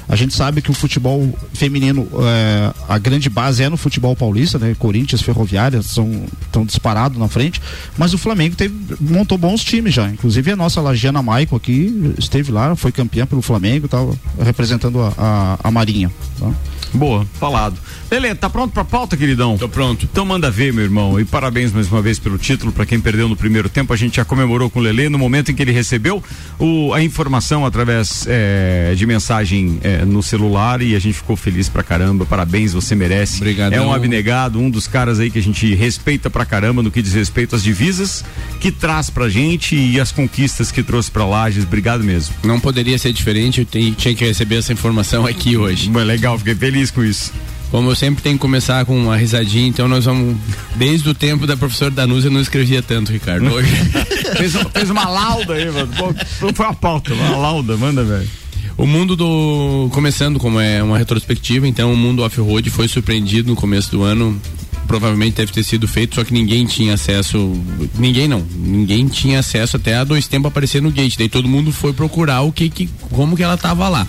A 0.08 0.16
gente 0.16 0.34
sabe 0.34 0.62
que 0.62 0.72
o 0.72 0.74
futebol 0.74 1.34
feminino, 1.54 2.08
é, 2.22 2.74
a 2.88 2.98
grande 2.98 3.30
base 3.30 3.64
é 3.64 3.70
no 3.70 3.78
futebol 3.78 4.16
paulista, 4.16 4.58
né? 4.58 4.76
Corinthians, 4.78 5.22
Ferroviária 5.22 5.82
são 5.82 6.24
tão 6.52 6.66
disparados 6.66 7.18
na 7.18 7.28
frente, 7.28 7.62
mas 7.98 8.14
o 8.14 8.18
Flamengo 8.18 8.56
teve, 8.56 8.74
montou 9.00 9.38
bons 9.38 9.64
times 9.64 9.94
já. 9.94 10.10
Inclusive 10.10 10.52
a 10.52 10.56
nossa 10.56 10.82
Lagiana 10.82 11.22
Maicon 11.22 11.56
aqui 11.56 12.14
esteve 12.18 12.52
lá, 12.52 12.76
foi 12.76 12.92
campeã 12.92 13.26
pelo 13.26 13.42
Flamengo, 13.42 13.88
tava 13.88 14.14
representando 14.40 15.02
a, 15.02 15.14
a, 15.18 15.68
a 15.68 15.72
Marinha. 15.72 16.12
Tá? 16.40 16.52
Boa, 16.94 17.26
falado. 17.40 17.76
Lelê, 18.12 18.36
tá 18.36 18.50
pronto 18.50 18.72
pra 18.72 18.84
pauta, 18.86 19.18
queridão? 19.18 19.58
Tô 19.58 19.68
pronto. 19.68 20.08
Então 20.12 20.26
manda 20.26 20.52
ver, 20.52 20.72
meu 20.72 20.84
irmão. 20.84 21.20
E 21.20 21.26
parabéns 21.26 21.72
mais 21.72 21.92
uma 21.92 22.02
vez 22.02 22.20
pelo 22.20 22.38
título. 22.38 22.72
Pra 22.72 22.86
quem 22.86 23.00
perdeu 23.00 23.28
no 23.28 23.36
primeiro 23.36 23.68
tempo, 23.68 23.92
a 23.92 23.96
gente 23.96 24.18
já 24.18 24.26
comemorou 24.26 24.70
com 24.70 24.80
o 24.80 24.82
Lelê 24.82 25.10
no 25.10 25.18
momento 25.18 25.52
em 25.52 25.56
que 25.56 25.62
ele 25.62 25.72
recebeu 25.72 26.24
o- 26.60 26.94
a 26.94 27.02
informação 27.02 27.66
através 27.66 28.26
eh, 28.28 28.94
de 28.96 29.06
mensagem 29.08 29.80
eh, 29.84 30.06
no 30.06 30.22
celular 30.22 30.82
e 30.82 30.96
a 30.96 31.00
gente 31.00 31.16
ficou 31.16 31.36
feliz 31.36 31.68
pra 31.68 31.82
caramba. 31.82 32.26
Parabéns, 32.26 32.74
você 32.74 32.94
merece. 32.96 33.38
Obrigadão. 33.38 33.78
É 33.78 33.82
um 33.88 33.92
abnegado, 33.94 34.60
um 34.60 34.70
dos 34.70 34.86
caras 34.88 35.20
aí 35.20 35.32
que 35.32 35.40
a 35.40 35.44
gente 35.44 35.74
respeita 35.74 36.30
pra 36.30 36.46
caramba 36.46 36.84
no 36.84 36.92
que 36.92 37.02
diz 37.02 37.14
respeito 37.14 37.56
às 37.56 37.64
divisas 37.64 38.24
que 38.60 38.72
traz 38.72 39.10
pra 39.10 39.28
gente 39.30 39.76
e 39.76 40.00
as 40.00 40.12
conquistas 40.12 40.72
que 40.72 40.84
trouxe 40.84 41.10
pra 41.10 41.26
Lages. 41.26 41.64
Obrigado 41.64 42.04
mesmo. 42.04 42.36
Não 42.44 42.60
poderia 42.60 42.98
ser 42.98 43.12
diferente, 43.12 43.62
eu 43.62 43.94
tinha 43.96 44.14
que 44.16 44.24
receber 44.26 44.58
essa 44.58 44.72
informação 44.72 45.26
aqui 45.26 45.58
hoje. 45.58 45.90
Legal, 45.90 46.38
fiquei 46.38 46.54
feliz 46.56 46.83
com 46.92 47.04
isso. 47.04 47.32
Como 47.74 47.90
eu 47.90 47.96
sempre 47.96 48.22
tenho 48.22 48.36
que 48.36 48.42
começar 48.42 48.86
com 48.86 48.96
uma 48.96 49.18
risadinha, 49.18 49.68
então 49.68 49.88
nós 49.88 50.06
vamos. 50.06 50.38
Desde 50.76 51.10
o 51.10 51.14
tempo 51.16 51.48
da 51.48 51.58
professora 51.58 51.90
Danusa 51.90 52.28
eu 52.28 52.32
não 52.32 52.40
escrevia 52.40 52.84
tanto, 52.84 53.12
Ricardo. 53.12 53.52
Hoje. 53.52 53.72
fez, 54.38 54.54
fez 54.72 54.90
uma 54.92 55.10
lauda 55.10 55.56
aí, 55.56 55.72
mano. 55.72 55.90
Não 56.40 56.54
foi 56.54 56.66
uma 56.68 56.76
pauta, 56.76 57.14
uma 57.16 57.36
lauda, 57.36 57.76
manda, 57.76 58.04
velho. 58.04 58.30
O 58.78 58.86
mundo 58.86 59.16
do. 59.16 59.90
Começando 59.92 60.40
como 60.40 60.60
é 60.60 60.84
uma 60.84 61.00
retrospectiva, 61.00 61.68
então 61.68 61.92
o 61.92 61.98
mundo 61.98 62.22
off-road 62.24 62.70
foi 62.70 62.88
surpreendido 62.88 63.50
no 63.50 63.56
começo 63.56 63.90
do 63.90 64.04
ano. 64.04 64.40
Provavelmente 64.88 65.38
deve 65.38 65.52
ter 65.52 65.64
sido 65.64 65.88
feito, 65.88 66.14
só 66.14 66.24
que 66.24 66.32
ninguém 66.32 66.66
tinha 66.66 66.94
acesso. 66.94 67.60
Ninguém 67.98 68.28
não. 68.28 68.46
Ninguém 68.56 69.08
tinha 69.08 69.40
acesso 69.40 69.78
até 69.78 69.96
há 69.96 70.04
dois 70.04 70.28
tempos 70.28 70.50
aparecer 70.50 70.82
no 70.82 70.92
gate. 70.92 71.18
Daí 71.18 71.30
todo 71.30 71.48
mundo 71.48 71.72
foi 71.72 71.94
procurar 71.94 72.42
o 72.42 72.52
que, 72.52 72.70
que 72.70 72.90
como 73.10 73.36
que 73.36 73.42
ela 73.42 73.58
tava 73.58 73.90
lá. 73.90 74.08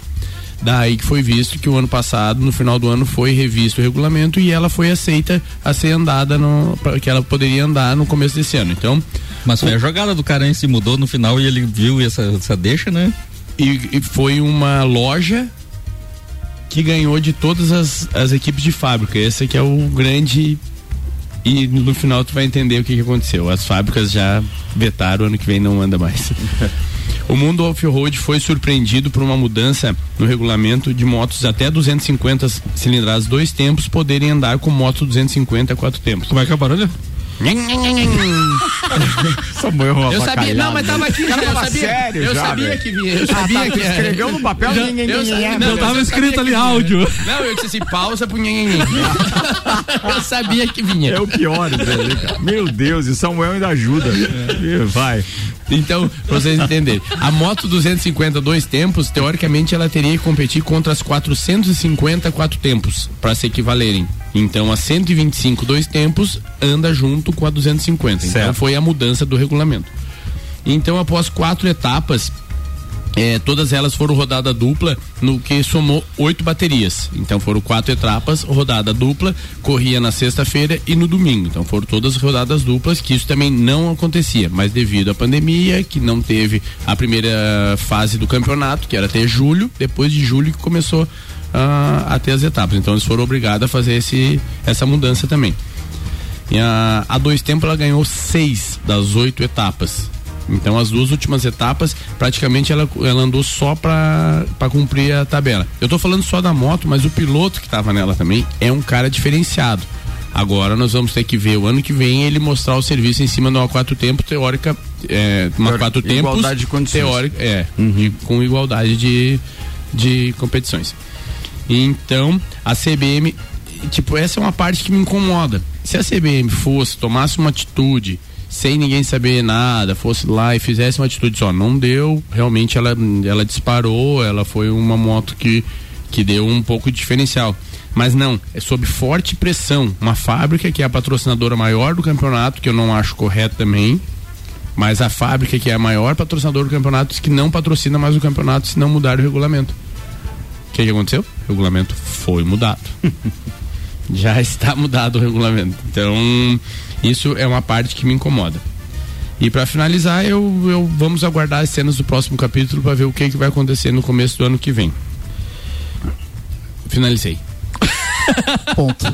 Daí 0.62 0.96
que 0.96 1.04
foi 1.04 1.22
visto 1.22 1.58
que 1.58 1.68
o 1.68 1.76
ano 1.76 1.88
passado, 1.88 2.40
no 2.40 2.52
final 2.52 2.78
do 2.78 2.88
ano, 2.88 3.04
foi 3.04 3.32
revisto 3.32 3.80
o 3.80 3.84
regulamento 3.84 4.40
e 4.40 4.50
ela 4.50 4.68
foi 4.68 4.90
aceita 4.90 5.42
a 5.64 5.74
ser 5.74 5.92
andada 5.92 6.38
no. 6.38 6.78
que 7.00 7.10
ela 7.10 7.22
poderia 7.22 7.64
andar 7.64 7.96
no 7.96 8.06
começo 8.06 8.34
desse 8.34 8.56
ano. 8.56 8.72
Então. 8.72 9.02
Mas 9.44 9.60
foi 9.60 9.74
a 9.74 9.78
jogada 9.78 10.14
do 10.14 10.24
cara, 10.24 10.46
hein? 10.46 10.54
Se 10.54 10.66
mudou 10.66 10.96
no 10.96 11.06
final 11.06 11.38
e 11.38 11.46
ele 11.46 11.66
viu 11.66 12.00
essa, 12.00 12.22
essa 12.22 12.56
deixa, 12.56 12.90
né? 12.90 13.12
E, 13.58 13.90
e 13.92 14.00
foi 14.00 14.40
uma 14.40 14.82
loja 14.84 15.48
que 16.70 16.82
ganhou 16.82 17.20
de 17.20 17.32
todas 17.32 17.70
as, 17.70 18.08
as 18.14 18.32
equipes 18.32 18.62
de 18.62 18.72
fábrica. 18.72 19.18
Esse 19.18 19.46
que 19.46 19.56
é 19.56 19.62
o 19.62 19.88
grande. 19.88 20.58
E 21.44 21.66
no 21.66 21.94
final 21.94 22.24
tu 22.24 22.32
vai 22.32 22.44
entender 22.44 22.80
o 22.80 22.84
que, 22.84 22.94
que 22.94 23.02
aconteceu. 23.02 23.50
As 23.50 23.66
fábricas 23.66 24.10
já 24.10 24.42
vetaram, 24.74 25.26
ano 25.26 25.36
que 25.36 25.46
vem 25.46 25.60
não 25.60 25.80
anda 25.80 25.98
mais. 25.98 26.32
O 27.28 27.36
mundo 27.36 27.64
off-road 27.64 28.18
foi 28.18 28.38
surpreendido 28.38 29.10
por 29.10 29.22
uma 29.22 29.36
mudança 29.36 29.96
no 30.18 30.26
regulamento 30.26 30.92
de 30.92 31.04
motos 31.04 31.44
até 31.44 31.70
250 31.70 32.48
cilindradas 32.74 33.26
dois 33.26 33.50
tempos 33.50 33.88
poderem 33.88 34.30
andar 34.30 34.58
com 34.58 34.70
moto 34.70 35.06
250 35.06 35.74
quatro 35.74 36.00
tempos. 36.00 36.28
Como 36.28 36.40
é 36.40 36.46
que 36.46 36.52
é 36.52 36.54
o 36.54 36.58
barulho? 36.58 36.88
Samuel, 39.60 39.96
Eu 40.12 40.20
sabia, 40.20 40.54
não, 40.54 40.72
mas 40.72 40.86
tava 40.86 41.06
aqui, 41.06 41.24
cara 41.26 41.42
eu 41.44 41.52
sabia, 41.54 41.70
sério 41.80 42.22
eu 42.22 42.34
já, 42.34 42.40
sabia 42.46 42.68
velho. 42.68 42.80
que 42.80 42.90
vinha, 42.92 43.12
eu 43.14 43.24
Ah, 43.24 43.26
sabia 43.26 43.58
tá, 43.60 43.70
que 43.70 43.80
escreveu 43.80 44.32
no 44.32 44.40
papel, 44.40 44.74
Já- 44.74 44.86
ninguém- 44.86 45.10
eu 45.10 45.24
sabia- 45.26 45.58
não, 45.58 45.68
Não 45.68 45.76
tava 45.78 45.96
eu 45.98 46.02
escrito 46.02 46.40
ali 46.40 46.54
áudio. 46.54 46.98
Não, 47.26 47.38
eu 47.40 47.54
disse 47.54 47.66
assim, 47.66 47.78
pausa 47.90 48.26
pro 48.26 48.36
nhenhenhen. 48.36 48.78
eu 50.14 50.20
sabia 50.22 50.66
que 50.68 50.82
vinha. 50.82 51.12
É 51.12 51.20
o 51.20 51.26
pior, 51.26 51.70
velho, 51.70 52.16
cara. 52.16 52.38
Meu 52.40 52.66
Deus, 52.70 53.06
e 53.06 53.16
Samuel 53.16 53.52
ainda 53.52 53.68
ajuda. 53.68 54.08
Ih, 54.08 54.84
Vai. 54.86 55.24
Então, 55.70 56.10
pra 56.26 56.38
vocês 56.40 56.58
entenderem, 56.60 57.00
a 57.20 57.30
moto 57.30 57.66
250 57.66 58.38
dois 58.40 58.66
tempos, 58.66 59.10
teoricamente 59.10 59.74
ela 59.74 59.88
teria 59.88 60.12
que 60.12 60.18
competir 60.18 60.62
contra 60.62 60.92
as 60.92 61.00
450 61.00 62.30
quatro 62.30 62.58
tempos, 62.58 63.08
para 63.20 63.34
se 63.34 63.46
equivalerem. 63.46 64.06
Então, 64.34 64.72
a 64.72 64.76
125 64.76 65.64
dois 65.64 65.86
tempos 65.86 66.40
anda 66.60 66.92
junto 66.92 67.32
com 67.32 67.46
a 67.46 67.50
250. 67.50 68.26
Então, 68.26 68.32
Certo. 68.32 68.54
foi 68.56 68.74
a 68.74 68.80
mudança 68.80 69.24
do 69.24 69.36
regulamento. 69.36 69.90
Então, 70.66 70.98
após 70.98 71.28
quatro 71.28 71.68
etapas, 71.68 72.32
é, 73.16 73.38
todas 73.38 73.72
elas 73.72 73.94
foram 73.94 74.14
rodada 74.14 74.52
dupla, 74.52 74.96
no 75.20 75.38
que 75.38 75.62
somou 75.62 76.04
oito 76.18 76.42
baterias. 76.42 77.10
Então 77.14 77.38
foram 77.38 77.60
quatro 77.60 77.92
etapas, 77.92 78.42
rodada 78.42 78.92
dupla, 78.92 79.34
corria 79.62 80.00
na 80.00 80.10
sexta-feira 80.10 80.80
e 80.86 80.96
no 80.96 81.06
domingo. 81.06 81.46
Então 81.46 81.64
foram 81.64 81.86
todas 81.86 82.16
rodadas 82.16 82.62
duplas, 82.62 83.00
que 83.00 83.14
isso 83.14 83.26
também 83.26 83.50
não 83.50 83.90
acontecia, 83.90 84.48
mas 84.52 84.72
devido 84.72 85.10
à 85.10 85.14
pandemia, 85.14 85.82
que 85.84 86.00
não 86.00 86.20
teve 86.20 86.60
a 86.86 86.96
primeira 86.96 87.76
fase 87.76 88.18
do 88.18 88.26
campeonato, 88.26 88.88
que 88.88 88.96
era 88.96 89.06
até 89.06 89.26
julho, 89.26 89.70
depois 89.78 90.10
de 90.10 90.24
julho 90.24 90.52
que 90.52 90.58
começou 90.58 91.06
ah, 91.54 92.04
a 92.08 92.18
ter 92.18 92.32
as 92.32 92.42
etapas. 92.42 92.76
Então 92.76 92.92
eles 92.92 93.04
foram 93.04 93.22
obrigados 93.22 93.64
a 93.64 93.68
fazer 93.68 93.94
esse, 93.94 94.40
essa 94.66 94.84
mudança 94.84 95.26
também. 95.28 95.54
E 96.50 96.58
a, 96.58 97.04
a 97.08 97.16
dois 97.16 97.40
tempos 97.40 97.64
ela 97.64 97.76
ganhou 97.76 98.04
seis 98.04 98.78
das 98.84 99.14
oito 99.14 99.42
etapas. 99.42 100.10
Então 100.48 100.78
as 100.78 100.90
duas 100.90 101.10
últimas 101.10 101.44
etapas, 101.44 101.96
praticamente 102.18 102.70
ela, 102.70 102.88
ela 102.96 103.22
andou 103.22 103.42
só 103.42 103.74
pra 103.74 104.44
cumprir 104.70 105.14
a 105.14 105.24
tabela. 105.24 105.66
Eu 105.80 105.88
tô 105.88 105.98
falando 105.98 106.22
só 106.22 106.42
da 106.42 106.52
moto, 106.52 106.86
mas 106.86 107.04
o 107.04 107.10
piloto 107.10 107.60
que 107.60 107.68
tava 107.68 107.92
nela 107.92 108.14
também 108.14 108.46
é 108.60 108.70
um 108.70 108.82
cara 108.82 109.08
diferenciado. 109.08 109.82
Agora 110.34 110.74
nós 110.76 110.92
vamos 110.92 111.12
ter 111.12 111.22
que 111.22 111.38
ver 111.38 111.56
o 111.56 111.66
ano 111.66 111.80
que 111.80 111.92
vem 111.92 112.24
ele 112.24 112.40
mostrar 112.40 112.74
o 112.76 112.82
serviço 112.82 113.22
em 113.22 113.26
cima 113.28 113.50
de 113.52 113.56
uma 113.56 113.68
quatro 113.68 113.94
tempos 113.94 114.26
teórica, 114.26 114.76
é, 115.08 115.48
uma 115.56 115.78
quatro 115.78 116.02
tempos 116.02 116.18
igualdade 116.18 116.60
de 116.60 116.66
condições. 116.66 117.04
teórica, 117.04 117.40
é, 117.40 117.64
e 117.78 118.10
com 118.24 118.42
igualdade 118.42 118.96
de, 118.96 119.38
de 119.94 120.34
competições. 120.36 120.92
Então, 121.68 122.40
a 122.64 122.74
CBM, 122.74 123.34
tipo, 123.90 124.16
essa 124.16 124.38
é 124.38 124.42
uma 124.42 124.52
parte 124.52 124.84
que 124.84 124.92
me 124.92 124.98
incomoda. 124.98 125.62
Se 125.82 125.96
a 125.96 126.04
CBM 126.04 126.48
fosse, 126.48 126.96
tomasse 126.96 127.38
uma 127.38 127.50
atitude, 127.50 128.18
sem 128.48 128.78
ninguém 128.78 129.02
saber 129.02 129.42
nada, 129.42 129.94
fosse 129.94 130.26
lá 130.26 130.54
e 130.54 130.58
fizesse 130.58 131.00
uma 131.00 131.06
atitude 131.06 131.38
só. 131.38 131.52
Não 131.52 131.78
deu, 131.78 132.22
realmente 132.30 132.78
ela, 132.78 132.96
ela 133.24 133.44
disparou, 133.44 134.24
ela 134.24 134.44
foi 134.44 134.70
uma 134.70 134.96
moto 134.96 135.34
que, 135.36 135.64
que 136.10 136.22
deu 136.22 136.46
um 136.46 136.62
pouco 136.62 136.90
de 136.90 136.96
diferencial. 136.96 137.56
Mas 137.94 138.14
não, 138.14 138.40
é 138.52 138.60
sob 138.60 138.86
forte 138.86 139.36
pressão. 139.36 139.94
Uma 140.00 140.14
fábrica 140.14 140.70
que 140.70 140.82
é 140.82 140.84
a 140.84 140.90
patrocinadora 140.90 141.56
maior 141.56 141.94
do 141.94 142.02
campeonato, 142.02 142.60
que 142.60 142.68
eu 142.68 142.72
não 142.72 142.94
acho 142.94 143.14
correto 143.14 143.56
também, 143.56 144.00
mas 144.76 145.00
a 145.00 145.08
fábrica 145.08 145.58
que 145.58 145.70
é 145.70 145.74
a 145.74 145.78
maior 145.78 146.14
patrocinadora 146.16 146.64
do 146.64 146.70
campeonato 146.70 147.20
que 147.20 147.30
não 147.30 147.50
patrocina 147.50 147.98
mais 147.98 148.16
o 148.16 148.20
campeonato 148.20 148.66
se 148.66 148.78
não 148.78 148.88
mudar 148.88 149.18
o 149.18 149.22
regulamento. 149.22 149.74
O 150.74 150.76
que, 150.76 150.82
que 150.82 150.90
aconteceu? 150.90 151.24
O 151.46 151.52
regulamento 151.52 151.94
foi 151.94 152.42
mudado. 152.42 152.80
Já 154.12 154.40
está 154.40 154.74
mudado 154.74 155.20
o 155.20 155.20
regulamento. 155.20 155.76
Então, 155.88 156.60
isso 157.00 157.36
é 157.36 157.46
uma 157.46 157.62
parte 157.62 157.94
que 157.94 158.04
me 158.04 158.12
incomoda. 158.12 158.60
E 159.40 159.50
para 159.50 159.66
finalizar, 159.66 160.24
eu, 160.24 160.42
eu 160.68 160.84
vamos 160.98 161.22
aguardar 161.22 161.62
as 161.62 161.70
cenas 161.70 161.96
do 161.96 162.02
próximo 162.02 162.36
capítulo 162.36 162.82
para 162.82 162.92
ver 162.92 163.04
o 163.04 163.12
que, 163.12 163.30
que 163.30 163.36
vai 163.36 163.46
acontecer 163.46 163.92
no 163.92 164.02
começo 164.02 164.36
do 164.36 164.46
ano 164.46 164.58
que 164.58 164.72
vem. 164.72 164.92
Finalizei. 166.88 167.38
Ponto. 168.74 169.06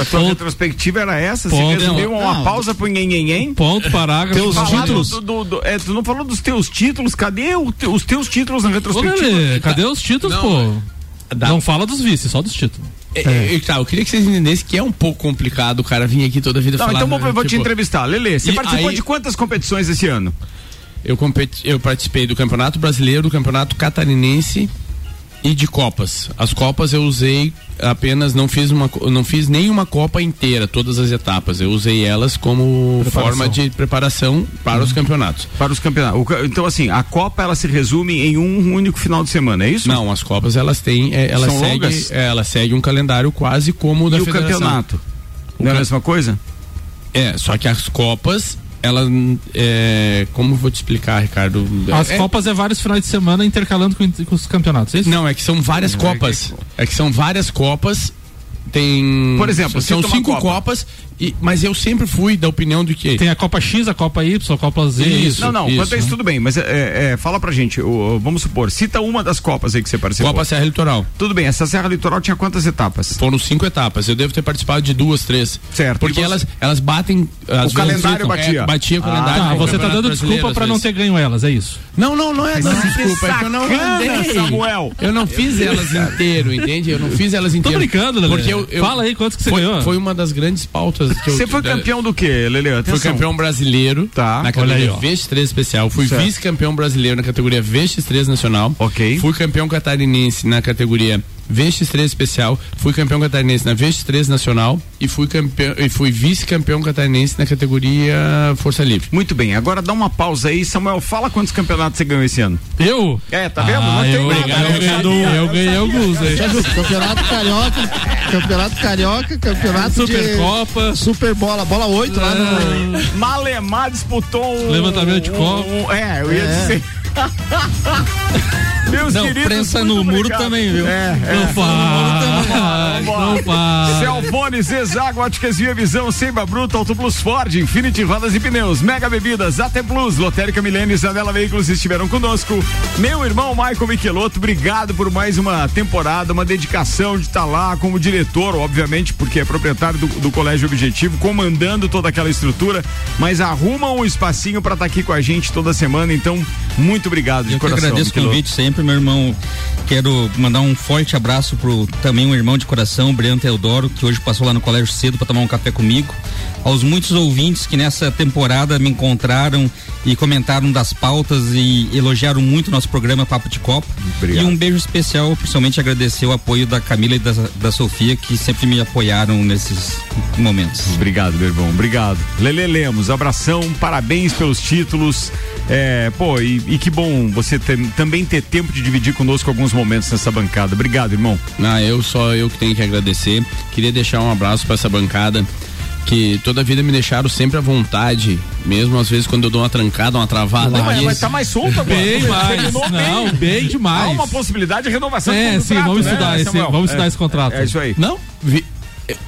A 0.00 0.04
tua 0.04 0.20
retrospectiva 0.28 1.00
era 1.00 1.18
essa? 1.18 1.48
Ponto. 1.48 1.66
Você 1.78 1.78
resumiu 1.86 2.10
Não, 2.10 2.18
uma 2.18 2.34
não. 2.34 2.44
pausa 2.44 2.74
pro 2.74 2.86
nhenhenhen? 2.86 3.54
Ponto, 3.54 3.90
parágrafo. 3.90 4.40
Teus 4.40 4.56
títulos? 4.68 5.08
do- 5.10 5.20
Do, 5.20 5.44
do- 5.44 5.60
é, 5.64 5.78
tu 5.78 5.92
não 5.92 6.04
falou 6.04 6.24
dos 6.24 6.40
teus 6.40 6.68
títulos? 6.68 7.14
Cadê 7.14 7.54
o 7.56 7.72
te- 7.72 7.86
os 7.86 8.04
teus 8.04 8.28
títulos 8.28 8.62
na 8.64 8.70
Ô, 8.70 8.72
retrospectiva? 8.72 9.26
Lelê, 9.36 9.60
cadê 9.60 9.84
os 9.84 10.00
títulos, 10.00 10.34
Não, 10.36 10.42
pô? 10.42 11.36
Não 11.36 11.60
fala 11.60 11.86
dos 11.86 12.00
vices, 12.00 12.30
só 12.30 12.40
dos 12.42 12.52
títulos. 12.52 12.88
É, 13.14 13.54
é, 13.54 13.58
tá, 13.60 13.76
eu 13.78 13.86
queria 13.86 14.04
que 14.04 14.10
vocês 14.10 14.26
entendessem 14.26 14.64
que 14.68 14.76
é 14.76 14.82
um 14.82 14.92
pouco 14.92 15.18
complicado 15.22 15.80
o 15.80 15.84
cara 15.84 16.06
vir 16.06 16.24
aqui 16.26 16.40
toda 16.40 16.58
a 16.58 16.62
vida 16.62 16.76
Não, 16.76 16.86
falar. 16.86 17.02
então 17.02 17.08
vou, 17.18 17.32
vou 17.32 17.42
te 17.44 17.48
tipo, 17.50 17.62
entrevistar. 17.62 18.04
Lele, 18.04 18.38
você 18.38 18.50
e 18.50 18.54
participou 18.54 18.88
aí- 18.90 18.94
de 18.94 19.02
quantas 19.02 19.34
competições 19.34 19.88
esse 19.88 20.06
ano? 20.06 20.34
Eu, 21.04 21.16
competi, 21.16 21.62
eu 21.64 21.80
participei 21.80 22.26
do 22.26 22.36
Campeonato 22.36 22.78
Brasileiro, 22.78 23.22
do 23.22 23.30
Campeonato 23.30 23.74
Catarinense 23.76 24.68
e 25.48 25.54
de 25.54 25.66
Copas. 25.68 26.28
As 26.36 26.52
Copas 26.52 26.92
eu 26.92 27.02
usei 27.04 27.52
apenas, 27.80 28.34
não 28.34 28.48
fiz, 28.48 28.70
uma, 28.70 28.90
não 29.10 29.22
fiz 29.22 29.48
nenhuma 29.48 29.86
Copa 29.86 30.20
inteira, 30.20 30.66
todas 30.66 30.98
as 30.98 31.12
etapas. 31.12 31.60
Eu 31.60 31.70
usei 31.70 32.04
elas 32.04 32.36
como 32.36 33.00
Preparação. 33.02 33.22
forma 33.36 33.48
de 33.48 33.70
preparação 33.70 34.46
para 34.64 34.82
os 34.82 34.92
campeonatos. 34.92 35.46
Para 35.58 35.72
os 35.72 35.78
campeonatos. 35.78 36.20
Então, 36.44 36.66
assim, 36.66 36.90
a 36.90 37.02
Copa 37.02 37.42
ela 37.44 37.54
se 37.54 37.66
resume 37.68 38.26
em 38.26 38.36
um 38.36 38.74
único 38.74 38.98
final 38.98 39.22
de 39.22 39.30
semana, 39.30 39.64
é 39.64 39.70
isso? 39.70 39.86
Não, 39.88 40.10
as 40.10 40.22
Copas 40.22 40.56
elas 40.56 40.80
têm, 40.80 41.14
é, 41.14 41.30
elas 41.30 41.50
São 41.52 41.60
seguem, 41.60 41.74
longas? 41.74 42.10
é, 42.10 42.26
elas 42.26 42.48
seguem 42.48 42.76
um 42.76 42.80
calendário 42.80 43.30
quase 43.30 43.72
como 43.72 44.06
o 44.06 44.10
da 44.10 44.18
E 44.18 44.20
o 44.20 44.24
federação. 44.24 44.58
campeonato? 44.58 45.00
O 45.58 45.62
Não 45.62 45.70
é 45.70 45.74
a 45.74 45.78
mesma 45.78 46.00
coisa? 46.00 46.38
É, 47.14 47.38
só 47.38 47.56
que 47.56 47.68
as 47.68 47.88
Copas, 47.88 48.58
elas, 48.86 49.08
é, 49.54 50.26
como 50.32 50.54
eu 50.54 50.56
vou 50.56 50.70
te 50.70 50.76
explicar, 50.76 51.20
Ricardo? 51.20 51.66
As 51.92 52.10
É- 52.10 52.16
Copas 52.16 52.46
é 52.46 52.54
vários 52.54 52.80
finais 52.80 53.02
de 53.02 53.06
semana 53.08 53.44
intercalando 53.44 53.94
com, 53.96 54.10
com 54.24 54.34
os 54.34 54.46
campeonatos, 54.46 54.94
é 54.94 55.00
isso? 55.00 55.10
Não, 55.10 55.26
é 55.26 55.34
que 55.34 55.42
são 55.42 55.60
várias 55.60 55.94
Não, 55.94 56.00
é 56.08 56.12
copas. 56.14 56.54
É 56.78 56.86
que 56.86 56.94
são 56.94 57.12
várias 57.12 57.50
copas. 57.50 58.12
Tem. 58.72 59.34
Por 59.38 59.48
exemplo, 59.48 59.80
são 59.80 60.02
cinco 60.02 60.32
Copa. 60.32 60.40
copas, 60.42 60.86
e, 61.20 61.34
mas 61.40 61.62
eu 61.64 61.72
sempre 61.74 62.06
fui 62.06 62.36
da 62.36 62.48
opinião 62.48 62.84
de 62.84 62.94
que. 62.94 63.16
Tem 63.16 63.28
a 63.28 63.34
Copa 63.36 63.60
X, 63.60 63.88
a 63.88 63.94
Copa 63.94 64.24
Y, 64.24 64.54
a 64.54 64.58
Copa 64.58 64.88
Z. 64.90 65.04
Isso, 65.04 65.40
não, 65.40 65.52
não, 65.52 65.68
isso. 65.68 65.76
quanto 65.76 65.94
a 65.94 65.98
isso 65.98 66.08
tudo 66.08 66.22
bem, 66.24 66.38
mas 66.40 66.56
é, 66.56 67.12
é, 67.12 67.16
fala 67.16 67.38
pra 67.40 67.52
gente, 67.52 67.80
o- 67.80 68.16
o- 68.16 68.18
vamos 68.18 68.42
supor, 68.42 68.70
cita 68.70 69.00
uma 69.00 69.22
das 69.24 69.40
Copas 69.40 69.74
aí 69.74 69.82
que 69.82 69.88
você 69.88 69.96
participou. 69.98 70.32
Copa 70.32 70.44
Serra 70.44 70.64
Litoral. 70.64 71.06
Tudo 71.16 71.32
bem, 71.32 71.46
essa 71.46 71.66
Serra 71.66 71.88
Litoral 71.88 72.20
tinha 72.20 72.36
quantas 72.36 72.66
etapas? 72.66 73.16
Foram 73.16 73.38
cinco 73.38 73.64
etapas. 73.64 74.08
Eu 74.08 74.14
devo 74.14 74.32
ter 74.32 74.42
participado 74.42 74.82
de 74.82 74.92
duas, 74.92 75.22
três. 75.24 75.58
Certo. 75.72 76.00
Porque 76.00 76.14
você- 76.20 76.22
elas, 76.24 76.46
elas 76.60 76.80
batem. 76.80 77.28
às 77.48 77.58
vezes 77.60 77.72
calendário 77.72 78.16
ficam- 78.18 78.28
batia. 78.28 78.60
É, 78.62 78.66
batia 78.66 79.00
o 79.00 79.02
Ah, 79.02 79.06
calendário. 79.06 79.42
Ah, 79.44 79.52
do 79.54 79.58
você 79.58 79.78
tá 79.78 79.88
dando 79.88 80.10
desculpa 80.10 80.52
pra 80.52 80.66
não 80.66 80.78
ter 80.80 80.92
ganho 80.92 81.16
elas, 81.16 81.44
é 81.44 81.50
isso? 81.50 81.78
Não, 81.96 82.14
não, 82.14 82.34
não 82.34 82.46
é 82.46 82.54
Mas 82.60 82.64
não, 82.64 82.72
que 82.80 82.88
desculpa, 82.88 83.26
é 83.28 83.38
que 83.38 83.44
eu 83.44 83.48
não 83.50 83.64
andei. 83.64 84.34
Samuel. 84.34 84.92
Eu 85.00 85.12
não 85.12 85.26
fiz 85.26 85.60
elas 85.60 85.92
inteiro, 85.94 86.52
entende? 86.52 86.90
Eu 86.90 86.98
não 86.98 87.10
fiz 87.10 87.32
elas 87.32 87.52
Tô 87.52 87.58
inteiro. 87.58 87.78
brincando, 87.78 88.20
Lelê. 88.20 88.36
Porque 88.36 88.52
eu, 88.60 88.68
eu- 88.70 88.84
Fala 88.84 89.02
aí 89.04 89.14
quantos 89.14 89.36
que 89.36 89.42
você 89.44 89.50
foi, 89.50 89.60
ganhou. 89.62 89.82
Foi 89.82 89.96
uma 89.96 90.14
das 90.14 90.32
grandes 90.32 90.66
pautas 90.66 91.12
que 91.20 91.30
eu 91.30 91.36
Você 91.36 91.46
foi 91.46 91.62
da- 91.62 91.70
campeão 91.76 92.02
do 92.02 92.12
quê, 92.14 92.48
Lele? 92.48 92.70
Fui 92.84 92.98
campeão 93.00 93.36
brasileiro 93.36 94.08
Tá. 94.14 94.42
na 94.42 94.52
categoria 94.52 94.84
aí, 94.84 94.88
ó. 94.88 94.96
VX3 94.98 95.38
especial. 95.44 95.90
Fui 95.90 96.06
vice-campeão 96.06 96.74
brasileiro 96.74 97.16
na 97.16 97.22
categoria 97.22 97.62
VX3 97.62 98.26
nacional. 98.28 98.74
Ok. 98.78 99.18
Fui 99.18 99.32
campeão 99.32 99.68
catarinense 99.68 100.46
na 100.46 100.60
categoria 100.62 101.22
VX3 101.52 102.04
especial. 102.04 102.58
Fui 102.76 102.92
campeão 102.92 103.20
catarinense 103.20 103.64
na 103.64 103.74
VX3 103.74 104.28
nacional 104.28 104.80
e 105.00 105.06
fui 105.08 105.26
campeão 105.26 105.74
e 105.78 105.88
fui 105.88 106.10
vice-campeão 106.10 106.82
catarinense 106.82 107.34
na 107.38 107.46
categoria 107.46 108.16
Força 108.56 108.82
Livre. 108.84 109.08
Muito 109.12 109.34
bem, 109.34 109.54
agora 109.54 109.80
dá 109.82 109.92
uma 109.92 110.08
pausa 110.10 110.48
aí, 110.48 110.64
Samuel, 110.64 111.00
fala 111.00 111.30
quantos 111.30 111.52
campeonatos 111.52 111.98
você 111.98 112.04
ganhou 112.04 112.24
esse 112.24 112.40
ano. 112.40 112.58
Eu? 112.78 113.20
É, 113.30 113.48
tá 113.48 113.62
vendo? 113.62 113.80
Ah, 113.82 114.06
eu, 114.06 114.28
nada, 114.28 114.40
eu, 114.40 114.48
ganhei, 114.72 114.88
Sabia. 114.88 115.28
eu 115.36 115.48
ganhei 115.48 115.76
alguns 115.76 116.20
aí. 116.22 116.36
Campeonato 116.74 117.24
Carioca, 117.24 117.88
Campeonato 118.30 118.76
Carioca, 118.76 119.38
Campeonato 119.38 119.90
de 120.06 120.12
Supercopa. 120.12 120.94
Super 120.96 121.34
Bola, 121.34 121.64
bola 121.64 121.86
8 121.86 122.18
lá 122.20 122.34
no 122.34 123.16
Malemar 123.18 123.90
disputou 123.90 124.56
um. 124.56 124.70
Levantamento 124.70 125.24
de 125.24 125.30
um- 125.30 125.34
copo. 125.36 125.68
um- 125.70 125.92
é, 125.92 126.22
eu 126.22 126.32
ia 126.32 126.42
É. 126.42 126.60
dizer. 126.60 126.82
Meus 128.90 129.14
Não, 129.14 129.22
queridos, 129.22 129.44
prensa 129.44 129.84
no 129.84 130.04
muro 130.04 130.18
obrigado. 130.18 130.40
também, 130.40 130.72
viu? 130.72 130.86
É, 130.86 131.18
é. 131.26 131.34
Não 131.34 131.48
faz, 131.48 133.06
não 133.06 133.42
faz. 133.42 133.98
Celfone, 133.98 134.62
Zezago, 134.62 135.20
Óticas 135.20 135.56
Via 135.58 135.74
Visão, 135.74 136.10
Seiba 136.10 136.46
Bruta, 136.46 136.76
Auto 136.78 136.94
Plus 136.94 137.20
Ford, 137.20 137.54
Infinity 137.54 138.02
Rodas 138.02 138.34
e 138.34 138.40
Pneus, 138.40 138.80
Mega 138.80 139.08
Bebidas, 139.10 139.60
AT 139.60 139.82
Plus, 139.86 140.18
Lotérica 140.18 140.62
Milênio 140.62 140.94
e 140.94 140.96
Zanela 140.96 141.32
Veículos 141.32 141.68
estiveram 141.68 142.08
conosco. 142.08 142.62
Meu 142.98 143.24
irmão 143.24 143.54
Michael 143.54 143.86
Michelotto, 143.88 144.38
obrigado 144.38 144.94
por 144.94 145.10
mais 145.10 145.38
uma 145.38 145.68
temporada, 145.68 146.32
uma 146.32 146.44
dedicação 146.44 147.16
de 147.16 147.26
estar 147.26 147.44
lá 147.44 147.76
como 147.76 147.98
diretor, 147.98 148.54
obviamente, 148.56 149.12
porque 149.12 149.40
é 149.40 149.44
proprietário 149.44 149.98
do, 149.98 150.06
do 150.06 150.30
Colégio 150.30 150.66
Objetivo, 150.66 151.18
comandando 151.18 151.88
toda 151.88 152.08
aquela 152.08 152.30
estrutura, 152.30 152.84
mas 153.18 153.40
arruma 153.40 153.90
um 153.90 154.04
espacinho 154.04 154.62
para 154.62 154.74
estar 154.74 154.84
aqui 154.84 155.02
com 155.02 155.12
a 155.12 155.20
gente 155.20 155.52
toda 155.52 155.72
semana, 155.72 156.12
então, 156.12 156.44
muito 156.76 157.06
obrigado 157.06 157.46
de 157.46 157.54
Eu 157.54 157.58
coração. 157.58 157.88
agradeço 157.88 158.10
o 158.10 158.22
convite 158.22 158.48
sempre, 158.50 158.82
meu 158.82 158.94
irmão. 158.94 159.34
Quero 159.86 160.30
mandar 160.36 160.60
um 160.60 160.74
forte 160.74 161.14
abraço 161.16 161.56
pro 161.56 161.86
também 162.02 162.26
um 162.26 162.34
irmão 162.34 162.58
de 162.58 162.66
coração, 162.66 163.14
Breno 163.14 163.38
Teodoro, 163.38 163.88
que 163.88 164.04
hoje 164.04 164.20
passou 164.20 164.46
lá 164.46 164.52
no 164.52 164.60
colégio 164.60 164.92
cedo 164.92 165.16
para 165.16 165.26
tomar 165.26 165.40
um 165.40 165.46
café 165.46 165.70
comigo. 165.70 166.14
Aos 166.64 166.82
muitos 166.82 167.12
ouvintes 167.12 167.64
que 167.66 167.76
nessa 167.76 168.10
temporada 168.10 168.78
me 168.78 168.90
encontraram 168.90 169.70
e 170.04 170.14
comentaram 170.16 170.70
das 170.72 170.92
pautas 170.92 171.52
e 171.52 171.88
elogiaram 171.92 172.40
muito 172.40 172.68
o 172.68 172.70
nosso 172.70 172.88
programa 172.88 173.24
Papo 173.26 173.48
de 173.48 173.58
Copa. 173.60 173.86
Obrigado. 174.18 174.44
E 174.44 174.46
um 174.48 174.56
beijo 174.56 174.76
especial, 174.76 175.34
principalmente 175.36 175.78
agradecer 175.80 176.26
o 176.26 176.32
apoio 176.32 176.66
da 176.66 176.80
Camila 176.80 177.14
e 177.14 177.18
da, 177.18 177.32
da 177.56 177.70
Sofia, 177.72 178.16
que 178.16 178.36
sempre 178.36 178.66
me 178.66 178.80
apoiaram 178.80 179.44
nesses 179.44 179.98
momentos. 180.38 180.86
Obrigado, 180.94 181.34
meu 181.34 181.48
irmão. 181.48 181.68
Obrigado. 181.70 182.18
Lele 182.40 182.66
Lemos, 182.66 183.10
abração, 183.10 183.60
parabéns 183.80 184.32
pelos 184.32 184.60
títulos. 184.60 185.30
É, 185.68 186.10
pô, 186.18 186.40
e, 186.40 186.62
e 186.68 186.78
que 186.78 186.90
bom 186.90 187.28
você 187.30 187.58
ter- 187.58 187.78
também 187.96 188.24
ter 188.24 188.42
tempo 188.42 188.72
de 188.72 188.80
dividir 188.82 189.14
conosco 189.14 189.50
alguns 189.50 189.72
momentos 189.72 190.10
nessa 190.10 190.30
bancada. 190.30 190.74
Obrigado, 190.74 191.12
irmão. 191.12 191.38
Ah, 191.60 191.82
eu 191.82 192.02
só 192.02 192.34
eu 192.34 192.48
que 192.50 192.58
tenho 192.58 192.74
que 192.74 192.82
agradecer. 192.82 193.44
Queria 193.72 193.90
deixar 193.92 194.20
um 194.20 194.30
abraço 194.30 194.64
para 194.66 194.74
essa 194.74 194.88
bancada 194.88 195.44
que 196.06 196.40
toda 196.44 196.60
a 196.60 196.64
vida 196.64 196.82
me 196.82 196.92
deixaram 196.92 197.28
sempre 197.28 197.58
à 197.58 197.60
vontade, 197.60 198.38
mesmo 198.64 198.96
às 198.98 199.08
vezes 199.10 199.26
quando 199.26 199.44
eu 199.44 199.50
dou 199.50 199.60
uma 199.62 199.68
trancada, 199.68 200.16
uma 200.16 200.26
travada 200.26 200.70
Mas, 200.82 200.96
aqui. 200.96 201.04
mas 201.04 201.18
tá 201.20 201.28
mais 201.28 201.48
solto 201.48 201.80
agora. 201.80 201.96
Bem 202.00 202.22
mais. 202.28 202.48
Terminou 202.48 202.88
Não, 202.90 203.32
bem 203.32 203.66
Há 203.66 203.68
demais. 203.68 204.12
uma 204.12 204.28
possibilidade 204.28 204.86
de 204.86 204.92
renovação 204.92 205.34
É, 205.34 205.58
sim, 205.60 205.74
vamos 205.74 206.06
né, 206.06 206.12
estudar 206.12 206.40
esse, 206.40 206.50
vamos 206.58 206.84
estudar 206.84 207.04
É, 207.04 207.08
esse 207.08 207.18
contrato. 207.18 207.52
É 207.54 207.64
isso 207.64 207.78
aí. 207.78 207.94
Não, 207.98 208.18
vi- 208.42 208.64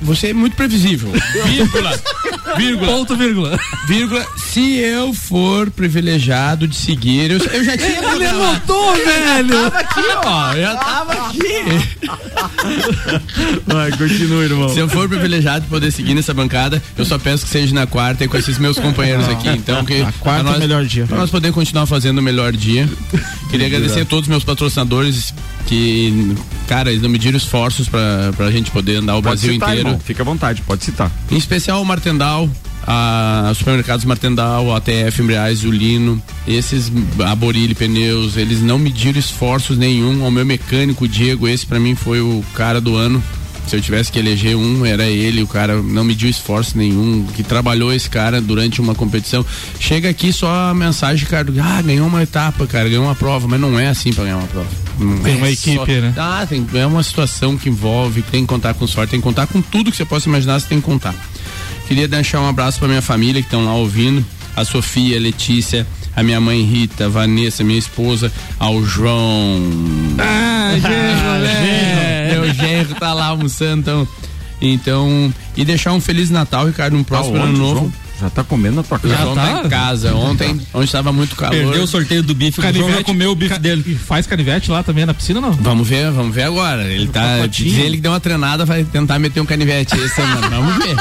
você 0.01 0.29
é 0.29 0.33
muito 0.33 0.57
previsível. 0.57 1.11
vírgula, 1.47 2.01
vírgula, 2.57 2.93
Ponto, 2.93 3.16
vírgula. 3.16 3.59
vírgula. 3.87 4.26
Se 4.37 4.76
eu 4.79 5.12
for 5.12 5.70
privilegiado 5.70 6.66
de 6.66 6.74
seguir, 6.76 7.31
eu, 7.31 7.39
eu 7.39 7.64
já 7.64 7.76
tinha. 7.76 7.89
Ele 7.89 8.01
programado. 8.07 8.43
anotou, 8.45 8.95
velho. 8.95 9.70
tava 9.70 9.79
aqui, 9.79 10.01
ó. 10.24 10.53
Eu 10.55 10.76
tava 10.76 11.12
aqui. 11.12 12.59
Vai, 13.66 13.91
continua, 13.93 14.45
irmão. 14.45 14.68
Se 14.68 14.79
eu 14.79 14.89
for 14.89 15.09
privilegiado 15.09 15.62
de 15.62 15.70
poder 15.70 15.91
seguir 15.93 16.14
nessa 16.14 16.33
bancada, 16.35 16.83
eu 16.97 17.05
só 17.05 17.18
peço 17.18 17.45
que 17.45 17.51
seja 17.51 17.74
na 17.74 17.87
quarta 17.87 18.24
e 18.24 18.29
com 18.29 18.37
esses 18.37 18.59
meus 18.59 18.79
companheiros 18.79 19.29
aqui. 19.29 19.49
Então, 19.49 19.85
que 19.85 20.01
A 20.03 20.12
quarta 20.12 20.45
pra 20.45 20.53
é 20.55 20.57
o 20.57 20.61
melhor 20.61 20.85
dia. 20.85 21.07
Pra 21.07 21.16
nós 21.18 21.31
poder 21.31 21.53
continuar 21.53 21.87
fazendo 21.87 22.18
o 22.18 22.22
melhor 22.22 22.53
dia. 22.53 22.89
Queria 23.51 23.66
agradecer 23.66 24.01
a 24.01 24.05
todos 24.05 24.24
os 24.24 24.29
meus 24.29 24.45
patrocinadores 24.45 25.35
que, 25.66 26.35
cara, 26.66 26.91
eles 26.91 27.03
não 27.03 27.11
mediram 27.11 27.37
esforços 27.37 27.89
pra, 27.89 28.33
pra 28.37 28.51
gente 28.51 28.70
poder 28.70 28.97
andar 28.97 29.14
o 29.16 29.22
Pode 29.22 29.37
Brasil 29.37 29.53
citar, 29.53 29.68
inteiro. 29.73 29.89
irmão. 29.89 30.01
Fica 30.01 30.23
à 30.23 30.25
vontade, 30.25 30.62
pode 30.62 30.85
citar. 30.85 31.11
Em 31.31 31.37
especial 31.37 31.81
o 31.81 31.85
Martendal, 31.85 32.49
a 32.87 33.53
supermercados 33.55 34.05
Martendal, 34.05 34.75
a 34.75 34.81
TF 34.81 35.23
Embreais, 35.23 35.64
o 35.64 35.71
Lino, 35.71 36.23
esses, 36.47 36.91
a 37.25 37.35
Borilli 37.35 37.75
Pneus, 37.75 38.37
eles 38.37 38.62
não 38.62 38.79
mediram 38.79 39.19
esforços 39.19 39.77
nenhum. 39.77 40.27
O 40.27 40.31
meu 40.31 40.47
mecânico, 40.47 41.07
Diego, 41.07 41.47
esse 41.47 41.66
pra 41.66 41.79
mim 41.79 41.95
foi 41.95 42.21
o 42.21 42.43
cara 42.55 42.81
do 42.81 42.97
ano. 42.97 43.23
Se 43.69 43.77
eu 43.77 43.81
tivesse 43.83 44.11
que 44.11 44.19
eleger 44.19 44.57
um, 44.57 44.87
era 44.87 45.05
ele, 45.07 45.43
o 45.43 45.47
cara 45.47 45.81
não 45.83 46.03
mediu 46.03 46.29
esforço 46.29 46.77
nenhum, 46.79 47.27
que 47.35 47.43
trabalhou 47.43 47.93
esse 47.93 48.09
cara 48.09 48.41
durante 48.41 48.81
uma 48.81 48.95
competição. 48.95 49.45
Chega 49.79 50.09
aqui 50.09 50.33
só 50.33 50.71
a 50.71 50.75
mensagem, 50.75 51.27
cara, 51.27 51.47
ah, 51.62 51.83
ganhou 51.83 52.07
uma 52.07 52.23
etapa, 52.23 52.66
cara, 52.66 52.89
ganhou 52.89 53.05
uma 53.05 53.14
prova, 53.14 53.47
mas 53.47 53.61
não 53.61 53.79
é 53.79 53.89
assim 53.89 54.11
pra 54.12 54.25
ganhar 54.25 54.39
uma 54.39 54.49
prova. 54.49 54.69
Não 54.99 55.19
Tem 55.19 55.35
é 55.35 55.37
uma 55.37 55.51
equipe, 55.51 55.77
só- 55.77 55.85
né? 55.87 56.14
Ah, 56.16 56.47
tem, 56.49 56.66
é 56.75 56.87
uma 56.87 57.03
situação 57.03 57.59
que 57.59 57.69
envolve, 57.69 58.23
tem 58.23 58.41
que 58.41 58.47
contar 58.49 58.73
com 58.75 58.87
sorte, 58.87 59.11
tem 59.11 59.21
que 59.21 59.25
contar 59.25 59.47
com 59.47 59.61
tudo 59.61 59.91
que 59.91 59.97
você 59.99 60.05
possa 60.07 60.29
imaginar, 60.29 60.59
você 60.59 60.66
tem 60.66 60.81
que 60.81 60.87
contar. 60.87 61.14
Queria 61.87 62.09
deixar 62.09 62.41
um 62.41 62.49
abraço 62.49 62.79
pra 62.79 62.89
minha 62.89 63.03
família 63.03 63.41
que 63.43 63.49
estão 63.49 63.64
lá 63.64 63.75
ouvindo, 63.75 64.25
a 64.57 64.64
Sofia, 64.64 65.16
a 65.16 65.21
Letícia, 65.21 65.87
a 66.16 66.23
minha 66.23 66.41
mãe 66.41 66.62
Rita, 66.62 67.05
a 67.05 67.09
Vanessa, 67.09 67.62
minha 67.62 67.79
esposa, 67.79 68.33
ao 68.59 68.83
João. 68.85 69.62
Ah, 70.19 70.73
genro, 72.59 72.95
tá 72.95 73.15
lá 73.15 73.27
almoçando, 73.27 73.81
então. 73.81 74.09
Então, 74.61 75.33
e 75.57 75.65
deixar 75.65 75.93
um 75.93 76.01
Feliz 76.01 76.31
Natal, 76.31 76.67
Ricardo, 76.67 76.97
um 76.97 77.05
próximo 77.05 77.37
onde, 77.37 77.47
ano 77.47 77.59
novo. 77.59 77.81
João? 77.81 77.93
Já 78.21 78.29
tá 78.31 78.43
comendo 78.43 78.77
na 78.77 78.83
tua 78.83 78.99
Já 79.05 79.16
casa. 79.16 79.35
tá 79.35 79.62
em 79.64 79.69
casa. 79.69 80.14
Ontem, 80.14 80.61
onde 80.75 80.87
estava 80.87 81.12
muito 81.12 81.37
calor. 81.37 81.55
Perdeu 81.55 81.85
o 81.85 81.87
sorteio 81.87 82.23
do 82.23 82.35
bife, 82.35 82.61
o 82.61 82.75
João 82.75 82.91
vai 82.91 83.05
comer 83.05 83.27
o 83.27 83.35
bife 83.35 83.59
dele. 83.59 83.85
E 83.87 83.95
faz 83.95 84.27
canivete 84.27 84.71
lá 84.71 84.83
também 84.83 85.07
na 85.07 85.14
piscina, 85.14 85.41
não? 85.41 85.53
Vamos 85.53 85.87
ver, 85.87 86.11
vamos 86.11 86.35
ver 86.35 86.43
agora. 86.43 86.85
Ele 86.85 87.07
tá. 87.09 87.37
pacotinho. 87.37 87.71
Diz 87.71 87.79
ele 87.79 87.97
que 87.97 88.03
deu 88.03 88.12
uma 88.12 88.21
treinada, 88.21 88.64
vai 88.64 88.85
tentar 88.85 89.19
meter 89.19 89.41
um 89.41 89.47
canivete 89.47 89.97
semana. 90.09 90.49
Vamos 90.59 90.77
ver. 90.79 90.97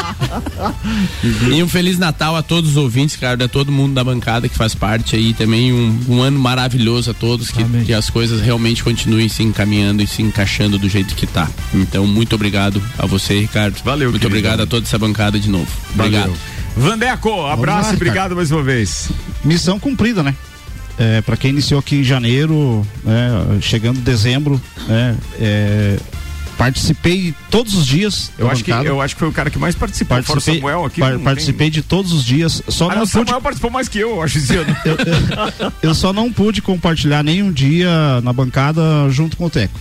e 1.54 1.64
um 1.64 1.68
Feliz 1.68 1.98
Natal 1.98 2.36
a 2.36 2.44
todos 2.44 2.72
os 2.72 2.78
ouvintes, 2.78 3.16
cara, 3.16 3.46
a 3.46 3.48
todo 3.48 3.72
mundo 3.72 3.94
da 3.94 4.04
bancada 4.04 4.48
que 4.48 4.56
faz 4.56 4.76
parte 4.76 5.16
aí 5.16 5.34
também. 5.34 5.74
Um, 5.74 6.00
um 6.10 6.22
ano 6.22 6.40
maravilhoso 6.40 7.12
a 7.12 7.14
todos, 7.14 7.50
que, 7.50 7.64
que 7.86 7.94
as 7.94 8.10
coisas 8.10 8.42
realmente 8.42 8.84
continuem 8.84 9.28
se 9.30 9.42
encaminhando 9.44 10.04
e 10.04 10.08
se 10.08 10.22
encaixando 10.22 10.78
do 10.78 10.88
jeito 10.88 11.16
que 11.16 11.26
tá. 11.26 11.50
Então, 11.74 12.06
muito 12.06 12.36
obrigado 12.36 12.82
a 12.98 13.06
você, 13.06 13.40
Ricardo. 13.40 13.78
Valeu, 13.84 14.10
Muito 14.12 14.22
querido. 14.22 14.38
obrigado 14.38 14.62
a 14.62 14.68
toda 14.68 14.86
essa 14.86 14.98
bancada 14.98 15.40
de 15.40 15.50
novo. 15.50 15.68
Obrigado. 15.94 16.28
Valeu. 16.28 16.38
Vandeco, 16.78 17.46
abraço 17.46 17.88
lá, 17.90 17.94
e 17.94 17.96
obrigado 17.96 18.36
mais 18.36 18.52
uma 18.52 18.62
vez. 18.64 19.10
Missão 19.44 19.80
cumprida, 19.80 20.22
né? 20.24 20.36
É, 21.00 21.22
para 21.22 21.38
quem 21.38 21.52
iniciou 21.52 21.80
aqui 21.80 21.98
em 21.98 22.04
janeiro, 22.04 22.86
né, 23.04 23.30
chegando 23.62 24.00
dezembro, 24.00 24.60
né, 24.88 25.16
é, 25.40 25.98
participei 26.58 27.36
todos 27.52 27.76
os 27.76 27.86
dias. 27.86 28.32
Eu 28.38 28.50
acho, 28.50 28.64
que, 28.64 28.72
eu 28.72 29.00
acho 29.00 29.14
que 29.16 29.20
foi 29.20 29.28
o 29.28 29.32
cara 29.32 29.50
que 29.52 29.60
mais 29.60 29.76
participou. 29.76 30.18
O 30.18 30.24
Participei, 30.24 30.56
Samuel 30.60 30.86
aqui. 30.86 31.00
par- 31.00 31.12
não 31.12 31.18
tem- 31.18 31.26
participei 31.26 31.70
de 31.70 31.84
todos 31.84 32.12
os 32.12 32.24
dias. 32.26 32.64
Só 32.68 32.86
Ah, 32.86 32.96
não 32.96 33.02
não, 33.02 33.08
pude, 33.08 33.12
Samuel 33.26 33.42
participou 33.42 33.70
mais 33.70 33.88
que 33.88 34.00
eu, 34.00 34.10
eu 34.10 34.22
acho 34.24 34.40
esse 34.40 34.56
ano. 34.56 34.76
eu 35.84 35.94
só 35.94 36.12
não 36.12 36.32
pude 36.34 36.64
compartilhar 36.64 37.22
nenhum 37.24 37.52
dia 37.52 38.20
na 38.24 38.34
bancada 38.34 38.82
junto 39.12 39.38
com 39.38 39.46
o 39.46 39.50
Teco. 39.52 39.80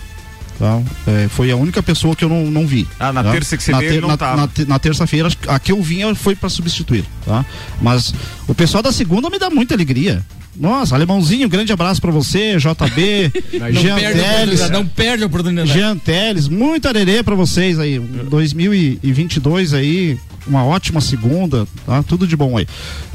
Tá? 0.58 0.80
É, 1.06 1.28
foi 1.28 1.50
a 1.50 1.56
única 1.56 1.82
pessoa 1.82 2.16
que 2.16 2.24
eu 2.24 2.28
não, 2.28 2.46
não 2.50 2.66
vi. 2.66 2.88
Ah, 2.98 3.12
na 3.12 3.22
tá? 3.22 3.32
terça 3.32 3.56
que 3.56 3.62
você 3.62 3.72
na 3.72 3.78
veio, 3.78 3.92
ele 3.92 4.00
não 4.00 4.08
na, 4.08 4.16
tava. 4.16 4.36
na 4.36 4.48
na 4.66 4.78
terça-feira, 4.78 5.28
a 5.48 5.58
que 5.58 5.70
eu 5.70 5.82
vinha 5.82 6.14
foi 6.14 6.34
para 6.34 6.48
substituir. 6.48 7.04
Tá? 7.24 7.44
Mas 7.80 8.14
o 8.48 8.54
pessoal 8.54 8.82
da 8.82 8.90
segunda 8.90 9.28
me 9.28 9.38
dá 9.38 9.50
muita 9.50 9.74
alegria. 9.74 10.24
Nossa, 10.58 10.94
alemãozinho, 10.94 11.48
grande 11.50 11.70
abraço 11.70 12.00
pra 12.00 12.10
você, 12.10 12.56
JB, 12.56 13.32
Não 13.60 13.72
Jean 13.72 13.96
Teles. 13.96 14.70
não 14.70 14.86
perde 14.86 15.22
a 15.22 15.26
oportunidade. 15.26 15.70
Jean 15.70 15.98
Teles, 15.98 16.48
muito 16.48 16.88
arerê 16.88 17.22
pra 17.22 17.34
vocês 17.34 17.78
aí. 17.78 17.98
Um 17.98 18.24
2022 18.30 19.74
aí, 19.74 20.18
uma 20.46 20.64
ótima 20.64 21.00
segunda, 21.00 21.66
tá? 21.84 22.02
Tudo 22.02 22.26
de 22.26 22.36
bom 22.36 22.56
aí. 22.56 22.66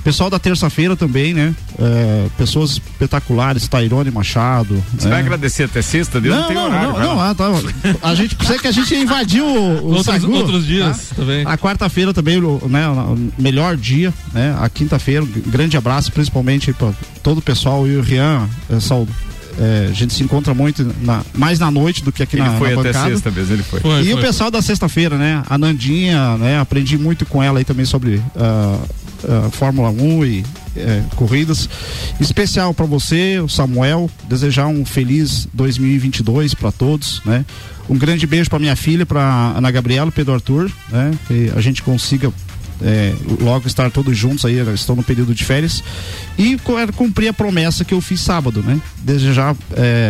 Pessoal 0.04 0.30
da 0.30 0.40
terça-feira 0.40 0.96
também, 0.96 1.34
né? 1.34 1.54
É, 1.80 2.28
pessoas 2.38 2.72
espetaculares, 2.72 3.68
Tairone 3.68 4.10
Machado. 4.10 4.84
Você 4.98 5.06
né? 5.06 5.12
vai 5.12 5.20
agradecer 5.22 5.64
até 5.64 5.82
sexta? 5.82 6.20
Deus 6.20 6.34
não, 6.36 6.42
Não, 6.42 6.48
tem 6.48 6.56
não, 6.58 6.66
horário. 6.66 6.90
não, 6.94 7.00
não, 7.00 7.16
lá. 7.18 7.30
ah, 7.30 7.36
tá. 7.36 7.46
A 8.02 8.16
gente 8.16 8.36
precisa 8.36 8.58
que 8.60 8.68
a 8.68 8.72
gente 8.72 8.96
invadiu 8.96 9.46
o, 9.46 9.50
o 9.82 9.86
Outros- 9.94 10.06
Sagu, 10.06 10.32
outros 10.34 10.66
dias 10.66 11.10
tá? 11.10 11.16
também. 11.16 11.46
A 11.46 11.58
quarta-feira 11.58 12.14
também, 12.14 12.42
né, 12.42 12.88
o 12.88 13.18
melhor 13.38 13.78
dia, 13.78 14.12
né? 14.34 14.56
A 14.60 14.68
quinta-feira, 14.70 15.24
um 15.24 15.28
grande 15.52 15.78
abraço, 15.78 16.12
principalmente 16.12 16.74
para 16.74 16.92
todo 17.22 17.38
o 17.38 17.42
pessoal 17.42 17.88
e 17.88 17.96
o 17.96 18.02
Rian, 18.02 18.50
é, 18.70 18.80
Saulo. 18.80 19.08
É, 19.60 19.88
a 19.90 19.94
gente 19.94 20.14
se 20.14 20.24
encontra 20.24 20.54
muito 20.54 20.90
na- 21.02 21.24
mais 21.34 21.60
na 21.60 21.70
noite 21.70 22.04
do 22.04 22.12
que 22.12 22.24
aqui 22.24 22.36
Ele 22.38 22.44
na, 22.44 22.58
foi 22.58 22.74
na 22.74 22.80
até 22.82 22.90
bancada. 22.94 23.10
sexta 23.10 23.32
mesmo, 23.32 23.54
ele 23.54 23.64
foi. 23.64 23.82
e 24.04 24.14
o 24.14 24.18
pessoal 24.18 24.50
da 24.50 24.62
sexta-feira, 24.62 25.18
né? 25.18 25.44
A 25.50 25.58
Nandinha, 25.58 26.38
né? 26.38 26.60
Aprendi 26.60 26.98
muito 26.98 27.26
com 27.26 27.42
ela 27.44 27.60
aí 27.60 27.66
também 27.66 27.86
sobre 27.86 28.22
ah, 28.36 28.80
ah, 29.28 29.50
Fórmula 29.52 29.90
1 29.90 30.26
e 30.26 30.46
eh, 30.78 31.04
corridas. 31.16 31.70
Especial 32.20 32.74
para 32.74 32.86
você, 32.86 33.40
o 33.40 33.50
Samuel. 33.50 34.10
Desejar 34.28 34.68
um 34.68 34.86
feliz 34.86 35.48
2022 35.54 36.54
para 36.54 36.72
todos, 36.72 37.22
né? 37.26 37.46
Um 37.90 37.98
grande 37.98 38.26
beijo 38.26 38.50
para 38.50 38.60
minha 38.60 38.76
filha, 38.76 39.06
para 39.06 39.54
Ana 39.56 39.70
Gabriela, 39.70 40.08
e 40.10 40.12
Pedro 40.12 40.34
Arthur, 40.34 40.72
né? 40.90 41.12
Que 41.28 41.52
a 41.56 41.60
gente 41.62 41.84
consiga 41.84 42.32
eh, 42.84 43.14
logo 43.42 43.68
estar 43.68 43.90
todos 43.92 44.18
juntos 44.18 44.46
aí, 44.46 44.58
elas 44.58 44.80
estão 44.80 44.96
no 44.96 45.04
período 45.04 45.34
de 45.34 45.44
férias. 45.46 45.84
E 46.38 46.54
é, 46.56 46.92
cumprir 46.96 47.28
a 47.30 47.34
promessa 47.34 47.84
que 47.86 47.94
eu 47.94 48.02
fiz 48.02 48.20
sábado, 48.22 48.64
né? 48.64 48.80
Desejar 49.04 49.56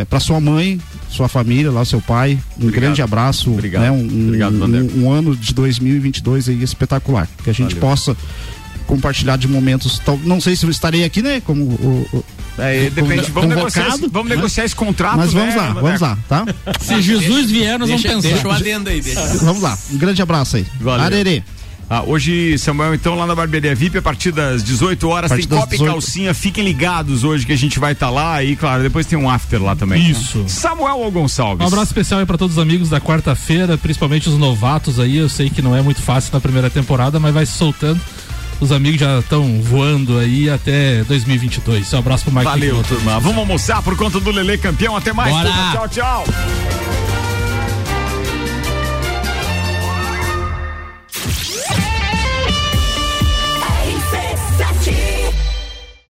para 0.10 0.20
sua 0.20 0.40
mãe, 0.40 0.80
sua 1.10 1.28
família, 1.28 1.70
lá 1.72 1.84
seu 1.84 2.00
pai, 2.02 2.40
um 2.60 2.68
grande 2.68 3.02
abraço, 3.02 3.52
Obrigado. 3.52 3.82
né? 3.82 3.92
Um, 3.92 4.28
Obrigado, 4.28 4.54
um, 4.64 5.04
um 5.04 5.12
ano 5.12 5.36
de 5.36 5.54
2022 5.54 6.48
aí 6.50 6.64
espetacular, 6.64 7.28
que 7.44 7.50
a 7.50 7.54
gente 7.54 7.76
Valeu. 7.76 7.82
possa 7.82 8.16
compartilhar 8.88 9.38
de 9.38 9.48
momentos, 9.48 10.00
tal- 10.00 10.20
não 10.24 10.42
sei 10.42 10.56
se 10.56 10.66
eu 10.66 10.70
estarei 10.70 11.04
aqui, 11.06 11.22
né, 11.22 11.42
como 11.42 11.64
o, 11.64 12.08
o- 12.14 12.26
É, 12.58 12.90
depende, 12.90 13.30
vamos 13.32 13.56
negociar, 13.56 13.88
esse, 13.88 14.08
vamos 14.10 14.30
né? 14.30 14.36
negociar 14.36 14.66
esse 14.66 14.76
contrato. 14.76 15.18
Mas 15.18 15.32
vamos 15.32 15.56
né, 15.56 15.62
lá, 15.62 15.74
vamos 15.74 16.02
lá, 16.02 16.18
tá? 16.28 16.46
Se 16.80 17.02
Jesus 17.02 17.50
vier, 17.50 17.80
nós 17.80 17.88
Deixa- 17.90 18.10
vamos 18.10 18.24
pensar. 18.24 18.34
deixa 18.36 18.48
o 18.48 18.52
adendo 18.52 18.90
aí, 18.90 19.02
deixa. 19.02 19.26
Vamos 19.38 19.62
lá, 19.62 19.78
um 19.92 19.98
grande 19.98 20.22
abraço 20.22 20.58
aí. 20.58 20.66
Valeu. 20.80 21.06
Arerê. 21.06 21.44
Ah, 21.94 22.04
hoje, 22.08 22.58
Samuel, 22.58 22.96
então, 22.96 23.16
lá 23.16 23.28
na 23.28 23.36
Barbearia 23.36 23.76
VIP, 23.76 23.98
a 23.98 24.02
partir 24.02 24.32
das 24.32 24.64
18 24.64 25.10
horas, 25.10 25.30
tem 25.30 25.46
Copa 25.46 25.76
e 25.76 25.78
18. 25.78 25.92
Calcinha. 25.92 26.34
Fiquem 26.34 26.64
ligados 26.64 27.26
hoje 27.26 27.46
que 27.46 27.52
a 27.52 27.58
gente 27.58 27.80
vai 27.80 27.92
estar 27.92 28.10
lá 28.10 28.42
e, 28.42 28.56
claro, 28.56 28.82
depois 28.82 29.06
tem 29.06 29.20
um 29.20 29.30
after 29.30 29.62
lá 29.62 29.76
também. 29.76 30.10
Isso. 30.10 30.46
Samuel 30.48 31.00
ou 31.00 31.12
Gonçalves? 31.12 31.62
Um 31.62 31.68
abraço 31.68 31.88
especial 31.88 32.22
aí 32.22 32.26
pra 32.26 32.38
todos 32.38 32.56
os 32.56 32.64
amigos 32.64 32.88
da 32.88 33.02
quarta-feira, 33.02 33.78
principalmente 33.78 34.30
os 34.30 34.38
novatos 34.38 35.02
aí. 35.02 35.18
Eu 35.18 35.28
sei 35.28 35.50
que 35.50 35.62
não 35.62 35.76
é 35.76 35.82
muito 35.82 36.02
fácil 36.02 36.32
na 36.32 36.40
primeira 36.40 36.70
temporada, 36.70 37.20
mas 37.20 37.34
vai 37.34 37.46
se 37.46 37.58
soltando. 37.58 38.00
Os 38.62 38.72
amigos 38.72 39.02
já 39.02 39.20
estão 39.20 39.62
voando 39.62 40.18
aí 40.18 40.50
até 40.50 41.04
2022. 41.04 41.92
Um 41.92 41.98
abraço 41.98 42.24
pro 42.24 42.34
Mike. 42.34 42.46
Valeu, 42.46 42.82
turma. 42.84 43.20
Vamos 43.20 43.40
almoçar 43.40 43.82
por 43.82 43.98
conta 43.98 44.18
do 44.18 44.32
Lele 44.32 44.58
campeão. 44.58 44.96
Até 44.96 45.12
mais. 45.12 45.36
Tchau, 45.74 45.90
tchau. 45.90 46.24